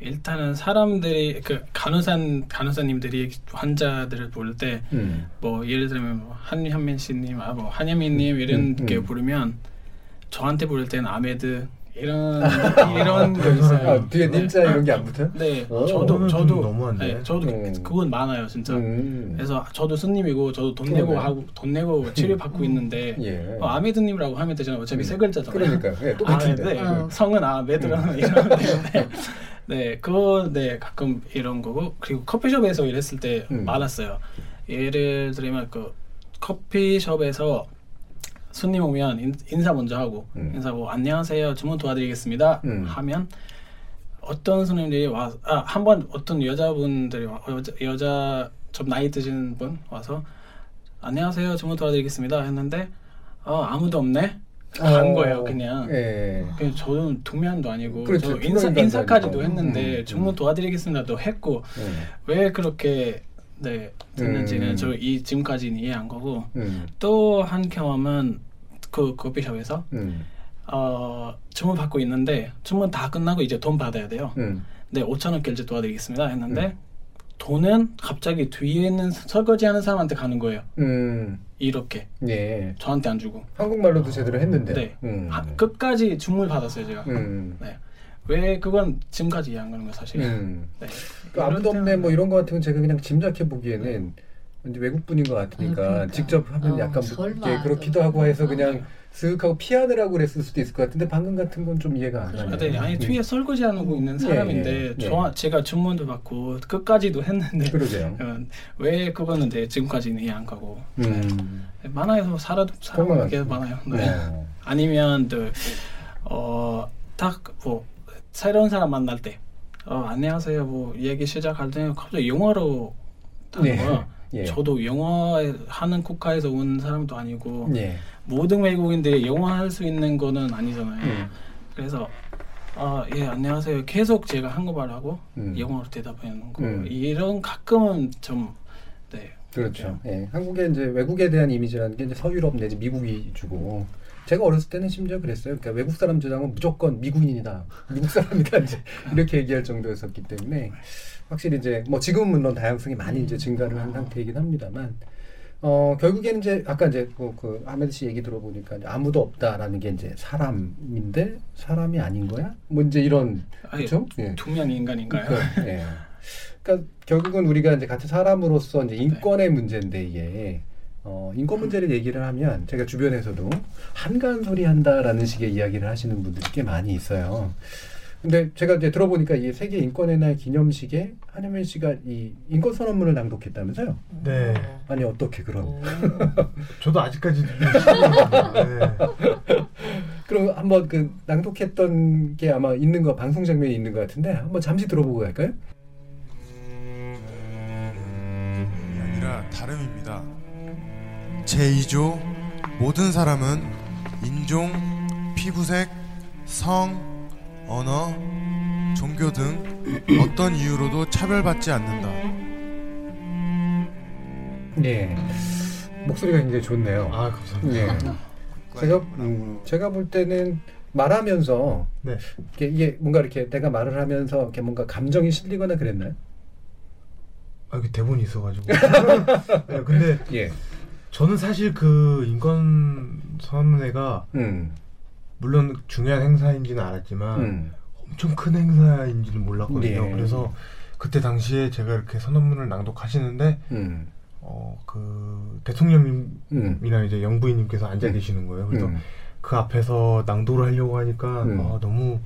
일단은 0.00 0.54
사람들이 0.56 1.42
그 1.44 1.62
간호사 1.72 2.18
간호사님들이 2.48 3.30
환자들을 3.52 4.30
볼 4.30 4.56
때뭐 4.56 4.82
음. 4.94 5.28
예를 5.64 5.88
들면 5.88 6.18
뭐 6.18 6.36
한현민 6.40 6.98
씨님, 6.98 7.40
아뭐 7.40 7.68
한현민님 7.68 8.40
이런 8.40 8.60
음, 8.80 8.86
게 8.86 8.96
음. 8.96 9.04
부르면 9.04 9.58
저한테 10.30 10.66
부를 10.66 10.88
때는 10.88 11.06
아메드 11.08 11.68
이런 11.94 12.42
이런 12.96 13.32
거 13.34 13.50
있어요. 13.52 13.90
아, 13.90 14.08
뒤에 14.08 14.26
네. 14.30 14.38
님자 14.38 14.62
이런 14.62 14.82
게 14.84 14.92
안 14.92 15.04
붙어요? 15.04 15.30
네, 15.34 15.66
오, 15.68 15.86
저도 15.86 16.06
그거는 16.06 16.28
좀 16.28 16.48
저도 16.48 16.60
너무한데. 16.62 17.06
네, 17.14 17.22
저도 17.22 17.48
음. 17.48 17.72
그건 17.82 18.08
많아요 18.08 18.46
진짜. 18.46 18.74
음. 18.74 19.34
그래서 19.36 19.64
저도 19.72 19.94
손님이고 19.96 20.52
저도 20.52 20.74
돈 20.74 20.86
내고 20.92 21.08
그러네. 21.08 21.24
하고 21.24 21.44
돈 21.54 21.72
내고 21.72 22.12
치료 22.14 22.36
받고 22.36 22.64
있는데 22.64 23.14
예. 23.20 23.58
어, 23.60 23.66
아메드님이라고 23.66 24.34
하면 24.36 24.56
되잖아요. 24.56 24.82
어차피 24.82 25.02
음. 25.02 25.04
세 25.04 25.16
글자잖아요. 25.18 25.52
그러니까요. 25.80 26.08
예, 26.08 26.16
똑같은데. 26.16 26.62
아, 26.62 26.72
네. 26.72 26.80
어. 26.80 27.08
성은 27.10 27.44
아메드라는 27.44 28.18
이러면 28.18 28.48
되는데 28.58 29.08
네 29.66 29.98
그거 30.00 30.48
네 30.52 30.78
가끔 30.78 31.20
이런 31.34 31.60
거고 31.62 31.94
그리고 32.00 32.22
커피숍에서 32.24 32.86
일했을 32.86 33.20
때 33.20 33.46
음. 33.50 33.64
많았어요. 33.66 34.18
예를 34.68 35.32
들면 35.36 35.68
그 35.70 35.92
커피숍에서 36.40 37.66
손님 38.52 38.84
오면 38.84 39.18
인, 39.18 39.34
인사 39.50 39.72
먼저 39.72 39.98
하고 39.98 40.26
음. 40.36 40.52
인사 40.54 40.70
뭐 40.70 40.90
안녕하세요 40.90 41.54
주문 41.54 41.78
도와드리겠습니다 41.78 42.60
음. 42.64 42.84
하면 42.86 43.28
어떤 44.20 44.64
손님들이 44.64 45.06
와아한 45.06 45.84
번 45.84 46.06
어떤 46.12 46.44
여자분들이 46.44 47.24
와, 47.24 47.40
여자, 47.48 47.72
여자 47.80 48.50
좀 48.70 48.88
나이 48.88 49.10
드신 49.10 49.56
분 49.56 49.78
와서 49.90 50.22
안녕하세요 51.00 51.56
주문 51.56 51.76
도와드리겠습니다 51.76 52.42
했는데 52.42 52.88
어 53.44 53.62
아무도 53.62 53.98
없네 53.98 54.38
간 54.78 55.10
어, 55.10 55.14
거예요 55.14 55.44
그냥 55.44 55.88
예. 55.90 56.46
그냥 56.56 56.74
저는 56.74 57.22
두면도 57.24 57.70
아니고 57.70 58.04
그렇죠. 58.04 58.40
저 58.40 58.46
인사, 58.46 58.68
인사까지도 58.68 59.40
아니고. 59.40 59.42
했는데 59.42 59.98
음, 59.98 60.04
주문 60.04 60.28
음. 60.28 60.34
도와드리겠습니다도 60.34 61.18
했고 61.20 61.62
음. 61.78 62.02
왜 62.26 62.52
그렇게 62.52 63.22
네 63.62 63.92
됐는지는 64.16 64.70
음. 64.70 64.76
저이 64.76 65.22
지금까지는 65.22 65.78
이해 65.78 65.92
안 65.92 66.08
거고 66.08 66.44
음. 66.56 66.86
또한 66.98 67.68
경험은 67.68 68.40
그 68.90 69.14
커피숍에서 69.16 69.84
음. 69.92 70.24
어 70.66 71.34
주문 71.50 71.76
받고 71.76 72.00
있는데 72.00 72.52
주문 72.62 72.90
다 72.90 73.08
끝나고 73.10 73.42
이제 73.42 73.58
돈 73.58 73.78
받아야 73.78 74.08
돼요. 74.08 74.32
음. 74.38 74.64
네 74.90 75.02
5천 75.02 75.32
원 75.32 75.42
결제 75.42 75.64
도와드리겠습니다 75.64 76.26
했는데 76.26 76.76
돈은 77.38 77.94
갑자기 78.00 78.50
뒤에 78.50 78.86
있는 78.88 79.10
설거지 79.10 79.64
하는 79.66 79.80
사람한테 79.80 80.14
가는 80.14 80.38
거예요. 80.38 80.62
음. 80.78 81.40
이렇게 81.58 82.06
예. 82.28 82.74
저한테 82.78 83.08
안 83.08 83.18
주고 83.18 83.44
한국말로도 83.56 84.10
제대로 84.10 84.38
했는데. 84.40 84.74
네 84.74 84.96
음. 85.04 85.28
하- 85.30 85.42
끝까지 85.56 86.18
주문을 86.18 86.48
받았어요 86.48 86.86
제가. 86.86 87.02
음. 87.08 87.56
네. 87.60 87.76
왜 88.28 88.58
그건 88.60 89.00
지금까지 89.10 89.50
이해 89.52 89.60
안 89.60 89.70
가는 89.70 89.84
거예요 89.84 89.92
사실. 89.94 90.20
음. 90.22 90.68
네. 90.80 90.86
그 91.32 91.42
아무도 91.42 91.70
없네 91.70 91.96
뭐 91.96 92.10
이런 92.10 92.28
거 92.28 92.36
같은 92.36 92.54
건 92.56 92.62
제가 92.62 92.80
그냥 92.80 93.00
짐작해 93.00 93.48
보기에는 93.48 94.14
왠지 94.64 94.78
외국 94.78 95.04
분인 95.06 95.24
것 95.24 95.34
같으니까 95.34 95.82
아, 95.82 95.86
그러니까. 95.88 96.12
직접 96.12 96.52
하면 96.52 96.72
어, 96.72 96.78
약간 96.78 97.02
예, 97.46 97.58
그렇기도 97.62 97.94
또. 98.00 98.02
하고 98.04 98.24
해서 98.24 98.44
어. 98.44 98.46
그냥 98.46 98.84
쓱 99.12 99.38
하고 99.42 99.58
피하느라고 99.58 100.12
그랬을 100.12 100.42
수도 100.42 100.60
있을 100.60 100.72
것 100.72 100.84
같은데 100.84 101.06
방금 101.08 101.34
같은 101.36 101.66
건 101.66 101.78
좀 101.78 101.96
이해가 101.96 102.28
안 102.28 102.36
가네요. 102.36 102.56
네, 102.56 102.78
아니 102.78 102.98
뒤에 102.98 103.22
설거지 103.22 103.64
하고 103.64 103.96
있는 103.96 104.16
사람인데 104.18 104.70
예, 104.70 104.94
예. 104.98 105.08
저 105.08 105.30
제가 105.34 105.62
주문도 105.64 106.06
받고 106.06 106.58
끝까지도 106.68 107.22
했는데 107.24 107.70
그러게요. 107.70 108.16
어, 108.22 108.38
왜 108.78 109.12
그거는 109.12 109.48
네, 109.48 109.66
지금까지는 109.66 110.22
이해 110.22 110.30
안 110.30 110.46
가고 110.46 110.80
음. 110.98 111.66
네, 111.82 111.88
많아요 111.92 112.38
살아도 112.38 112.72
사람 112.80 113.28
계속 113.28 113.48
많아요. 113.48 113.78
네. 113.86 114.08
어. 114.30 114.46
아니면 114.64 115.28
어딱뭐 116.24 117.84
새로운 118.32 118.68
사람 118.68 118.90
만날 118.90 119.18
때 119.20 119.38
어, 119.84 120.04
안녕하세요 120.08 120.64
뭐 120.64 120.94
얘기 120.96 121.26
시작할 121.26 121.70
때 121.70 121.92
갑자기 121.96 122.28
영어로 122.28 122.94
하는 123.54 123.70
네. 123.70 123.84
거야. 123.84 124.08
예. 124.34 124.44
저도 124.46 124.82
영어 124.86 125.38
하는 125.68 126.02
국가에서 126.02 126.50
온 126.50 126.80
사람도 126.80 127.14
아니고 127.14 127.68
예. 127.76 127.96
모든 128.24 128.62
외국인들이 128.62 129.26
영어 129.26 129.48
할 129.48 129.70
수 129.70 129.84
있는 129.84 130.16
거는 130.16 130.54
아니잖아요. 130.54 131.02
음. 131.04 131.30
그래서 131.76 132.08
아, 132.74 133.04
예, 133.14 133.26
안녕하세요. 133.26 133.84
계속 133.84 134.26
제가 134.26 134.48
한국말 134.48 134.88
하고 134.90 135.18
음. 135.36 135.54
영어로 135.58 135.84
대답하는 135.90 136.50
거. 136.54 136.62
음. 136.62 136.86
이런 136.88 137.42
가끔은 137.42 138.10
좀 138.22 138.54
네. 139.12 139.30
그렇죠. 139.52 139.98
예. 140.06 140.26
한국의 140.32 140.70
이제 140.70 140.84
외국에 140.84 141.28
대한 141.28 141.50
이미지라는 141.50 141.98
게 141.98 142.04
이제 142.04 142.14
서유럽 142.14 142.56
내지 142.56 142.76
미국이 142.76 143.30
주고 143.34 143.84
제가 144.26 144.44
어렸을 144.44 144.70
때는 144.70 144.88
심지어 144.88 145.20
그랬어요. 145.20 145.56
그러니까 145.56 145.70
외국 145.72 145.92
사람 145.92 146.20
주장은 146.20 146.54
무조건 146.54 147.00
미국인이다, 147.00 147.64
미국 147.92 148.10
사람이다 148.10 148.58
이제 148.58 148.78
이렇게 149.12 149.38
얘기할 149.38 149.64
정도였었기 149.64 150.22
때문에 150.22 150.70
확실히 151.28 151.58
이제 151.58 151.82
뭐 151.88 151.98
지금은 151.98 152.30
물론 152.30 152.54
다양성이 152.54 152.94
많이 152.94 153.22
이제 153.22 153.36
증가를 153.36 153.78
한 153.78 153.92
상태이긴 153.92 154.36
합니다만 154.36 154.96
어 155.60 155.96
결국에는 156.00 156.40
이제 156.40 156.64
아까 156.66 156.86
이제 156.86 157.08
그, 157.16 157.34
그 157.36 157.62
아메드 157.64 157.92
씨 157.92 158.06
얘기 158.06 158.20
들어보니까 158.22 158.78
아무도 158.84 159.20
없다라는 159.20 159.78
게 159.78 159.90
이제 159.90 160.12
사람인데 160.16 161.38
사람이 161.54 162.00
아닌 162.00 162.26
거야? 162.26 162.54
뭐 162.68 162.82
이제 162.82 163.00
이런 163.00 163.44
그렇죠? 163.70 164.06
예. 164.18 164.34
투명 164.34 164.70
인간인가요? 164.70 165.24
그러니까, 165.24 165.68
예. 165.68 165.84
그러니까 166.62 166.88
결국은 167.06 167.46
우리가 167.46 167.74
이제 167.74 167.86
같은 167.86 168.08
사람으로서 168.08 168.84
이제 168.84 168.96
인권의 168.96 169.50
문제인데 169.50 170.04
이게 170.04 170.62
어, 171.04 171.32
인권 171.34 171.60
문제를 171.60 171.90
얘기를 171.90 172.22
하면 172.22 172.66
제가 172.66 172.86
주변에서도 172.86 173.50
한가한 173.94 174.42
소리 174.44 174.64
한다라는 174.64 175.26
식의 175.26 175.52
이야기를 175.52 175.88
하시는 175.88 176.22
분들이 176.22 176.44
꽤 176.52 176.62
많이 176.62 176.94
있어요. 176.94 177.52
근데 178.22 178.50
제가 178.54 178.74
이제 178.76 178.92
들어보니까 178.92 179.34
이 179.34 179.52
세계 179.52 179.78
인권의 179.78 180.18
날 180.18 180.36
기념식에 180.36 181.14
한현민 181.26 181.64
씨가 181.64 181.96
이 182.06 182.32
인권 182.48 182.72
선언문을 182.72 183.14
낭독했다면서요? 183.14 183.98
네. 184.22 184.54
아니 184.86 185.02
어떻게 185.02 185.42
그런? 185.42 185.66
저도 186.80 187.00
아직까지 187.00 187.42
네. 188.62 188.96
그럼 190.28 190.56
한번 190.56 190.86
그 190.86 191.10
낭독했던 191.26 192.36
게 192.36 192.52
아마 192.52 192.74
있는 192.74 193.02
거 193.02 193.16
방송 193.16 193.44
장면이 193.44 193.74
있는 193.74 193.92
것 193.92 193.98
같은데 193.98 194.30
한번 194.34 194.60
잠시 194.60 194.86
들어보고 194.86 195.18
갈까요? 195.18 195.52
아니라 199.02 199.50
다름입니다. 199.50 200.41
제2조 201.44 202.20
모든 202.78 203.12
사람은 203.12 203.62
인종, 204.24 204.72
피부색, 205.36 205.88
성, 206.44 207.28
언어, 207.66 208.14
종교 208.96 209.32
등 209.32 209.62
어떤 210.20 210.54
이유로도 210.54 211.10
차별받지 211.10 211.72
않는다. 211.72 212.08
네. 214.76 215.16
목소리가 216.06 216.38
굉장히 216.38 216.62
좋네요. 216.62 217.08
아 217.12 217.30
감사합니다. 217.30 217.76
예. 217.76 217.98
제가 218.80 218.96
음, 219.18 219.60
제가 219.64 219.90
볼 219.90 220.08
때는 220.08 220.60
말하면서 220.92 221.86
네. 222.02 222.18
이게, 222.54 222.66
이게 222.66 222.96
뭔가 223.00 223.20
이렇게 223.20 223.48
내가 223.48 223.70
말을 223.70 224.00
하면서 224.00 224.42
이렇게 224.42 224.60
뭔가 224.60 224.86
감정이 224.86 225.30
실리거나 225.30 225.76
그랬나요? 225.76 226.14
아 227.70 227.78
이게 227.78 227.90
대본이 227.90 228.22
있어가지고. 228.22 228.66
네, 229.68 229.82
근데 229.84 230.18
예. 230.32 230.50
저는 231.12 231.36
사실 231.36 231.74
그 231.74 232.24
인권 232.26 233.20
선언회가 233.40 234.26
음. 234.34 234.72
물론 235.38 235.76
중요한 235.86 236.22
행사인지는 236.22 236.82
알았지만 236.82 237.40
음. 237.40 237.72
엄청 238.02 238.34
큰 238.34 238.56
행사인지는 238.56 239.44
몰랐거든요. 239.44 240.04
네. 240.06 240.10
그래서 240.10 240.52
그때 240.98 241.20
당시에 241.20 241.70
제가 241.70 241.94
이렇게 241.94 242.18
선언문을 242.18 242.68
낭독하시는데 242.68 243.60
음. 243.72 244.08
어, 244.40 244.80
그 244.86 245.60
대통령님이나 245.64 247.04
이제 247.04 247.22
영부인님께서 247.22 247.86
앉아 247.86 248.08
음. 248.08 248.12
계시는 248.14 248.46
거예요. 248.48 248.66
그래서 248.68 248.86
음. 248.86 248.96
그 249.42 249.56
앞에서 249.56 250.24
낭독을 250.26 250.64
하려고 250.64 250.96
하니까 250.98 251.42
음. 251.42 251.60
아, 251.60 251.78
너무 251.80 252.20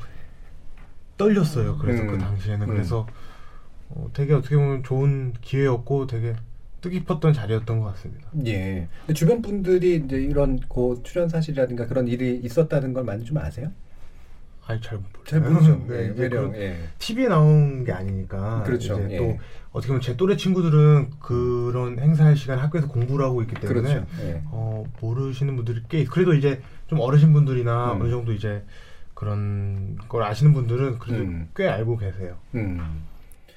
떨렸어요. 1.16 1.78
그래서 1.78 2.02
음. 2.02 2.08
그 2.08 2.18
당시에는 2.18 2.68
음. 2.68 2.72
그래서 2.72 3.06
어, 3.88 4.08
되게 4.12 4.32
어떻게 4.32 4.56
보면 4.56 4.84
좋은 4.84 5.32
기회였고 5.40 6.06
되게 6.06 6.36
뜻깊었던 6.80 7.32
자리였던 7.32 7.80
것 7.80 7.86
같습니다. 7.94 8.28
예. 8.46 8.88
근데 9.00 9.14
주변 9.14 9.42
분들이 9.42 9.96
이제 9.96 10.16
이런 10.16 10.58
고 10.68 11.02
출연 11.02 11.28
사실이라든가 11.28 11.86
그런 11.86 12.06
일이 12.06 12.36
있었다는 12.42 12.92
걸 12.92 13.04
많이 13.04 13.24
좀 13.24 13.38
아세요? 13.38 13.70
아니 14.66 14.80
잘 14.80 14.98
몰라요. 14.98 15.12
잘 15.24 15.40
모르죠. 15.40 15.84
네, 15.88 16.12
외령. 16.16 16.50
그런 16.50 16.56
예. 16.56 16.76
TV에 16.98 17.28
나온 17.28 17.84
게 17.84 17.92
아니니까 17.92 18.62
그렇죠. 18.64 18.94
이제 19.04 19.14
예. 19.14 19.16
또 19.18 19.38
어떻게 19.72 19.88
보면 19.88 20.00
제 20.00 20.16
또래 20.16 20.36
친구들은 20.36 21.10
그런 21.20 21.98
행사할 21.98 22.36
시간 22.36 22.58
학교에서 22.58 22.88
공부를 22.88 23.24
하고 23.24 23.42
있기 23.42 23.54
때문에 23.54 23.80
그렇죠. 23.82 24.06
예. 24.22 24.42
어, 24.46 24.84
모르시는 25.00 25.54
분들이 25.56 25.82
꽤 25.88 26.00
있- 26.00 26.10
그래도 26.10 26.34
이제 26.34 26.60
좀 26.88 27.00
어르신 27.00 27.32
분들이나 27.32 27.92
음. 27.94 28.00
어느 28.02 28.10
정도 28.10 28.32
이제 28.32 28.64
그런 29.14 29.96
걸 30.08 30.22
아시는 30.24 30.52
분들은 30.52 30.98
그래도 30.98 31.22
음. 31.24 31.48
꽤 31.56 31.66
알고 31.68 31.96
계세요. 31.96 32.36
음. 32.54 32.80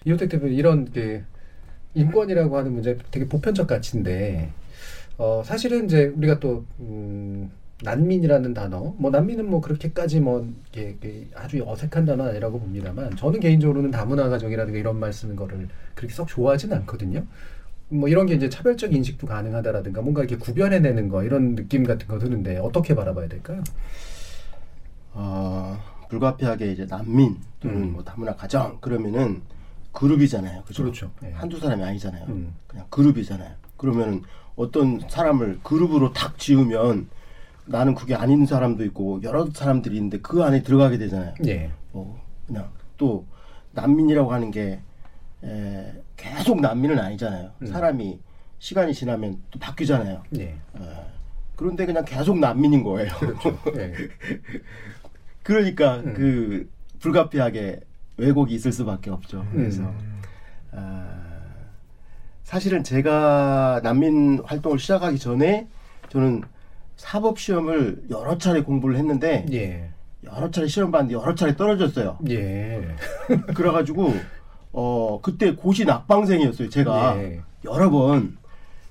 이호택 0.05 0.29
대표님 0.29 0.57
이런 0.57 0.91
그 0.91 1.23
인권이라고 1.99 2.57
하는 2.57 2.73
문제 2.73 2.97
되게 3.11 3.27
보편적 3.27 3.67
가치인데 3.67 4.51
어 5.17 5.41
사실은 5.45 5.85
이제 5.85 6.05
우리가 6.15 6.39
또 6.39 6.65
음, 6.79 7.51
난민이라는 7.83 8.53
단어 8.53 8.93
뭐 8.97 9.09
난민은 9.11 9.49
뭐 9.49 9.61
그렇게까지 9.61 10.19
뭐 10.19 10.47
이렇게, 10.73 10.89
이렇게 10.89 11.27
아주 11.35 11.63
어색한 11.65 12.05
단어는 12.05 12.31
아니라고 12.31 12.59
봅니다만 12.59 13.15
저는 13.15 13.39
개인적으로는 13.39 13.91
다문화 13.91 14.29
가정이라든가 14.29 14.77
이런 14.79 14.99
말 14.99 15.13
쓰는 15.13 15.35
거를 15.35 15.67
그렇게 15.95 16.13
썩 16.13 16.27
좋아하지는 16.27 16.77
않거든요. 16.79 17.25
뭐 17.89 18.07
이런 18.07 18.27
게 18.27 18.35
이제 18.35 18.49
차별적 18.49 18.93
인식도 18.93 19.27
가능하다라든가 19.27 20.01
뭔가 20.01 20.21
이렇게 20.21 20.37
구별해내는 20.37 21.09
거 21.09 21.23
이런 21.23 21.55
느낌 21.55 21.83
같은 21.83 22.07
거 22.07 22.19
드는데 22.19 22.57
어떻게 22.57 22.93
바라봐야 22.95 23.27
될까요? 23.27 23.63
어, 25.13 25.77
불가피하게 26.09 26.71
이제 26.71 26.85
난민 26.85 27.37
또는 27.59 27.77
음. 27.77 27.93
뭐 27.93 28.03
다문화 28.03 28.35
가정 28.35 28.77
그러면은 28.79 29.41
그룹이잖아요. 29.99 30.63
그죠? 30.63 30.83
그렇죠. 30.83 31.11
예. 31.25 31.31
한두 31.31 31.59
사람이 31.59 31.83
아니잖아요. 31.83 32.25
음. 32.29 32.55
그냥 32.67 32.85
그룹이잖아요. 32.89 33.53
그러면은 33.75 34.23
어떤 34.55 35.01
사람을 35.09 35.59
그룹으로 35.61 36.13
탁 36.13 36.39
지으면 36.39 37.09
나는 37.65 37.95
그게 37.95 38.15
아닌 38.15 38.45
사람도 38.45 38.85
있고 38.85 39.19
여러 39.23 39.49
사람들이 39.51 39.95
있는데 39.97 40.19
그 40.19 40.41
안에 40.41 40.63
들어가게 40.63 40.97
되잖아요. 40.97 41.33
예. 41.47 41.71
뭐 41.91 42.17
그냥 42.47 42.69
또 42.97 43.25
난민이라고 43.73 44.31
하는 44.31 44.51
게 44.51 44.79
에, 45.43 45.93
계속 46.15 46.61
난민은 46.61 46.97
아니잖아요. 46.97 47.51
음. 47.61 47.67
사람이 47.67 48.19
시간이 48.59 48.93
지나면 48.93 49.41
또 49.51 49.59
바뀌잖아요. 49.59 50.23
예. 50.37 50.43
에, 50.43 50.57
그런데 51.57 51.85
그냥 51.85 52.05
계속 52.05 52.39
난민인 52.39 52.83
거예요. 52.85 53.11
그렇죠. 53.19 53.59
예. 53.75 53.93
그러니까 55.43 55.97
음. 55.97 56.13
그 56.13 56.69
불가피하게 56.99 57.81
왜곡이 58.19 58.53
있을 58.53 58.71
수밖에 58.71 59.09
없죠. 59.09 59.45
그래서 59.51 59.81
음. 59.83 60.21
아, 60.71 61.15
사실은 62.43 62.83
제가 62.83 63.81
난민 63.83 64.41
활동을 64.45 64.79
시작하기 64.79 65.17
전에 65.19 65.67
저는 66.09 66.43
사법 66.95 67.39
시험을 67.39 68.03
여러 68.09 68.37
차례 68.37 68.61
공부를 68.61 68.97
했는데 68.97 69.45
예. 69.51 69.89
여러 70.23 70.51
차례 70.51 70.67
시험 70.67 70.91
봤는데 70.91 71.13
여러 71.15 71.33
차례 71.33 71.55
떨어졌어요. 71.55 72.17
예. 72.29 72.95
그래가지고 73.55 74.13
어 74.73 75.19
그때 75.21 75.55
고시 75.55 75.85
낙방생이었어요. 75.85 76.69
제가 76.69 77.17
예. 77.17 77.41
여러 77.63 77.89
번. 77.89 78.37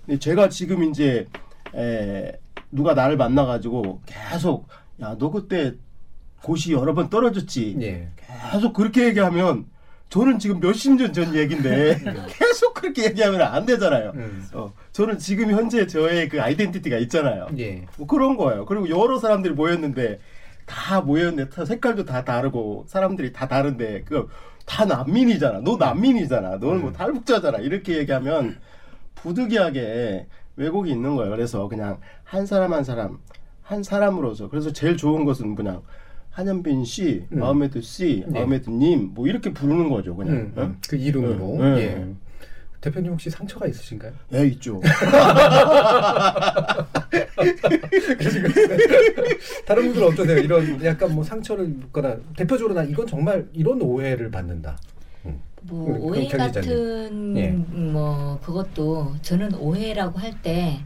근데 0.07 0.19
제가 0.19 0.49
지금 0.49 0.85
이제 0.85 1.27
에, 1.75 2.33
누가 2.71 2.95
나를 2.95 3.17
만나가지고 3.19 4.01
계속 4.07 4.67
야 5.01 5.15
너 5.19 5.31
그때 5.31 5.75
고시 6.43 6.73
여러 6.73 6.95
번 6.95 7.11
떨어졌지. 7.11 7.77
예. 7.81 8.09
계속 8.53 8.73
그렇게 8.73 9.07
얘기하면 9.07 9.67
저는 10.09 10.39
지금 10.39 10.61
몇십 10.61 10.97
년 10.97 11.13
전 11.13 11.35
얘기인데 11.35 11.99
계속 12.39 12.73
그렇게 12.75 13.05
얘기하면 13.07 13.43
안 13.43 13.67
되잖아요. 13.67 14.13
음. 14.15 14.47
어, 14.55 14.73
저는 14.93 15.19
지금 15.19 15.51
현재 15.51 15.87
저의 15.87 16.29
그 16.29 16.41
아이덴티티가 16.41 16.97
있잖아요. 16.99 17.49
예. 17.59 17.85
뭐 17.99 18.07
그런 18.07 18.37
거예요. 18.37 18.65
그리고 18.65 18.89
여러 18.89 19.19
사람들이 19.19 19.53
모였는데 19.55 20.19
다 20.65 21.01
모였는데 21.01 21.51
다 21.51 21.65
색깔도 21.65 22.05
다 22.05 22.25
다르고 22.25 22.85
사람들이 22.89 23.33
다 23.33 23.47
다른데 23.49 24.05
그 24.05 24.29
다 24.69 24.85
난민이잖아. 24.85 25.63
너 25.65 25.79
난민이잖아. 25.79 26.57
너는 26.59 26.83
뭐 26.83 26.93
탈북자잖아. 26.93 27.57
이렇게 27.57 27.97
얘기하면 27.97 28.59
부득이하게 29.15 30.27
왜곡이 30.57 30.91
있는 30.91 31.17
거예요. 31.17 31.31
그래서 31.31 31.69
그냥 31.69 32.01
한 32.23 32.45
사람 32.47 32.75
한 32.75 32.85
사람 32.85 33.19
한 33.63 33.83
사람으로서 33.83 34.51
그래서 34.51 34.71
제일 34.73 34.97
좋은 34.99 35.25
것은 35.25 35.55
그냥 35.55 35.83
한현빈 36.39 36.85
씨, 36.85 37.25
음. 37.33 37.41
마음에드 37.41 37.83
씨, 37.83 38.23
네. 38.29 38.39
마음에드 38.39 38.71
님, 38.71 39.11
뭐 39.13 39.27
이렇게 39.27 39.53
부르는 39.53 39.91
거죠, 39.91 40.15
그냥. 40.15 40.37
음, 40.37 40.53
어? 40.55 40.73
그 40.89 40.95
이름으로. 40.95 41.57
음, 41.57 41.61
음. 41.61 41.79
예. 41.79 42.07
대표님 42.81 43.11
혹시 43.11 43.29
상처가 43.29 43.67
있으신가요? 43.67 44.13
예, 44.35 44.47
있죠. 44.47 44.81
다른 49.67 49.87
분들 49.87 50.01
은 50.01 50.07
어떠세요? 50.07 50.39
이런 50.39 50.85
약간 50.85 51.13
뭐 51.13 51.25
상처를 51.25 51.71
입거나 51.71 52.17
대표적으로 52.37 52.73
나 52.73 52.85
이건 52.85 53.05
정말 53.09 53.49
이런 53.53 53.83
오해를 53.83 54.31
받는다. 54.31 54.79
뭐 55.63 55.87
그럼 55.87 56.01
오해. 56.03 56.29
같은 56.29 57.37
예. 57.37 57.49
뭐 57.51 58.39
그것도 58.45 59.17
저는 59.23 59.57
오해라고 59.57 60.21
할때 60.21 60.79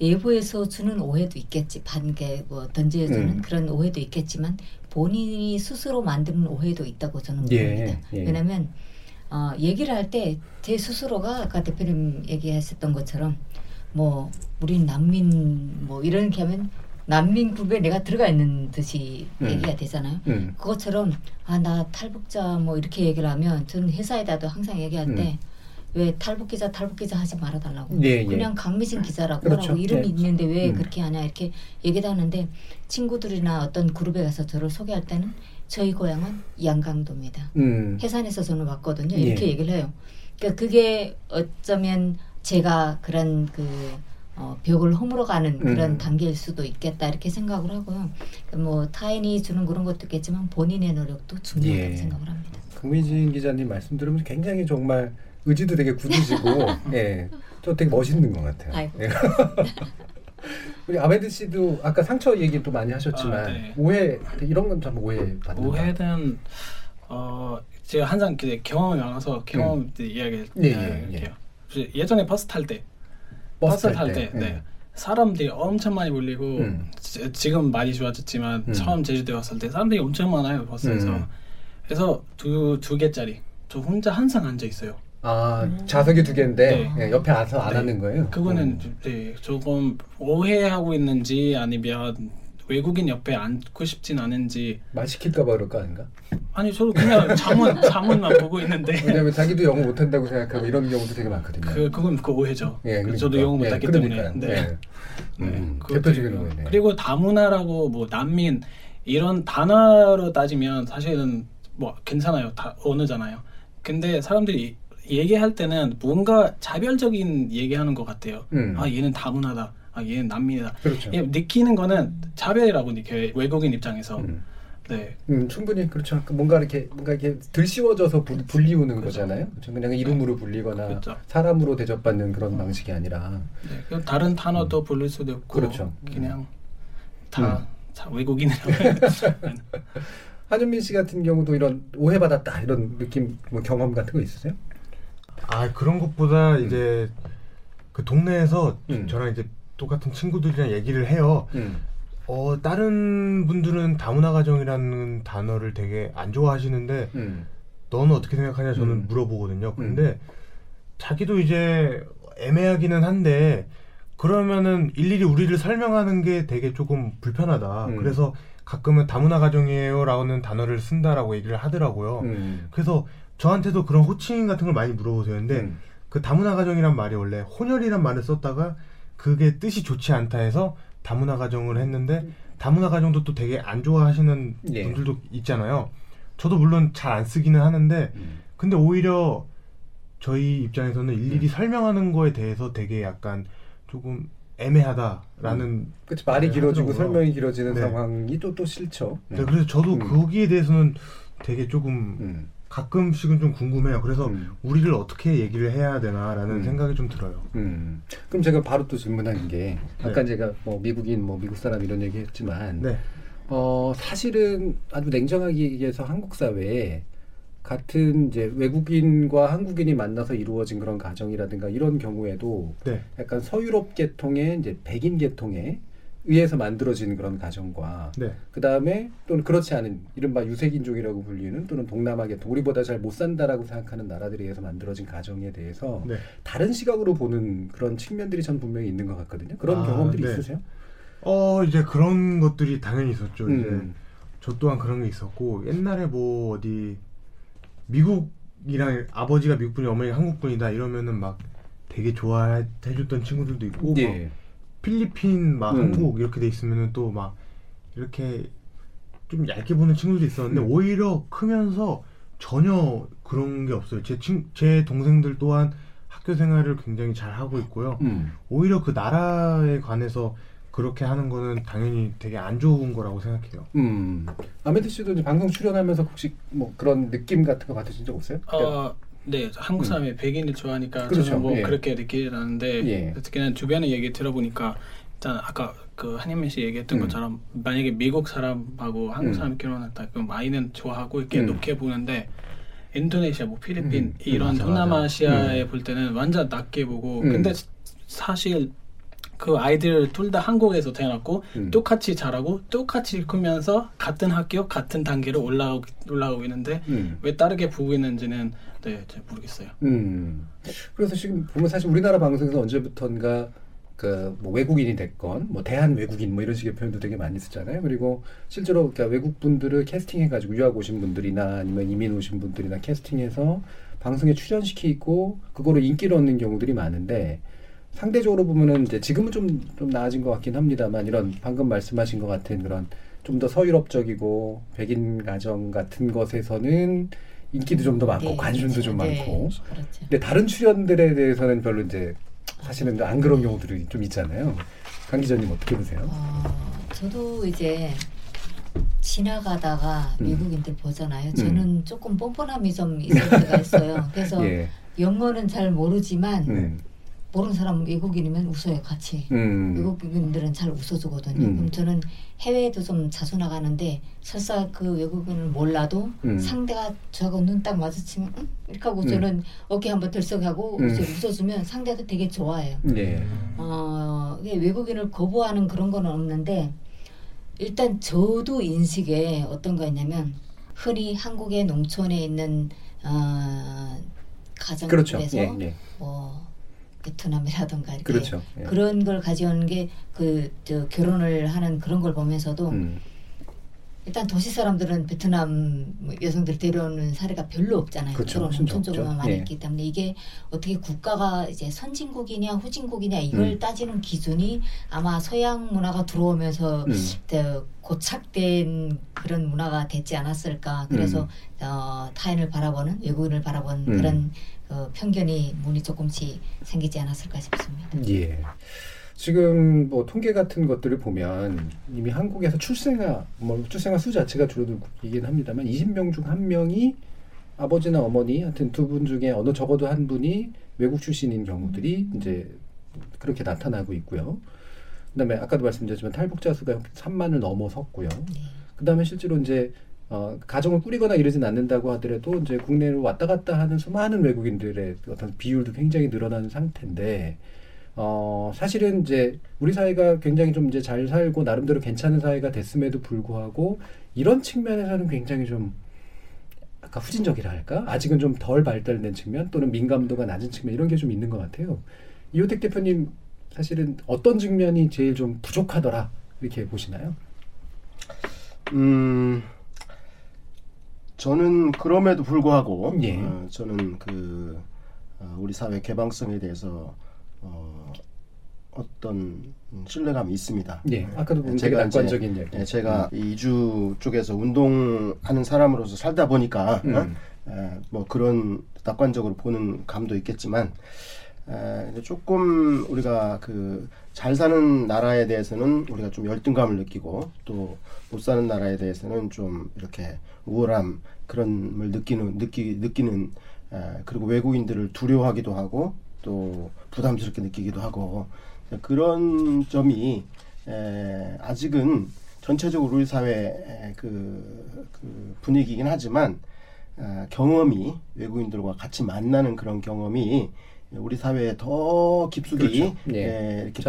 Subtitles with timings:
[0.00, 3.42] 예보에서 주는 오해도 있겠지 반개 뭐 던져주는 음.
[3.42, 4.56] 그런 오해도 있겠지만
[4.88, 8.00] 본인이 스스로 만드는 오해도 있다고 저는 예, 봅니다.
[8.14, 8.18] 예.
[8.24, 8.68] 왜냐하면
[9.30, 13.36] 어, 얘기를 할 때 제 스스로가 아까 대표님 얘기하셨던 것처럼
[13.92, 14.30] 뭐
[14.60, 16.70] 우린 난민 뭐 이렇게 하면
[17.06, 19.48] 난민 그룹에 내가 들어가 있는 듯이 음.
[19.50, 20.20] 얘기가 되잖아요.
[20.28, 20.54] 음.
[20.58, 21.12] 그것처럼
[21.46, 25.38] 아 나 탈북자 뭐 이렇게 얘기를 하면 저는 회사에다도 항상 얘기할 때
[25.94, 28.04] 왜 탈북 기자 탈북 기자 하지 말아달라고 음.
[28.04, 28.24] 예, 예.
[28.24, 29.62] 그냥 강미신 기자라고 그렇죠.
[29.62, 30.08] 하라고 이름이 예.
[30.08, 30.74] 있는데 왜 음.
[30.74, 31.52] 그렇게 하냐 이렇게
[31.84, 32.48] 얘기도 하는데
[32.88, 35.32] 친구들이나 어떤 그룹에 가서 저를 소개할 때는
[35.66, 37.50] 저희 고향은 양강도입니다.
[37.56, 37.98] 음.
[38.02, 39.16] 해산에서 저는 왔거든요.
[39.16, 39.20] 예.
[39.20, 39.92] 이렇게 얘기를 해요.
[40.38, 43.66] 그러니까 그게 어쩌면 제가 그런 그
[44.36, 45.98] 어, 벽을 허물어 가는 그런 음.
[45.98, 48.10] 단계일 수도 있겠다 이렇게 생각을 하고요.
[48.50, 51.96] 그뭐 타인이 주는 그런 것도 있겠지만 본인의 노력도 중요하다고 예.
[51.96, 52.60] 생각을 합니다.
[52.76, 55.12] 강민진 기자님 말씀 들으면 굉장히 정말
[55.46, 57.28] 의지도 되게 굳으시고 예.
[57.62, 58.90] 또 되게 멋있는 것 같아요.
[59.00, 59.08] 예.
[60.86, 63.74] 우리 아베드 씨도 아까 상처 얘기 또 많이 하셨지만 아, 네.
[63.76, 65.60] 오해 이런 건 참 오해 받는다.
[65.68, 66.38] 오해는
[67.08, 71.34] 어 제가 항상 그 경험이 많아서 경험 때 이야기 예, 예, 할게요.
[71.94, 72.82] 예전에 버스 탈 때
[73.60, 74.46] 버스 버스 탈 때, 네.
[74.46, 74.62] 예.
[74.94, 76.90] 사람들이 엄청 많이 몰리고 음.
[76.98, 78.72] 지, 지금 많이 좋아졌지만 음.
[78.72, 81.26] 처음 제주도에 왔을 때 사람들이 엄청 많아요 버스에서 음.
[81.84, 84.96] 그래서 두 두 개짜리 저 혼자 항상 앉아 있어요.
[85.22, 87.06] 아 좌석이 두 개인데 네.
[87.06, 87.76] 예, 옆에 앉아서 안 네.
[87.76, 88.30] 하는 거예요.
[88.30, 88.96] 그거는 음.
[89.02, 92.30] 네, 조금 오해하고 있는지 아니면
[92.68, 96.06] 외국인 옆에 앉고 싶진 않은지 말 시킬까봐 그럴 거 아닌가?
[96.54, 101.28] 아니 저도 그냥 자문 자문만 보고 있는데 왜냐면 자기도 영어 못한다고 생각하고 이런 경우도 되게
[101.28, 101.66] 많거든요.
[101.66, 102.80] 그 그건 그 오해죠.
[102.86, 103.42] 예, 그 저도 그러니까.
[103.42, 104.32] 영어 못하기 예, 때문에.
[104.36, 104.48] 네.
[104.48, 104.54] 예.
[104.56, 104.78] 네,
[105.40, 106.38] 음, 그것도 대표적인.
[106.38, 106.64] 오해네.
[106.64, 108.62] 그리고 다문화라고 뭐 난민
[109.04, 111.46] 이런 단어로 따지면 사실은
[111.76, 112.52] 뭐 괜찮아요.
[112.54, 113.38] 다 언어잖아요.
[113.82, 114.76] 근데 사람들이
[115.10, 118.44] 얘기할 때는 뭔가 자별적인 얘기하는 것 같아요.
[118.52, 118.74] 음.
[118.78, 119.72] 아 얘는 다문화다.
[119.92, 120.74] 아 얘는 난민이다.
[120.82, 121.10] 그렇죠.
[121.12, 123.32] 예, 느끼는 거는 차별이라고 느껴요.
[123.34, 124.18] 외국인 입장에서.
[124.18, 124.42] 음.
[124.88, 125.16] 네.
[125.28, 126.20] 음, 충분히 그렇죠.
[126.24, 129.46] 그 뭔가 이렇게 뭔가 이렇게 들씌워져서 부, 불리우는 거잖아요.
[129.50, 129.72] 그렇죠.
[129.72, 131.16] 그냥 이름으로 불리거나 그렇죠.
[131.28, 133.40] 사람으로 대접받는 그런 방식이 아니라.
[133.62, 133.76] 네.
[133.86, 135.60] 그럼 다른 단어도 부를 수도 있고 음.
[135.60, 135.92] 그렇죠.
[136.12, 136.46] 그냥
[137.30, 137.66] 다, 음.
[137.94, 138.70] 다 외국인이라고
[140.50, 144.52] 한윤민 씨 같은 경우도 이런 오해받았다 이런 느낌 뭐 경험 같은 거 있으세요?
[145.50, 147.10] 아 그런 것보다 이제
[147.92, 149.06] 그 동네에서 음.
[149.08, 149.46] 저랑 이제
[149.76, 151.48] 똑같은 친구들이랑 얘기를 해요.
[151.54, 151.78] 음.
[152.26, 157.46] 어 다른 분들은 다문화 가정이라는 단어를 되게 안 좋아하시는데 음.
[157.90, 159.06] 너는 어떻게 생각하냐 저는 음.
[159.08, 159.74] 물어보거든요.
[159.74, 160.18] 근데
[160.98, 162.04] 자기도 이제
[162.38, 163.66] 애매하기는 한데
[164.16, 167.86] 그러면은 일일이 우리를 설명하는 게 되게 조금 불편하다.
[167.86, 167.96] 음.
[167.96, 168.34] 그래서
[168.64, 172.20] 가끔은 다문화 가정이에요라는 단어를 쓴다라고 얘기를 하더라고요.
[172.20, 172.68] 음.
[172.70, 173.06] 그래서
[173.40, 175.34] 저한테도 그런 호칭 같은 걸 많이 물어보세요.
[175.36, 175.78] 근데 음.
[176.10, 178.76] 그 다문화 가정이란 말이 원래 혼혈이란 말을 썼다가
[179.16, 182.28] 그게 뜻이 좋지 않다 해서 다문화 가정을 했는데
[182.58, 184.84] 다문화 가정도 또 되게 안 좋아하시는 예.
[184.84, 185.88] 분들도 있잖아요.
[186.36, 188.40] 저도 물론 잘 안 쓰기는 하는데 음.
[188.58, 189.46] 근데 오히려
[190.20, 193.46] 저희 입장에서는 일일이 설명하는 거에 대해서 되게 약간
[193.86, 194.28] 조금
[194.58, 197.14] 애매하다라는 그치 말이 네, 길어지고 하더라고요.
[197.14, 197.80] 설명이 길어지는 네.
[197.80, 199.18] 상황이 또 또 싫죠.
[199.28, 199.98] 네, 그래서 저도 음.
[200.00, 200.94] 거기에 대해서는
[201.42, 202.50] 되게 조금 음.
[202.70, 204.00] 가끔씩은 좀 궁금해요.
[204.00, 204.52] 그래서 음.
[204.62, 206.62] 우리를 어떻게 얘기를 해야 되나라는 음.
[206.62, 207.42] 생각이 좀 들어요.
[207.56, 208.02] 음.
[208.28, 210.26] 그럼 제가 바로 또 질문하는 게 아까 네.
[210.26, 212.96] 제가 뭐 미국인 뭐 미국 사람 이런 얘기했지만 네.
[213.48, 217.02] 어 사실은 아주 냉정하게 얘기해서 한국 사회에
[217.64, 223.00] 같은 이제 외국인과 한국인이 만나서 이루어진 그런 가정이라든가 이런 경우에도 네.
[223.18, 225.80] 약간 서유럽 계통의 이제 백인 계통에
[226.24, 228.34] 의해서 만들어진 그런 가정과 네.
[228.50, 233.64] 그 다음에 또는 그렇지 않은 이른바 유색인종이라고 불리는 또는 동남아 계통 우리보다 잘 못 산다라고
[233.64, 236.16] 생각하는 나라들에 의해서 만들어진 가정에 대해서 네.
[236.42, 239.56] 다른 시각으로 보는 그런 측면들이 전 분명히 있는 것 같거든요.
[239.56, 240.32] 그런 아, 경험들이 네.
[240.32, 240.60] 있으세요?
[241.22, 243.48] 어 이제 그런 것들이 당연히 있었죠.
[243.48, 243.94] 이제 음.
[244.40, 246.98] 저 또한 그런 게 있었고 옛날에 뭐 어디
[247.86, 251.38] 미국이랑 아버지가 미국 분이 어머니가 한국 분이다 이러면은 막
[251.88, 254.30] 되게 좋아해 줬던 친구들도 있고 막 예.
[254.82, 255.80] 필리핀 막 음.
[255.80, 257.36] 한국 이렇게 돼 있으면은 또 막
[257.96, 258.50] 이렇게
[259.28, 260.66] 좀 얇게 보는 친구들도 있었는데 음.
[260.70, 262.02] 오히려 크면서
[262.38, 264.02] 전혀 그런 게 없어요.
[264.02, 265.72] 제 친, 제 동생들 또한
[266.08, 267.98] 학교 생활을 굉장히 잘 하고 있고요.
[268.00, 268.32] 음.
[268.48, 270.34] 오히려 그 나라에 관해서
[270.70, 273.66] 그렇게 하는 거는 당연히 되게 안 좋은 거라고 생각해요.
[273.76, 274.26] 음.
[274.64, 278.38] 아메드 씨도 이제 방송 출연하면서 혹시 뭐 그런 느낌 같은 거 받으신 적 없어요?
[278.52, 281.08] 어, 네, 한국 사람이 백인을 좋아하니까 음.
[281.08, 281.62] 그렇죠, 저는 뭐 예.
[281.62, 283.14] 그렇게 느끼지 않는데 예.
[283.22, 284.76] 특히나 주변의 얘기 들어보니까
[285.14, 287.02] 일단 아까 그 한현민 씨 얘기했던 음.
[287.02, 289.34] 것처럼 만약에 미국 사람하고 한국 음.
[289.34, 291.46] 사람 결혼했다 그럼 아이는 좋아하고 이렇게 음.
[291.46, 292.28] 높게 보는데
[292.94, 294.14] 인도네시아, 뭐 필리핀 음.
[294.24, 297.30] 이런 맞아, 동남아시아에 볼 때는 완전 낮게 보고 음.
[297.32, 297.52] 근데
[298.06, 298.72] 사실
[299.36, 301.70] 그 아이들 둘 다 한국에서 태어났고 음.
[301.70, 307.18] 똑같이 자라고 똑같이 크면서 같은 학교 같은 단계로 올라오고 올라오고 있는데 음.
[307.22, 308.52] 왜 다르게 보고 있는지는
[308.82, 309.68] 네, 잘 모르겠어요.
[309.82, 310.46] 음.
[310.94, 313.50] 그래서 지금 보면 사실 우리나라 방송에서 언제부턴가
[313.96, 317.82] 그뭐 외국인이 됐건 뭐 대한 외국인 뭐 이런 식의 표현도 되게 많이 쓰잖아요.
[317.82, 323.62] 그리고 실제로 그러니까 외국 분들을 캐스팅해 가지고 유학 오신 분들이나 아니면 이민 오신 분들이나 캐스팅해서
[324.00, 327.40] 방송에 출연시키고 그거로 인기를 얻는 경우들이 많은데
[327.92, 332.62] 상대적으로 보면은 이제 지금은 좀, 좀 나아진 것 같긴 합니다만 이런 방금 말씀하신 것 같은
[332.62, 332.86] 그런
[333.22, 337.10] 좀 더 서유럽적이고 백인 가정 같은 것에서는
[337.52, 340.00] 인기도 좀 더 많고 네, 관심도 좀 네, 많고 그렇죠.
[340.00, 342.14] 근데 다른 출연들에 대해서는 별로 이제
[342.62, 344.56] 사실은 안 그런 경우들이 좀 있잖아요.
[345.08, 346.00] 강 기자님 어떻게 보세요?
[346.04, 346.44] 어,
[346.92, 347.90] 저도 이제
[349.00, 350.26] 지나가다가 음.
[350.26, 351.32] 미국인들 보잖아요.
[351.34, 354.08] 저는 조금 뻔뻔함이 좀 있을 때가 있어요.
[354.14, 354.68] 그래서 예.
[354.98, 356.80] 영어는 잘 모르지만 음.
[357.32, 359.26] 모르는 사람 외국인이면 웃어요 같이.
[359.30, 359.74] 음.
[359.76, 361.46] 외국인들은 잘 웃어주거든요.
[361.46, 361.56] 음.
[361.56, 362.00] 그럼 저는
[362.40, 366.38] 해외에도 좀 자주 나가는데 설사 그 외국인을 몰라도 음.
[366.38, 368.48] 상대가 저하고 눈 딱 마주치면 응?
[368.68, 369.08] 이렇게 하고 음.
[369.08, 370.88] 저는 어깨 한번 들썩하고 음.
[370.88, 372.78] 웃어- 웃어주면 상대도 되게 좋아해요.
[372.96, 373.22] 예.
[373.58, 376.72] 어, 외국인을 거부하는 그런 건 없는데
[377.58, 380.34] 일단 저도 인식에 어떤 거였냐면
[380.74, 382.70] 흔히 한국의 농촌에 있는
[383.04, 383.96] 어,
[384.88, 385.18] 그렇죠.
[385.18, 385.74] 가정에서 예, 예.
[385.98, 386.48] 뭐
[387.02, 388.42] 베트남이라든가 이렇게 그렇죠.
[388.58, 388.64] 예.
[388.64, 393.00] 그런 걸 가져오는 게그저 결혼을 하는 그런 걸 보면서도 음.
[394.06, 398.14] 일단 도시 사람들은 베트남 뭐 여성들 데려오는 사례가 별로 없잖아요.
[398.14, 398.40] 그렇죠.
[398.40, 399.18] 농촌적으로만 없죠.
[399.18, 399.36] 많이 예.
[399.38, 400.14] 있기 때문에 이게
[400.48, 403.58] 어떻게 국가가 이제 선진국이냐 후진국이냐 이걸 음.
[403.58, 406.92] 따지는 기준이 아마 서양 문화가 들어오면서 음.
[407.26, 410.86] 저 고착된 그런 문화가 됐지 않았을까.
[410.88, 411.28] 그래서
[411.60, 413.96] 어, 타인을 바라보는 외국인을 바라보는 음.
[413.96, 414.32] 그런
[414.70, 417.88] 어, 편견이 문이 조금씩 생기지 않았을까 싶습니다.
[418.08, 418.40] 예.
[419.16, 425.26] 지금 뭐 통계 같은 것들을 보면 이미 한국에서 출생아 뭐 출생아 수 자체가 줄어들고 있긴
[425.26, 426.96] 합니다만 20명 중 한 명이
[427.58, 432.50] 아버지나 어머니 하여튼 두 분 중에 어느 적어도 한 분이 외국 출신인 경우들이 이제
[433.18, 434.38] 그렇게 나타나고 있고요.
[435.12, 438.08] 그다음에 아까도 말씀드렸지만 탈북자 수가 3만을 넘어섰고요.
[438.08, 438.40] 네.
[438.76, 439.72] 그다음에 실제로 이제
[440.10, 445.72] 어, 가정을 꾸리거나 이러진 않는다고 하더라도 이제 국내로 왔다 갔다 하는 수많은 외국인들의 어떤 비율도
[445.72, 447.38] 굉장히 늘어나는 상태인데
[447.96, 453.80] 어, 사실은 이제 우리 사회가 굉장히 좀 이제 잘 살고 나름대로 괜찮은 사회가 됐음에도 불구하고
[454.14, 455.74] 이런 측면에서는 굉장히 좀
[456.80, 457.84] 아까 후진적이라 할까?
[457.86, 461.80] 아직은 좀 덜 발달된 측면 또는 민감도가 낮은 측면 이런 게 좀 있는 것 같아요.
[462.32, 463.10] 이호택 대표님
[463.52, 467.14] 사실은 어떤 측면이 제일 좀 부족하더라 이렇게 보시나요?
[468.72, 469.42] 음,
[471.20, 473.18] 저는 그럼에도 불구하고 예.
[473.18, 474.58] 어, 저는 그
[475.18, 476.94] 어, 우리 사회 개방성에 대해서
[477.42, 477.92] 어,
[478.70, 479.52] 어떤
[479.86, 480.82] 신뢰감이 있습니다.
[480.92, 482.56] 예, 아까도 보면 되게 제가 이제, 낙관적인 이야기.
[482.56, 486.94] 예, 제가 이 이주 쪽에서 운동하는 사람으로서 살다 보니까 음.
[486.94, 487.52] 어?
[487.52, 490.72] 에, 뭐 그런 낙관적으로 보는 감도 있겠지만
[491.48, 497.78] 에, 조금 우리가 그 잘 사는 나라에 대해서는 우리가 좀 열등감을 느끼고 또
[498.10, 503.30] 못 사는 나라에 대해서는 좀 이렇게 우월함 그런 걸 느끼는 느끼 느끼는
[503.72, 508.26] 에, 그리고 외국인들을 두려워하기도 하고 또 부담스럽게 느끼기도 하고
[508.82, 510.24] 그런 점이
[510.66, 512.08] 에, 아직은
[512.40, 516.40] 전체적으로 우리 사회 그, 그 분위기이긴 하지만
[516.98, 520.50] 아, 경험이 외국인들과 같이 만나는 그런 경험이
[520.92, 522.96] 우리 사회에 더 깊숙이 그렇죠.
[523.14, 523.16] 예.
[523.16, 523.82] 예, 이렇게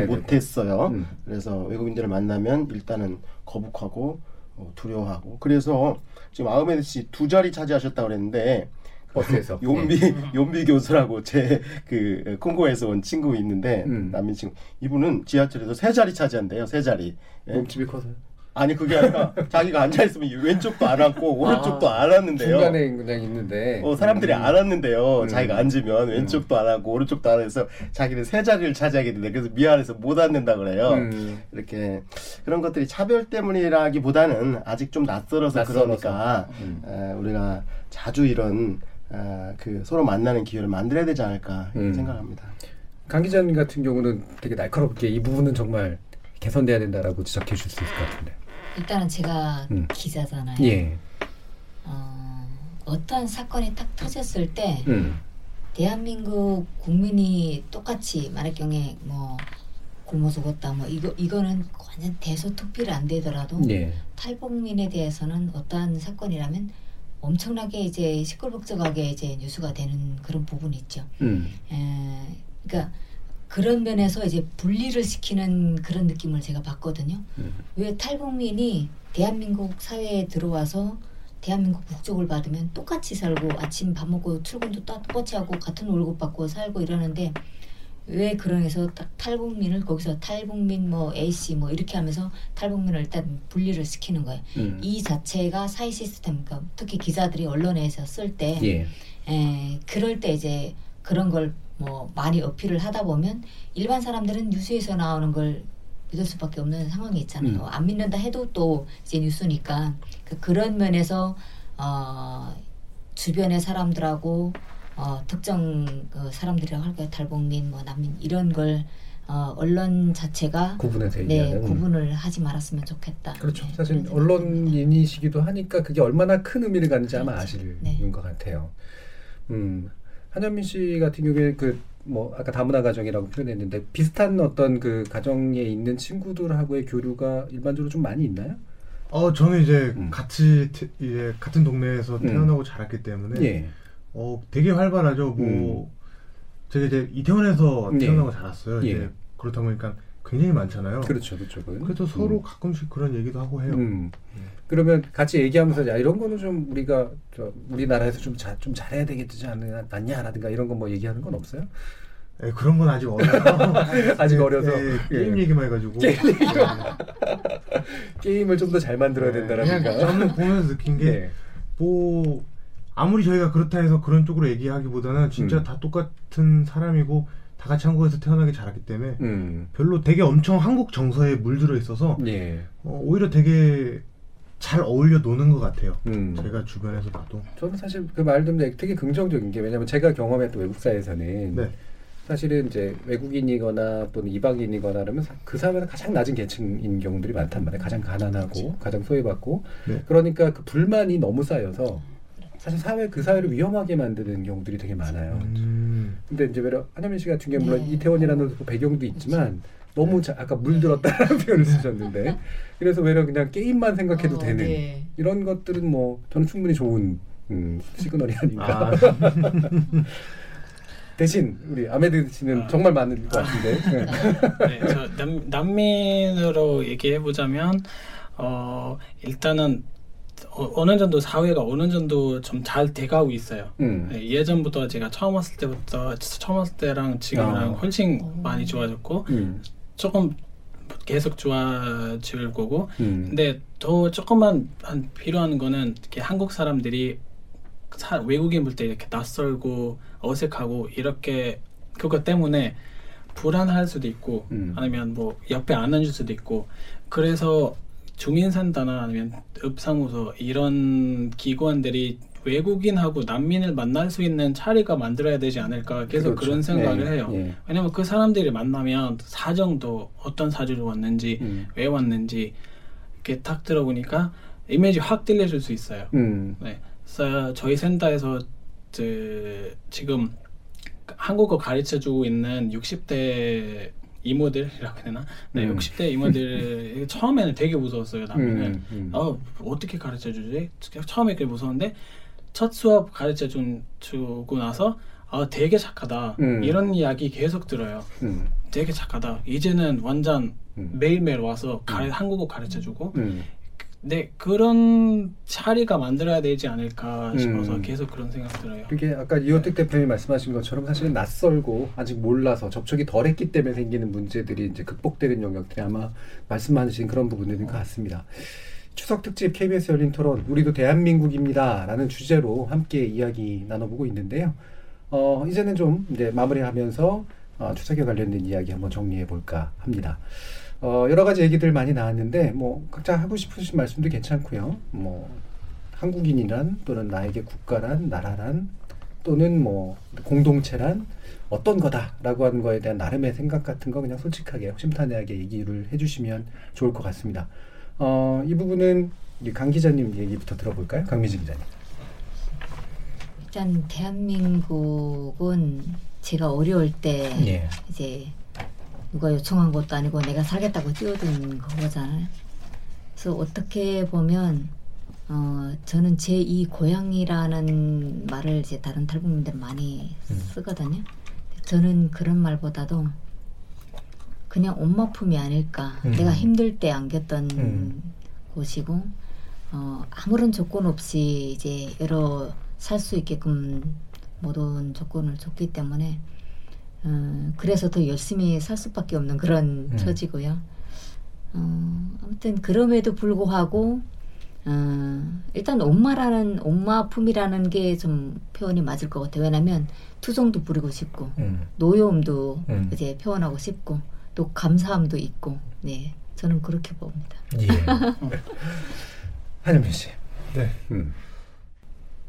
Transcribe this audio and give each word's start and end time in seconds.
되고. 0.00 0.16
못했어요. 0.16 0.86
음. 0.86 1.06
그래서 1.24 1.58
외국인들을 1.64 2.08
만나면 2.08 2.68
일단은 2.72 3.18
거북하고 3.44 4.20
어, 4.56 4.72
두려워하고 4.74 5.36
그래서 5.38 6.00
지금 6.32 6.50
아흐메드 6.50 6.80
씨 6.82 7.08
두 7.10 7.28
자리 7.28 7.52
차지하셨다 7.52 8.02
그랬는데 8.02 8.70
버스에서. 9.12 9.58
용비 9.62 10.00
용비 10.34 10.64
교수라고 10.64 11.22
제 11.22 11.60
그 11.86 12.36
콩고에서 12.40 12.88
온 12.88 13.02
친구 13.02 13.36
있는데 13.36 13.84
음. 13.86 14.10
남민 14.10 14.34
친구 14.34 14.54
이분은 14.80 15.24
지하철에서 15.26 15.74
세 15.74 15.92
자리 15.92 16.12
차지한대요 16.14 16.64
세 16.66 16.80
자리 16.80 17.16
예? 17.48 17.52
몸집이 17.52 17.84
커서요. 17.86 18.14
아니 18.56 18.74
그게 18.74 18.96
아니라 18.96 19.34
자기가 19.50 19.82
앉아 19.82 20.04
있으면 20.04 20.30
왼쪽도 20.42 20.86
안 20.86 21.02
앉고 21.02 21.38
오른쪽도 21.38 21.90
안 21.90 22.10
앉는데요. 22.10 22.56
중간에 22.56 22.90
그냥 22.90 23.22
있는데. 23.22 23.82
어, 23.84 23.94
사람들이 23.94 24.32
음. 24.32 24.42
안 24.42 24.56
앉는데요. 24.56 25.20
음. 25.24 25.28
자기가 25.28 25.58
앉으면 25.58 26.08
왼쪽도 26.08 26.56
안 26.58 26.66
앉고 26.66 26.90
오른쪽도 26.90 27.30
안 27.30 27.38
앉아서 27.40 27.68
자기는 27.92 28.24
세 28.24 28.42
자리를 28.42 28.72
차지하게 28.72 29.12
된대. 29.12 29.30
그래서 29.30 29.50
미안해서 29.52 29.94
못 29.94 30.18
앉는다 30.18 30.56
그래요. 30.56 30.88
음. 30.94 31.42
이렇게 31.52 32.02
그런 32.46 32.62
것들이 32.62 32.88
차별 32.88 33.26
때문이라기보다는 33.26 34.62
아직 34.64 34.90
좀 34.90 35.02
낯설어서, 35.04 35.58
낯설어서. 35.58 35.84
그러니까 35.84 36.48
음. 36.62 36.82
에, 36.88 37.12
우리가 37.12 37.62
자주 37.90 38.24
이런 38.24 38.80
아, 39.10 39.52
그 39.58 39.82
서로 39.84 40.02
만나는 40.02 40.44
기회를 40.44 40.66
만들어야 40.66 41.04
되지 41.04 41.20
않을까 41.20 41.72
음. 41.76 41.92
생각합니다. 41.92 42.42
강 43.06 43.20
기자님 43.20 43.54
같은 43.54 43.82
경우는 43.82 44.24
되게 44.40 44.54
날카롭게 44.54 45.08
이 45.08 45.22
부분은 45.22 45.52
정말 45.54 45.98
개선돼야 46.40 46.78
된다라고 46.78 47.22
지적해 47.22 47.54
주실 47.54 47.70
수 47.70 47.84
있을 47.84 47.94
것 47.96 48.10
같은데. 48.10 48.45
일단은 48.76 49.08
제가 49.08 49.66
음. 49.70 49.86
기자잖아요. 49.92 50.56
예. 50.66 50.96
어, 51.84 52.46
어떤 52.84 53.26
사건이 53.26 53.74
딱 53.74 53.94
터졌을 53.96 54.52
때 54.54 54.82
음. 54.88 55.18
대한민국 55.74 56.66
국민이 56.78 57.64
똑같이 57.70 58.30
만약 58.30 58.54
경에 58.54 58.96
뭐 59.02 59.36
굶어 60.04 60.30
죽었다 60.30 60.72
뭐 60.72 60.86
이거 60.86 61.12
이거는 61.16 61.64
완전 61.78 62.16
대소특필이 62.20 62.90
안 62.90 63.06
되더라도 63.06 63.60
예. 63.70 63.92
탈북민에 64.14 64.88
대해서는 64.88 65.50
어떠한 65.54 65.98
사건이라면 65.98 66.70
엄청나게 67.20 67.80
이제 67.80 68.22
시끌벅적하게 68.22 69.10
이제 69.10 69.36
뉴스가 69.40 69.72
되는 69.74 70.16
그런 70.22 70.44
부분이 70.46 70.76
있죠. 70.78 71.04
음. 71.22 71.52
에, 71.72 72.36
그러니까 72.66 72.92
그런 73.48 73.82
면에서 73.84 74.24
이제 74.24 74.44
분리를 74.56 75.02
시키는 75.02 75.76
그런 75.82 76.06
느낌을 76.06 76.40
제가 76.40 76.62
받거든요. 76.62 77.22
음. 77.38 77.52
왜 77.76 77.96
탈북민이 77.96 78.88
대한민국 79.12 79.74
사회에 79.78 80.26
들어와서 80.26 80.98
대한민국 81.40 81.86
국적을 81.86 82.26
받으면 82.26 82.70
똑같이 82.74 83.14
살고 83.14 83.48
아침 83.58 83.94
밥 83.94 84.08
먹고 84.08 84.42
출근도 84.42 84.84
똑같이 84.84 85.36
하고 85.36 85.58
같은 85.58 85.86
월급 85.88 86.18
받고 86.18 86.48
살고 86.48 86.80
이러는데 86.80 87.32
왜 88.08 88.36
타- 88.94 89.08
탈북민을 89.16 89.80
거기서 89.84 90.18
탈북민 90.20 90.90
뭐 90.90 91.12
A 91.14 91.30
씨 91.30 91.54
뭐 91.56 91.70
이렇게 91.70 91.96
하면서 91.96 92.30
탈북민을 92.54 93.00
일단 93.00 93.40
분리를 93.48 93.84
시키는 93.84 94.24
거예요. 94.24 94.42
음. 94.56 94.78
이 94.82 95.02
자체가 95.02 95.66
사회 95.68 95.90
시스템, 95.90 96.44
그러니까 96.44 96.68
특히 96.76 96.98
기자들이 96.98 97.46
언론에서 97.46 98.04
쓸때 98.06 98.58
예. 98.62 98.86
에, 99.28 99.80
그럴 99.86 100.20
때 100.20 100.32
이제 100.32 100.74
그런 101.02 101.30
걸 101.30 101.54
뭐 101.78 102.10
많이 102.14 102.40
어필을 102.40 102.78
하다 102.78 103.02
보면 103.04 103.42
일반 103.74 104.00
사람들은 104.00 104.50
뉴스에서 104.50 104.96
나오는 104.96 105.32
걸 105.32 105.64
믿을 106.10 106.24
수밖에 106.24 106.60
없는 106.60 106.88
상황이 106.88 107.20
있잖아요. 107.20 107.54
음. 107.54 107.64
안 107.64 107.86
믿는다 107.86 108.16
해도 108.16 108.50
또 108.52 108.86
이제 109.04 109.18
뉴스니까 109.18 109.94
그 110.24 110.38
그런 110.38 110.78
면에서 110.78 111.36
어, 111.76 112.54
주변의 113.14 113.60
사람들하고 113.60 114.52
어, 114.96 115.22
특정 115.26 116.08
그 116.10 116.30
사람들이라고 116.32 116.84
할까요? 116.84 117.08
탈북민, 117.10 117.70
뭐 117.70 117.82
난민 117.82 118.16
이런 118.20 118.52
걸 118.52 118.84
어, 119.28 119.54
언론 119.56 120.14
자체가 120.14 120.76
구분해서 120.78 121.18
네 121.20 121.40
얘기하는. 121.40 121.62
구분을 121.62 122.14
하지 122.14 122.40
말았으면 122.40 122.84
좋겠다. 122.84 123.34
그렇죠. 123.34 123.66
네, 123.66 123.74
사실. 123.74 124.06
언론인이시기도 124.08 125.42
하니까 125.42 125.82
그게 125.82 126.00
얼마나 126.00 126.40
큰 126.42 126.62
의미를 126.62 126.88
갖는지 126.88 127.16
아마 127.16 127.32
그렇죠. 127.32 127.58
아시는 127.58 127.78
네. 127.80 128.10
것 128.10 128.22
같아요. 128.22 128.70
음. 129.50 129.90
한현민 130.36 130.62
씨 130.62 130.98
같은 131.00 131.24
경우에 131.24 131.54
그뭐 131.54 132.34
아까 132.38 132.52
다문화 132.52 132.82
가정이라고 132.82 133.30
표현했는데 133.30 133.86
비슷한 133.94 134.38
어떤 134.38 134.78
그 134.78 135.02
가정에 135.08 135.62
있는 135.62 135.96
친구들하고의 135.96 136.84
교류가 136.84 137.46
일반적으로 137.50 137.88
좀 137.88 138.02
많이 138.02 138.26
있나요? 138.26 138.54
어 139.10 139.32
저는 139.32 139.62
이제 139.62 139.94
음. 139.96 140.10
같이 140.10 140.68
태, 140.72 140.88
이제 140.98 141.34
같은 141.40 141.64
동네에서 141.64 142.16
음. 142.16 142.26
태어나고 142.26 142.64
자랐기 142.64 143.02
때문에 143.02 143.42
예. 143.42 143.68
어 144.12 144.42
되게 144.50 144.70
활발하죠. 144.70 145.30
뭐 145.30 145.90
제가 146.68 146.84
이제 146.84 147.08
이태원에서 147.14 147.92
예. 147.94 147.98
태어나고 147.98 148.30
자랐어요. 148.30 148.84
예. 148.86 148.90
이제 148.90 149.10
그렇다 149.38 149.62
보니까 149.62 149.96
굉장히 150.22 150.52
많잖아요. 150.52 151.00
그렇죠, 151.00 151.38
그쪽은. 151.38 151.80
그래서 151.80 152.04
서로 152.04 152.38
음. 152.38 152.42
가끔씩 152.42 152.90
그런 152.90 153.14
얘기도 153.14 153.40
하고 153.40 153.62
해요. 153.62 153.72
음. 153.72 154.10
그러면 154.68 155.02
같이 155.12 155.40
얘기하면서 155.40 155.86
야 155.86 155.96
이런 155.96 156.18
거는 156.18 156.38
좀 156.38 156.66
우리가 156.70 157.10
저 157.34 157.52
우리나라에서 157.70 158.18
좀, 158.18 158.36
자, 158.36 158.56
좀 158.58 158.74
잘해야 158.74 159.04
되겠지 159.04 159.46
않느- 159.46 159.86
않냐라든가 159.92 160.50
이런 160.50 160.68
거 160.68 160.74
뭐 160.74 160.90
얘기하는 160.90 161.20
건 161.22 161.34
없어요? 161.34 161.62
예, 162.42 162.50
그런 162.50 162.76
건 162.76 162.88
아직 162.90 163.08
어려서 163.08 163.32
아직 164.22 164.38
어려서 164.40 164.70
예, 164.78 164.92
예. 164.94 164.98
게임 165.08 165.38
얘기만 165.38 165.64
해가지고 165.66 165.98
게임 165.98 166.16
게임 168.20 168.50
을 168.50 168.56
좀 168.58 168.70
더 168.70 168.78
잘 168.78 168.96
만들어야 168.98 169.32
된다라니까. 169.32 169.78
그냥 169.78 170.00
저는 170.00 170.28
보면서 170.34 170.68
느낀 170.68 170.98
게뭐 170.98 172.40
예. 172.40 172.44
아무리 172.94 173.24
저희가 173.24 173.52
그렇다 173.52 173.80
해서 173.80 174.00
그런 174.00 174.24
쪽으로 174.26 174.48
얘기하기보다는 174.48 175.30
진짜 175.30 175.58
음. 175.58 175.64
다 175.64 175.78
똑같은 175.80 176.64
사람이고 176.64 177.28
다 177.58 177.68
같이 177.68 177.86
한국에서 177.86 178.20
태어나기 178.20 178.52
자랐기 178.52 178.80
때문에 178.84 179.16
음. 179.20 179.68
별로 179.72 180.00
되게 180.02 180.22
엄청 180.22 180.58
한국 180.58 180.92
정서에 180.92 181.36
물들어 181.36 181.76
있어서 181.76 182.16
예. 182.26 182.64
어, 182.84 183.00
오히려 183.02 183.30
되게 183.30 184.02
잘 184.58 184.80
어울려 184.80 185.18
노는 185.18 185.50
것 185.50 185.60
같아요. 185.60 185.96
음. 186.06 186.34
제가 186.40 186.64
주변에서 186.64 187.10
봐도. 187.10 187.40
저는 187.58 187.76
사실 187.76 188.06
그 188.14 188.22
말도 188.22 188.56
되게 188.76 188.94
긍정적인 188.94 189.50
게 189.50 189.60
왜냐면 189.60 189.86
제가 189.86 190.12
경험했던 190.14 190.60
외국 190.62 190.76
사회에서는 190.76 191.54
네. 191.54 191.70
사실은 192.26 192.66
이제 192.66 192.94
외국인이거나 193.06 194.08
또는 194.12 194.28
이방인이거나 194.30 195.00
그러면 195.04 195.22
사- 195.22 195.34
그 195.44 195.56
사회에서 195.58 195.86
가장 195.86 196.12
낮은 196.12 196.34
계층인 196.34 196.98
경우들이 196.98 197.32
많단 197.32 197.64
말이에요. 197.64 197.80
가장 197.82 198.00
가난하고 198.00 198.76
가장 198.78 199.02
소외받고 199.02 199.62
네. 199.88 200.02
그러니까 200.08 200.52
그 200.52 200.62
불만이 200.64 201.18
너무 201.18 201.44
쌓여서 201.44 202.00
사실 202.58 202.78
사회 202.80 203.06
그 203.08 203.22
사회를 203.22 203.52
위험하게 203.52 203.94
만드는 203.94 204.42
경우들이 204.42 204.78
되게 204.78 204.94
많아요. 204.96 205.38
음. 205.44 206.16
근데 206.28 206.46
이제 206.46 206.60
외로 206.60 206.86
한현민 206.94 207.18
씨 207.20 207.28
같은 207.28 207.52
경우 207.52 207.64
물론 207.64 207.80
네. 207.86 207.92
이태원이라는 207.92 208.56
그 208.56 208.64
배경도 208.64 209.06
있지만 209.06 209.62
너무 209.96 210.20
자, 210.20 210.36
아까 210.38 210.54
물들었다라는 210.54 211.38
표현을 211.38 211.64
쓰셨는데 211.64 212.38
그래서 212.78 213.00
외려 213.00 213.24
그냥 213.24 213.50
게임만 213.50 213.96
생각해도 213.96 214.36
어, 214.36 214.38
되는 214.38 214.64
네. 214.64 215.06
이런 215.16 215.42
것들은 215.42 215.90
뭐 215.90 216.22
저는 216.30 216.46
충분히 216.46 216.74
좋은 216.74 217.18
음, 217.50 217.80
시그널이 217.96 218.34
아닌가. 218.34 218.90
아, 218.90 218.92
대신 221.16 221.56
우리 221.70 221.88
아메드 221.88 222.28
씨는 222.28 222.62
아. 222.62 222.66
정말 222.66 222.92
많을 222.92 223.26
것 223.26 223.42
같은데. 223.42 223.78
네. 224.68 224.80
네, 224.80 224.86
저 224.88 225.08
남, 225.16 225.42
난민으로 225.48 226.86
얘기해 226.86 227.20
보자면 227.20 227.80
어 228.36 228.98
일단은 229.22 229.82
어, 230.50 230.70
어느 230.74 230.98
정도 230.98 231.18
사회가 231.20 231.62
어느 231.62 231.88
정도 231.88 232.42
좀 232.42 232.62
잘 232.62 232.92
돼가고 232.92 233.30
있어요. 233.30 233.70
음. 233.80 234.10
네, 234.12 234.28
예전부터 234.28 234.88
제가 234.88 235.08
처음 235.10 235.36
왔을 235.36 235.56
때부터 235.56 236.14
처음 236.16 236.58
왔을 236.58 236.76
때랑 236.76 237.18
지금이랑 237.18 237.56
아. 237.56 237.66
훨씬 237.78 238.20
많이 238.42 238.66
좋아졌고 238.66 239.24
음. 239.30 239.62
조금 239.96 240.36
계속 241.04 241.36
좋아질 241.36 242.52
거고 242.52 242.88
음. 243.00 243.26
근데 243.28 243.60
더 243.78 244.10
조금만 244.10 244.68
한 244.82 245.10
필요한 245.14 245.58
거는 245.58 245.94
이렇게 246.00 246.20
한국 246.20 246.52
사람들이 246.52 247.18
사- 247.96 248.20
외국인 248.20 248.62
볼 248.64 248.74
때 248.76 248.84
이렇게 248.86 249.06
낯설고 249.10 249.98
어색하고 250.20 250.88
이렇게 250.96 251.60
그것 251.98 252.24
때문에 252.24 252.76
불안할 253.34 253.86
수도 253.86 254.06
있고 254.08 254.46
음. 254.52 254.72
아니면 254.76 255.14
뭐 255.14 255.38
옆에 255.50 255.74
안 255.74 255.92
앉을 255.94 256.06
수도 256.06 256.32
있고 256.32 256.68
그래서 257.08 257.76
주민센터나 258.16 259.02
아니면 259.02 259.32
읍사무소 259.62 260.34
이런 260.38 261.30
기관들이 261.30 262.18
외국인하고 262.46 263.24
난민을 263.24 263.74
만날 263.74 264.08
수 264.08 264.22
있는 264.22 264.54
자리가 264.54 264.96
만들어야 264.96 265.38
되지 265.38 265.58
않을까 265.58 266.06
계속 266.06 266.36
그렇죠. 266.36 266.40
그런 266.40 266.62
생각을 266.62 267.04
네, 267.04 267.10
해요. 267.12 267.28
예. 267.32 267.54
왜냐면 267.66 267.90
그 267.90 268.04
사람들이 268.04 268.52
만나면 268.52 269.18
사정도 269.20 270.10
어떤 270.22 270.50
사주로 270.50 270.86
왔는지 270.86 271.38
음. 271.42 271.66
왜 271.74 271.86
왔는지 271.86 272.54
이렇게 273.14 273.42
딱 273.42 273.64
들어보니까 273.64 274.32
이미지 274.68 275.00
확 275.00 275.24
들려줄 275.24 275.60
수 275.60 275.72
있어요. 275.72 276.06
음. 276.14 276.56
네. 276.60 276.78
그래서 277.04 277.52
저희 277.54 277.76
센터에서 277.76 278.38
그 278.94 279.76
지금 279.90 280.32
한국어 281.06 281.58
가르쳐 281.58 281.98
주고 281.98 282.24
있는 282.24 282.70
60대 282.70 283.90
이모들이라고 284.22 284.96
해야 284.96 285.04
되나? 285.04 285.24
네, 285.52 285.64
음. 285.64 285.76
60대 285.76 286.10
이모들 286.12 287.06
처음에는 287.08 287.54
되게 287.54 287.76
무서웠어요. 287.76 288.24
남미는. 288.26 288.66
음, 288.66 288.86
음. 288.90 289.10
어, 289.12 289.38
어떻게 289.64 289.98
가르쳐 289.98 290.32
주지? 290.32 290.70
처음에 290.80 291.34
그게 291.34 291.44
무서웠는데 291.44 291.94
첫 292.56 292.72
수업 292.72 293.12
가르쳐 293.12 293.48
준, 293.48 293.84
주고 294.00 294.56
나서 294.56 294.98
아, 295.28 295.46
되게 295.50 295.76
착하다. 295.76 296.36
음. 296.40 296.64
이런 296.64 296.94
이야기 296.94 297.28
계속 297.28 297.66
들어요. 297.66 298.02
음. 298.22 298.48
되게 298.70 298.92
착하다. 298.92 299.42
이제는 299.44 300.00
완전 300.00 300.54
음. 300.78 300.90
매일매일 300.94 301.40
와서 301.40 301.82
가, 301.84 302.08
한국어 302.08 302.48
가르쳐 302.48 302.80
주고 302.80 303.12
음. 303.16 303.44
네 304.00 304.30
그런 304.38 305.34
자리가 305.44 305.98
만들어야 305.98 306.40
되지 306.40 306.66
않을까 306.66 307.36
싶어서 307.36 307.74
음. 307.74 307.82
계속 307.82 308.10
그런 308.10 308.30
생각 308.30 308.48
들어요. 308.62 308.86
그게 308.88 309.12
아까 309.12 309.36
이호택 309.36 309.74
대표님이 309.74 310.08
말씀하신 310.08 310.54
것처럼 310.54 310.86
사실은 310.86 311.12
낯설고 311.12 311.90
아직 311.94 312.18
몰라서 312.18 312.70
접촉이 312.70 313.04
덜했기 313.04 313.52
때문에 313.52 313.74
생기는 313.74 314.10
문제들이 314.10 314.68
이제 314.68 314.82
극복되는 314.82 315.42
영역들이 315.42 315.82
아마 315.82 316.10
말씀하신 316.48 317.06
그런 317.06 317.28
부분들인 317.28 317.66
것 317.66 317.74
같습니다. 317.74 318.24
추석 318.96 319.22
특집 319.22 319.52
KBS 319.52 319.92
열린 319.92 320.10
토론 320.10 320.44
우리도 320.48 320.72
대한민국입니다라는 320.72 322.08
주제로 322.08 322.64
함께 322.64 323.04
이야기 323.04 323.64
나눠보고 323.68 324.06
있는데요. 324.06 324.54
어, 325.10 325.44
이제는 325.46 325.76
좀 325.76 326.06
이제 326.10 326.30
마무리하면서 326.32 327.24
어, 327.58 327.74
추석에 327.76 328.04
관련된 328.04 328.44
이야기 328.44 328.72
한번 328.72 328.90
정리해 328.90 329.26
볼까 329.26 329.70
합니다. 329.78 330.18
어, 330.80 331.06
여러 331.10 331.24
가지 331.24 331.42
얘기들 331.42 331.72
많이 331.72 331.92
나왔는데 331.92 332.52
뭐 332.52 332.86
각자 332.90 333.16
하고 333.16 333.36
싶으신 333.36 333.76
말씀도 333.76 334.08
괜찮고요. 334.08 334.76
뭐 334.90 335.30
한국인이란 335.92 336.80
또는 336.86 337.08
나에게 337.08 337.42
국가란 337.42 338.08
나라란 338.08 338.70
또는 339.22 339.62
뭐 339.62 339.96
공동체란 340.24 341.06
어떤 341.50 341.78
거다라고 341.78 342.46
하는 342.46 342.62
거에 342.62 342.80
대한 342.80 342.96
나름의 342.96 343.34
생각 343.34 343.62
같은 343.62 343.92
거 343.92 344.00
그냥 344.00 344.16
솔직하게 344.16 344.70
허심탄회하게 344.70 345.38
얘기를 345.38 345.86
해주시면 345.92 346.46
좋을 346.74 346.92
것 346.92 347.02
같습니다. 347.02 347.46
어, 347.98 348.42
이 348.46 348.54
부분은 348.54 349.10
이강 349.42 349.70
기자님 349.70 350.14
얘기부터 350.16 350.56
들어볼까요? 350.56 351.04
강미진 351.04 351.40
기자님. 351.40 351.62
일단 353.44 353.84
대한민국은 353.88 355.82
제가 356.20 356.52
어려울 356.52 356.92
때 356.92 357.30
예. 357.46 357.68
이제 357.88 358.26
누가 359.12 359.32
요청한 359.32 359.72
것도 359.72 359.96
아니고 359.96 360.20
내가 360.20 360.42
살겠다고 360.42 360.92
뛰어든 360.92 361.58
거잖아요. 361.58 362.26
그래서 363.14 363.32
어떻게 363.34 364.06
보면 364.06 364.68
어 365.28 365.72
저는 365.86 366.18
제 366.18 366.34
이 366.36 366.66
고향이라는 366.66 368.26
말을 368.26 368.58
이제 368.58 368.80
다른 368.80 369.06
탈북민들은 369.06 369.58
많이 369.58 370.14
쓰거든요. 370.52 371.02
저는 371.64 372.10
그런 372.10 372.36
말보다도 372.38 373.06
그냥 374.56 374.74
엄마 374.80 375.10
품이 375.12 375.36
아닐까. 375.36 375.92
음. 376.06 376.12
내가 376.12 376.32
힘들 376.32 376.78
때 376.78 376.90
안겼던 376.90 377.50
음. 377.58 378.02
곳이고 378.54 379.02
어 379.72 380.02
아무런 380.10 380.50
조건 380.50 380.86
없이 380.86 381.52
이제 381.52 381.94
여러 382.00 382.50
살 382.78 382.98
수 382.98 383.16
있게끔 383.16 383.82
모든 384.40 384.94
조건을 384.94 385.36
줬기 385.36 385.74
때문에 385.74 386.18
어, 387.04 387.52
그래서 387.58 387.90
더 387.90 388.06
열심히 388.06 388.58
살 388.58 388.78
수밖에 388.78 389.16
없는 389.16 389.36
그런 389.36 389.90
음. 389.92 389.96
처지고요. 389.98 390.56
어, 391.52 392.10
아무튼 392.24 392.62
그럼에도 392.62 393.14
불구하고 393.14 394.00
어, 394.64 395.32
일단 395.52 395.82
엄마라는 395.82 396.60
엄마 396.64 397.08
품이라는 397.10 397.68
게 397.68 397.98
좀 397.98 398.40
표현이 398.54 398.80
맞을 398.80 399.10
것 399.10 399.20
같아요. 399.20 399.44
왜냐하면 399.44 399.86
투정도 400.22 400.64
부리고 400.64 400.90
싶고 400.90 401.30
음. 401.40 401.66
노여움도 401.76 402.64
음. 402.70 402.88
이제 402.90 403.18
표현하고 403.20 403.58
싶고 403.58 404.00
또 404.36 404.52
감사함도 404.52 405.16
있고 405.16 405.58
네 405.80 406.14
저는 406.36 406.62
그렇게 406.62 406.94
봅니다. 406.94 407.36
예. 407.58 407.66
한현민 409.64 409.90
씨. 409.90 410.10
네. 410.54 410.70
음. 410.92 411.12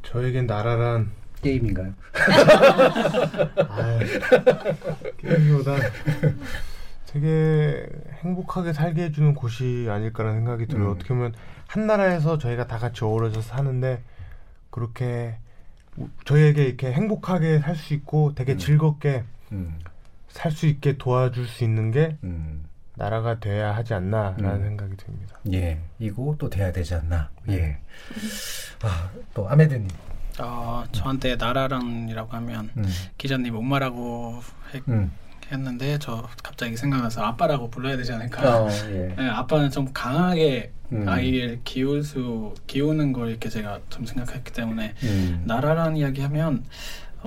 저에겐 0.02 0.48
나라란 0.48 1.12
게임인가요? 1.42 1.94
아, 3.68 4.00
게임보다 5.18 5.76
되게 7.08 7.86
행복하게 8.24 8.74
살게 8.74 9.04
해주는 9.04 9.34
곳이 9.36 9.88
아닐까라는 9.90 10.40
생각이 10.40 10.68
들어요. 10.68 10.88
음. 10.88 10.92
어떻게 10.96 11.10
보면 11.10 11.34
한 11.68 11.86
나라에서 11.88 12.38
저희가 12.38 12.68
다 12.68 12.78
같이 12.78 13.04
어우러져 13.04 13.42
사는데 13.42 14.02
그렇게 14.70 15.38
우- 15.98 16.10
저희에게 16.26 16.64
이렇게 16.66 16.92
행복하게 16.94 17.60
살 17.60 17.76
수 17.76 17.94
있고 17.94 18.34
되게 18.34 18.54
음. 18.54 18.58
즐겁게 18.58 19.24
음. 19.52 19.78
살 20.30 20.52
수 20.52 20.68
있게 20.68 20.98
도와줄 20.98 21.48
수 21.48 21.64
있는 21.64 21.92
게 21.92 22.18
음. 22.24 22.66
나라가 22.96 23.40
돼야 23.40 23.76
하지 23.76 23.94
않나라는 23.94 24.46
음. 24.46 24.64
생각이 24.64 24.98
듭니다. 24.98 25.38
예. 25.54 25.80
이고 26.00 26.36
또 26.38 26.50
돼야 26.50 26.72
되지 26.72 26.96
않나. 26.96 27.30
예. 27.50 27.78
아, 28.82 29.10
또 29.34 29.48
아메드님. 29.50 29.88
어, 30.40 30.84
저한테 30.92 31.36
나라랑이라고 31.36 32.32
하면 32.38 32.70
음. 32.78 32.86
기자님 33.18 33.56
엄마라고 33.56 34.42
해, 34.74 34.82
음. 34.88 35.12
했는데 35.52 35.98
저 36.00 36.28
갑자기 36.44 36.76
생각나서 36.76 37.24
아빠라고 37.24 37.70
불러야 37.70 37.98
되지 37.98 38.12
않을까. 38.14 38.64
어, 38.64 38.70
예. 38.90 39.14
네, 39.18 39.28
아빠는 39.30 39.70
좀 39.72 39.88
강하게 39.94 40.72
음. 40.92 41.08
아이를 41.08 41.62
키울 41.64 42.04
수 42.04 42.54
키우는 42.68 43.14
걸 43.14 43.30
이렇게 43.30 43.50
제가 43.50 43.80
좀 43.90 44.06
생각했기 44.06 44.54
때문에 44.54 44.94
음. 45.04 45.44
나라라는 45.46 45.98
이야기하면 45.98 46.64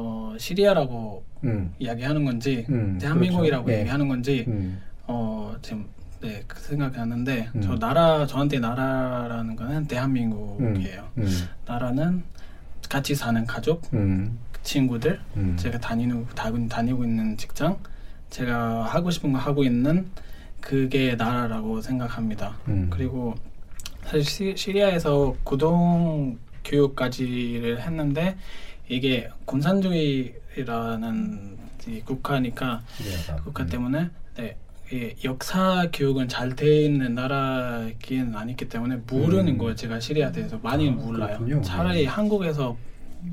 어, 0.02 0.34
시리아라고 0.38 1.22
음. 1.44 1.74
이야기하는 1.78 2.24
건지 2.24 2.64
음, 2.70 2.98
대한민국이라고 3.00 3.64
그렇죠. 3.64 3.76
예. 3.76 3.80
얘기하는 3.82 4.08
건지 4.08 4.44
음. 4.48 4.80
어 5.06 5.54
지금 5.62 5.86
네, 6.22 6.42
그 6.46 6.58
생각이 6.60 6.96
나는데 6.96 7.48
음. 7.54 7.60
저 7.62 7.76
나라 7.78 8.26
저한테 8.26 8.58
나라라는 8.58 9.56
거는 9.56 9.86
대한민국이에요. 9.86 11.08
음. 11.18 11.26
나라는 11.66 12.22
같이 12.88 13.14
사는 13.14 13.44
가족, 13.46 13.82
음. 13.94 14.38
친구들, 14.62 15.20
음. 15.36 15.56
제가 15.58 15.78
다니는 15.78 16.26
다- 16.34 16.50
다니고 16.68 17.04
있는 17.04 17.36
직장, 17.36 17.78
제가 18.30 18.84
하고 18.84 19.10
싶은 19.10 19.32
거 19.32 19.38
하고 19.38 19.64
있는 19.64 20.08
그게 20.60 21.14
나라라고 21.14 21.80
생각합니다. 21.80 22.56
음. 22.68 22.88
그리고 22.90 23.34
사실 24.04 24.24
시, 24.24 24.54
시리아에서 24.56 25.36
고등 25.44 26.38
교육까지를 26.64 27.80
했는데 27.80 28.36
이게 28.94 29.28
공산주의라는 29.44 31.58
이 31.86 32.00
국가니까 32.00 32.82
시리아가. 32.96 33.36
국가 33.44 33.62
음. 33.62 33.68
때문에 33.68 34.10
네, 34.36 34.56
이 34.92 35.12
역사 35.24 35.88
교육은 35.92 36.26
잘 36.28 36.54
돼 36.56 36.82
있는 36.84 37.14
나라긴 37.14 38.34
아니기 38.34 38.68
때문에 38.68 38.96
모르는 39.08 39.54
음. 39.54 39.58
거예요. 39.58 39.74
제가 39.76 40.00
시리아에 40.00 40.32
대해서 40.32 40.58
많이 40.62 40.88
아, 40.88 40.92
몰라요. 40.92 41.38
그렇군요. 41.38 41.62
차라리 41.62 42.00
네. 42.02 42.06
한국에서 42.06 42.76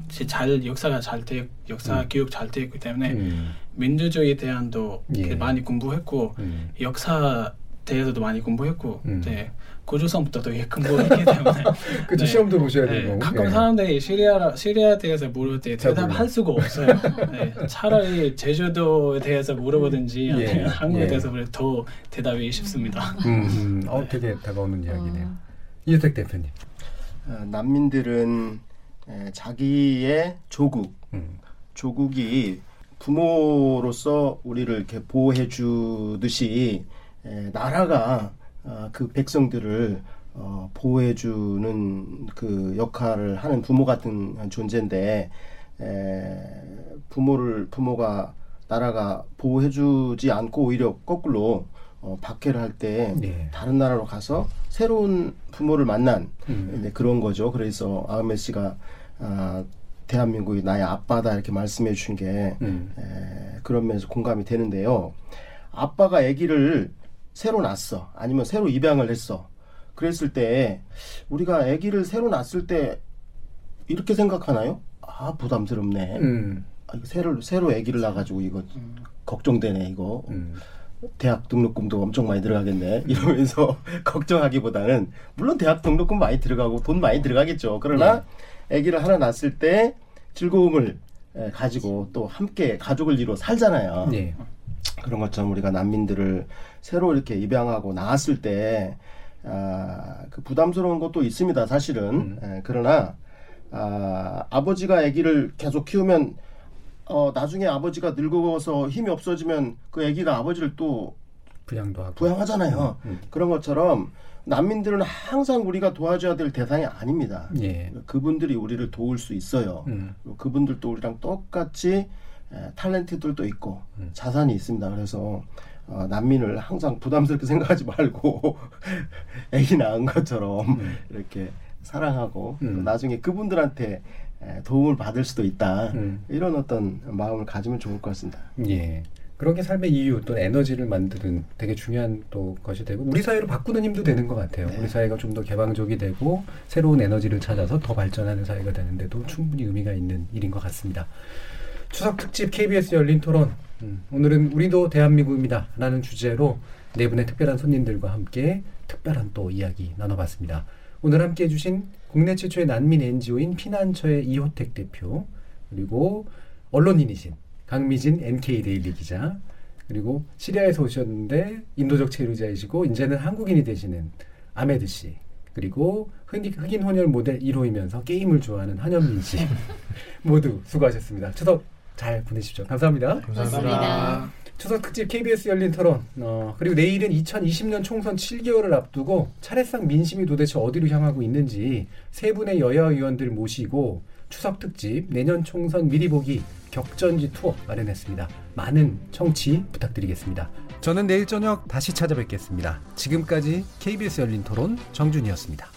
지- 0.09 0.27
잘 0.27 0.63
역사가 0.65 0.99
잘 1.01 1.25
돼, 1.25 1.47
역사 1.69 2.01
음. 2.01 2.05
교육 2.09 2.29
잘 2.29 2.49
돼 2.51 2.61
있기 2.61 2.77
때문에 2.79 3.13
음. 3.13 3.53
민주주의에 3.75 4.35
대한도 4.35 5.03
예. 5.15 5.33
많이 5.35 5.63
공부했고 5.63 6.35
음. 6.39 6.69
역사 6.79 7.53
대해서도 7.87 8.21
많이 8.21 8.39
공부했고 8.41 9.01
음. 9.05 9.21
네, 9.25 9.49
고조선부터 9.85 10.41
되게 10.41 10.65
공부했기 10.67 11.25
때문에 11.25 11.63
그쵸 12.07 12.25
네. 12.25 12.31
시험도 12.31 12.59
보셔야 12.59 12.85
네, 12.85 13.01
되고. 13.05 13.17
가끔 13.17 13.45
예. 13.45 13.49
사람들이 13.49 13.99
시리아 13.99 14.55
시리아에 14.55 14.97
대해서 14.99 15.27
모를 15.29 15.59
때잘 15.59 15.95
대답할. 15.95 16.27
수가 16.29 16.51
없어요. 16.51 16.87
네, 17.31 17.53
차라리 17.67 18.35
제주도에 18.35 19.19
대해서 19.21 19.55
물어보든지 19.55 20.27
예, 20.37 20.47
아니면 20.47 20.67
한국에 20.67 21.03
예. 21.03 21.07
대해서 21.07 21.31
더 21.51 21.85
대답이 22.11 22.51
쉽습니다. 22.51 23.15
음, 23.25 23.43
음. 23.45 23.83
어, 23.87 24.05
되게 24.07 24.35
다가오는 24.43 24.83
이야기네요. 24.83 25.25
어. 25.25 25.37
이유택 25.85 26.13
대표님. 26.13 26.47
어, 27.27 27.45
난민들은 27.49 28.59
에, 29.09 29.31
자기의 29.31 30.35
조국, 30.49 30.93
음. 31.13 31.39
조국이 31.73 32.59
부모로서 32.99 34.39
우리를 34.43 34.73
이렇게 34.75 35.01
보호해 35.07 35.47
주듯이 35.47 36.83
에, 36.85 36.96
나라가 37.53 38.31
어, 38.63 38.89
그 38.91 39.07
백성들을 39.07 40.01
어, 40.33 40.69
보호해 40.73 41.15
주는 41.15 42.27
그 42.35 42.75
역할을 42.77 43.37
하는 43.37 43.61
부모 43.61 43.85
같은 43.85 44.49
존재인데 44.49 45.29
에, 45.81 46.37
부모를 47.09 47.67
부모가 47.69 48.33
나라가 48.67 49.23
보호해 49.37 49.69
주지 49.69 50.31
않고 50.31 50.63
오히려 50.65 50.97
거꾸로 51.05 51.65
어, 52.01 52.17
박해를 52.21 52.61
할때 52.61 53.15
예. 53.23 53.49
다른 53.51 53.77
나라로 53.77 54.05
가서 54.05 54.47
새로운 54.69 55.33
부모를 55.51 55.85
만난 55.85 56.29
음. 56.49 56.81
네, 56.83 56.91
그런 56.91 57.19
거죠. 57.19 57.51
그래서 57.51 58.05
아흐메 58.07 58.35
씨가 58.35 58.77
아, 59.19 59.63
대한민국이 60.05 60.61
나의 60.61 60.83
아빠다 60.83 61.33
이렇게 61.33 61.51
말씀해 61.51 61.93
주신 61.93 62.15
게 62.15 62.55
음. 62.61 62.93
에, 62.97 63.59
그런 63.63 63.87
면에서 63.87 64.07
공감이 64.07 64.45
되는데요. 64.45 65.13
아빠가 65.71 66.19
아기를 66.19 66.91
새로 67.37 67.61
낳았어. 67.61 68.09
아니면 68.15 68.45
새로 68.45 68.67
입양을 68.67 69.11
했어. 69.11 69.47
그랬을 69.93 70.33
때 70.33 70.81
우리가 71.29 71.57
아기를 71.65 72.03
새로 72.03 72.29
낳았을 72.29 72.65
때 72.65 72.99
이렇게 73.87 74.15
생각하나요? 74.15 74.81
아 75.01 75.35
부담스럽네. 75.37 76.17
음. 76.17 76.65
아, 76.87 76.93
이거 76.95 77.05
새로 77.05 77.39
새로 77.41 77.69
아기를 77.69 78.01
낳아가지고 78.01 78.41
이거 78.41 78.63
걱정되네 79.27 79.87
이거. 79.87 80.23
음. 80.29 80.55
대학 81.19 81.47
등록금도 81.47 82.01
엄청 82.01 82.25
많이 82.25 82.41
들어가겠네 82.41 83.03
이러면서 83.05 83.77
걱정하기보다는 84.03 85.11
물론 85.35 85.59
대학 85.59 85.83
등록금 85.83 86.17
많이 86.17 86.39
들어가고 86.39 86.81
돈 86.81 86.99
많이 86.99 87.21
들어가겠죠 87.21 87.79
그러나 87.79 88.25
아기를 88.71 89.03
하나 89.03 89.15
낳았을 89.19 89.59
때 89.59 89.95
즐거움을 90.33 90.97
에, 91.35 91.51
가지고 91.51 92.09
또 92.13 92.25
함께 92.25 92.79
가족을 92.79 93.19
이루어 93.19 93.35
살잖아요 93.35 94.07
네. 94.09 94.33
그런 95.07 95.21
것처럼 95.21 95.51
우리가 95.51 95.71
난민들을 95.71 96.45
새로 96.81 97.13
이렇게 97.13 97.35
입양하고 97.35 97.93
나왔을 97.93 98.41
때, 98.41 98.97
아, 99.43 100.25
그 100.29 100.41
부담스러운 100.41 100.99
것도 100.99 101.23
있습니다, 101.23 101.65
사실은. 101.65 102.03
음. 102.03 102.39
에, 102.43 102.61
그러나, 102.63 103.15
아, 103.71 104.43
아버지가 104.49 104.99
아기를 104.99 105.53
계속 105.57 105.85
키우면, 105.85 106.35
어, 107.05 107.31
나중에 107.33 107.65
아버지가 107.65 108.11
늙어서 108.17 108.89
힘이 108.89 109.09
없어지면 109.09 109.77
그 109.91 110.05
아기가 110.05 110.35
아버지를 110.37 110.75
또 110.75 111.15
부양도 111.65 112.03
하고. 112.03 112.13
부양하잖아요. 112.15 112.97
음. 113.05 113.19
그런 113.29 113.49
것처럼 113.49 114.11
난민들은 114.43 115.01
항상 115.01 115.67
우리가 115.67 115.93
도와줘야 115.93 116.35
될 116.35 116.51
대상이 116.51 116.85
아닙니다. 116.85 117.49
예. 117.61 117.93
그분들이 118.05 118.55
우리를 118.55 118.91
도울 118.91 119.17
수 119.17 119.33
있어요. 119.33 119.85
음. 119.87 120.15
그분들도 120.37 120.89
우리랑 120.89 121.19
똑같이 121.19 121.93
에, 121.93 122.09
탤런트들도 122.75 123.45
있고 123.47 123.81
음. 123.97 124.09
자산이 124.13 124.53
있습니다. 124.55 124.89
그래서 124.91 125.43
어, 125.87 126.05
난민을 126.09 126.57
항상 126.57 126.99
부담스럽게 126.99 127.45
생각하지 127.47 127.85
말고 127.85 128.57
애기 129.51 129.77
낳은 129.77 130.05
것처럼 130.05 130.79
음. 130.79 130.97
이렇게 131.09 131.49
사랑하고 131.83 132.57
음. 132.61 132.75
또 132.75 132.81
나중에 132.81 133.19
그분들한테 133.19 134.01
에, 134.41 134.61
도움을 134.63 134.97
받을 134.97 135.23
수도 135.23 135.43
있다. 135.43 135.91
음. 135.93 136.23
이런 136.29 136.55
어떤 136.55 137.01
마음을 137.05 137.45
가지면 137.45 137.79
좋을 137.79 138.01
것 138.01 138.11
같습니다. 138.11 138.39
예. 138.67 139.03
그런 139.37 139.53
게 139.53 139.61
삶의 139.61 139.91
이유 139.93 140.21
또 140.25 140.37
에너지를 140.37 140.87
만드는 140.87 141.45
되게 141.59 141.75
중요한 141.75 142.23
또 142.31 142.55
것이 142.63 142.83
되고 142.83 143.03
우리 143.03 143.21
사회를 143.21 143.45
바꾸는 143.47 143.83
힘도 143.83 144.01
되는 144.03 144.27
것 144.27 144.33
같아요. 144.35 144.67
네. 144.67 144.77
우리 144.77 144.87
사회가 144.87 145.15
좀 145.17 145.33
더 145.35 145.41
개방적이 145.43 145.97
되고 145.99 146.43
새로운 146.67 146.99
에너지를 147.01 147.39
찾아서 147.39 147.79
더 147.79 147.93
발전하는 147.93 148.43
사회가 148.43 148.73
되는데도 148.73 149.23
충분히 149.27 149.63
의미가 149.63 149.93
있는 149.93 150.25
일인 150.33 150.49
것 150.49 150.59
같습니다. 150.63 151.05
추석 151.91 152.17
특집 152.17 152.51
KBS 152.51 152.95
열린 152.95 153.19
토론. 153.19 153.51
음, 153.81 154.03
오늘은 154.11 154.53
우리도 154.53 154.89
대한민국입니다. 154.89 155.67
라는 155.77 156.01
주제로 156.01 156.59
네 156.95 157.07
분의 157.07 157.25
특별한 157.25 157.57
손님들과 157.57 158.11
함께 158.11 158.63
특별한 158.87 159.31
또 159.33 159.49
이야기 159.49 159.93
나눠봤습니다. 159.97 160.65
오늘 161.01 161.21
함께 161.21 161.45
해주신 161.45 161.87
국내 162.07 162.35
최초의 162.35 162.65
난민 162.65 163.01
NGO인 163.01 163.55
피난처의 163.55 164.25
이호택 164.25 164.73
대표 164.73 165.27
그리고 165.69 166.25
언론인이신 166.71 167.33
강미진 167.65 168.23
NK 168.23 168.61
Daily 168.63 168.93
기자 168.93 169.37
그리고 169.87 170.25
시리아에서 170.37 170.83
오셨는데 170.83 171.61
인도적 171.75 172.11
체류자이시고 172.11 172.85
이제는 172.85 173.17
한국인이 173.17 173.63
되시는 173.63 174.11
아메드 174.53 174.87
씨 174.87 175.15
그리고 175.53 176.09
흑인 176.25 176.83
혼혈 176.83 177.07
모델 177.07 177.39
1호이면서 177.39 178.03
게임을 178.05 178.41
좋아하는 178.41 178.77
한현민 178.77 179.21
씨 179.21 179.37
모두 180.23 180.61
수고하셨습니다. 180.65 181.31
추석 181.31 181.63
잘 181.97 182.23
보내십시오. 182.23 182.63
감사합니다. 182.65 183.19
고맙습니다. 183.21 184.31
추석 184.57 184.81
특집 184.81 185.07
KBS 185.07 185.49
열린 185.49 185.71
토론. 185.71 186.01
어, 186.17 186.55
그리고 186.57 186.75
내일은 186.75 187.09
2020년 187.09 187.83
총선 187.83 188.15
7개월을 188.15 188.73
앞두고 188.73 189.29
차례상 189.41 189.87
민심이 189.87 190.25
도대체 190.25 190.57
어디로 190.57 190.87
향하고 190.87 191.21
있는지 191.21 191.87
세 192.11 192.31
분의 192.31 192.59
여야 192.59 192.83
의원들 192.89 193.29
모시고 193.29 194.01
추석 194.29 194.59
특집 194.59 195.07
내년 195.09 195.43
총선 195.43 195.89
미리 195.89 196.07
보기 196.07 196.41
격전지 196.71 197.31
투어 197.33 197.55
마련했습니다. 197.67 198.27
많은 198.55 198.97
청취 199.11 199.63
부탁드리겠습니다. 199.71 200.49
저는 200.81 201.07
내일 201.07 201.25
저녁 201.25 201.67
다시 201.67 201.93
찾아뵙겠습니다. 201.93 202.81
지금까지 202.95 203.63
KBS 203.79 204.21
열린 204.21 204.43
토론 204.43 204.77
정준이었습니다. 204.91 205.76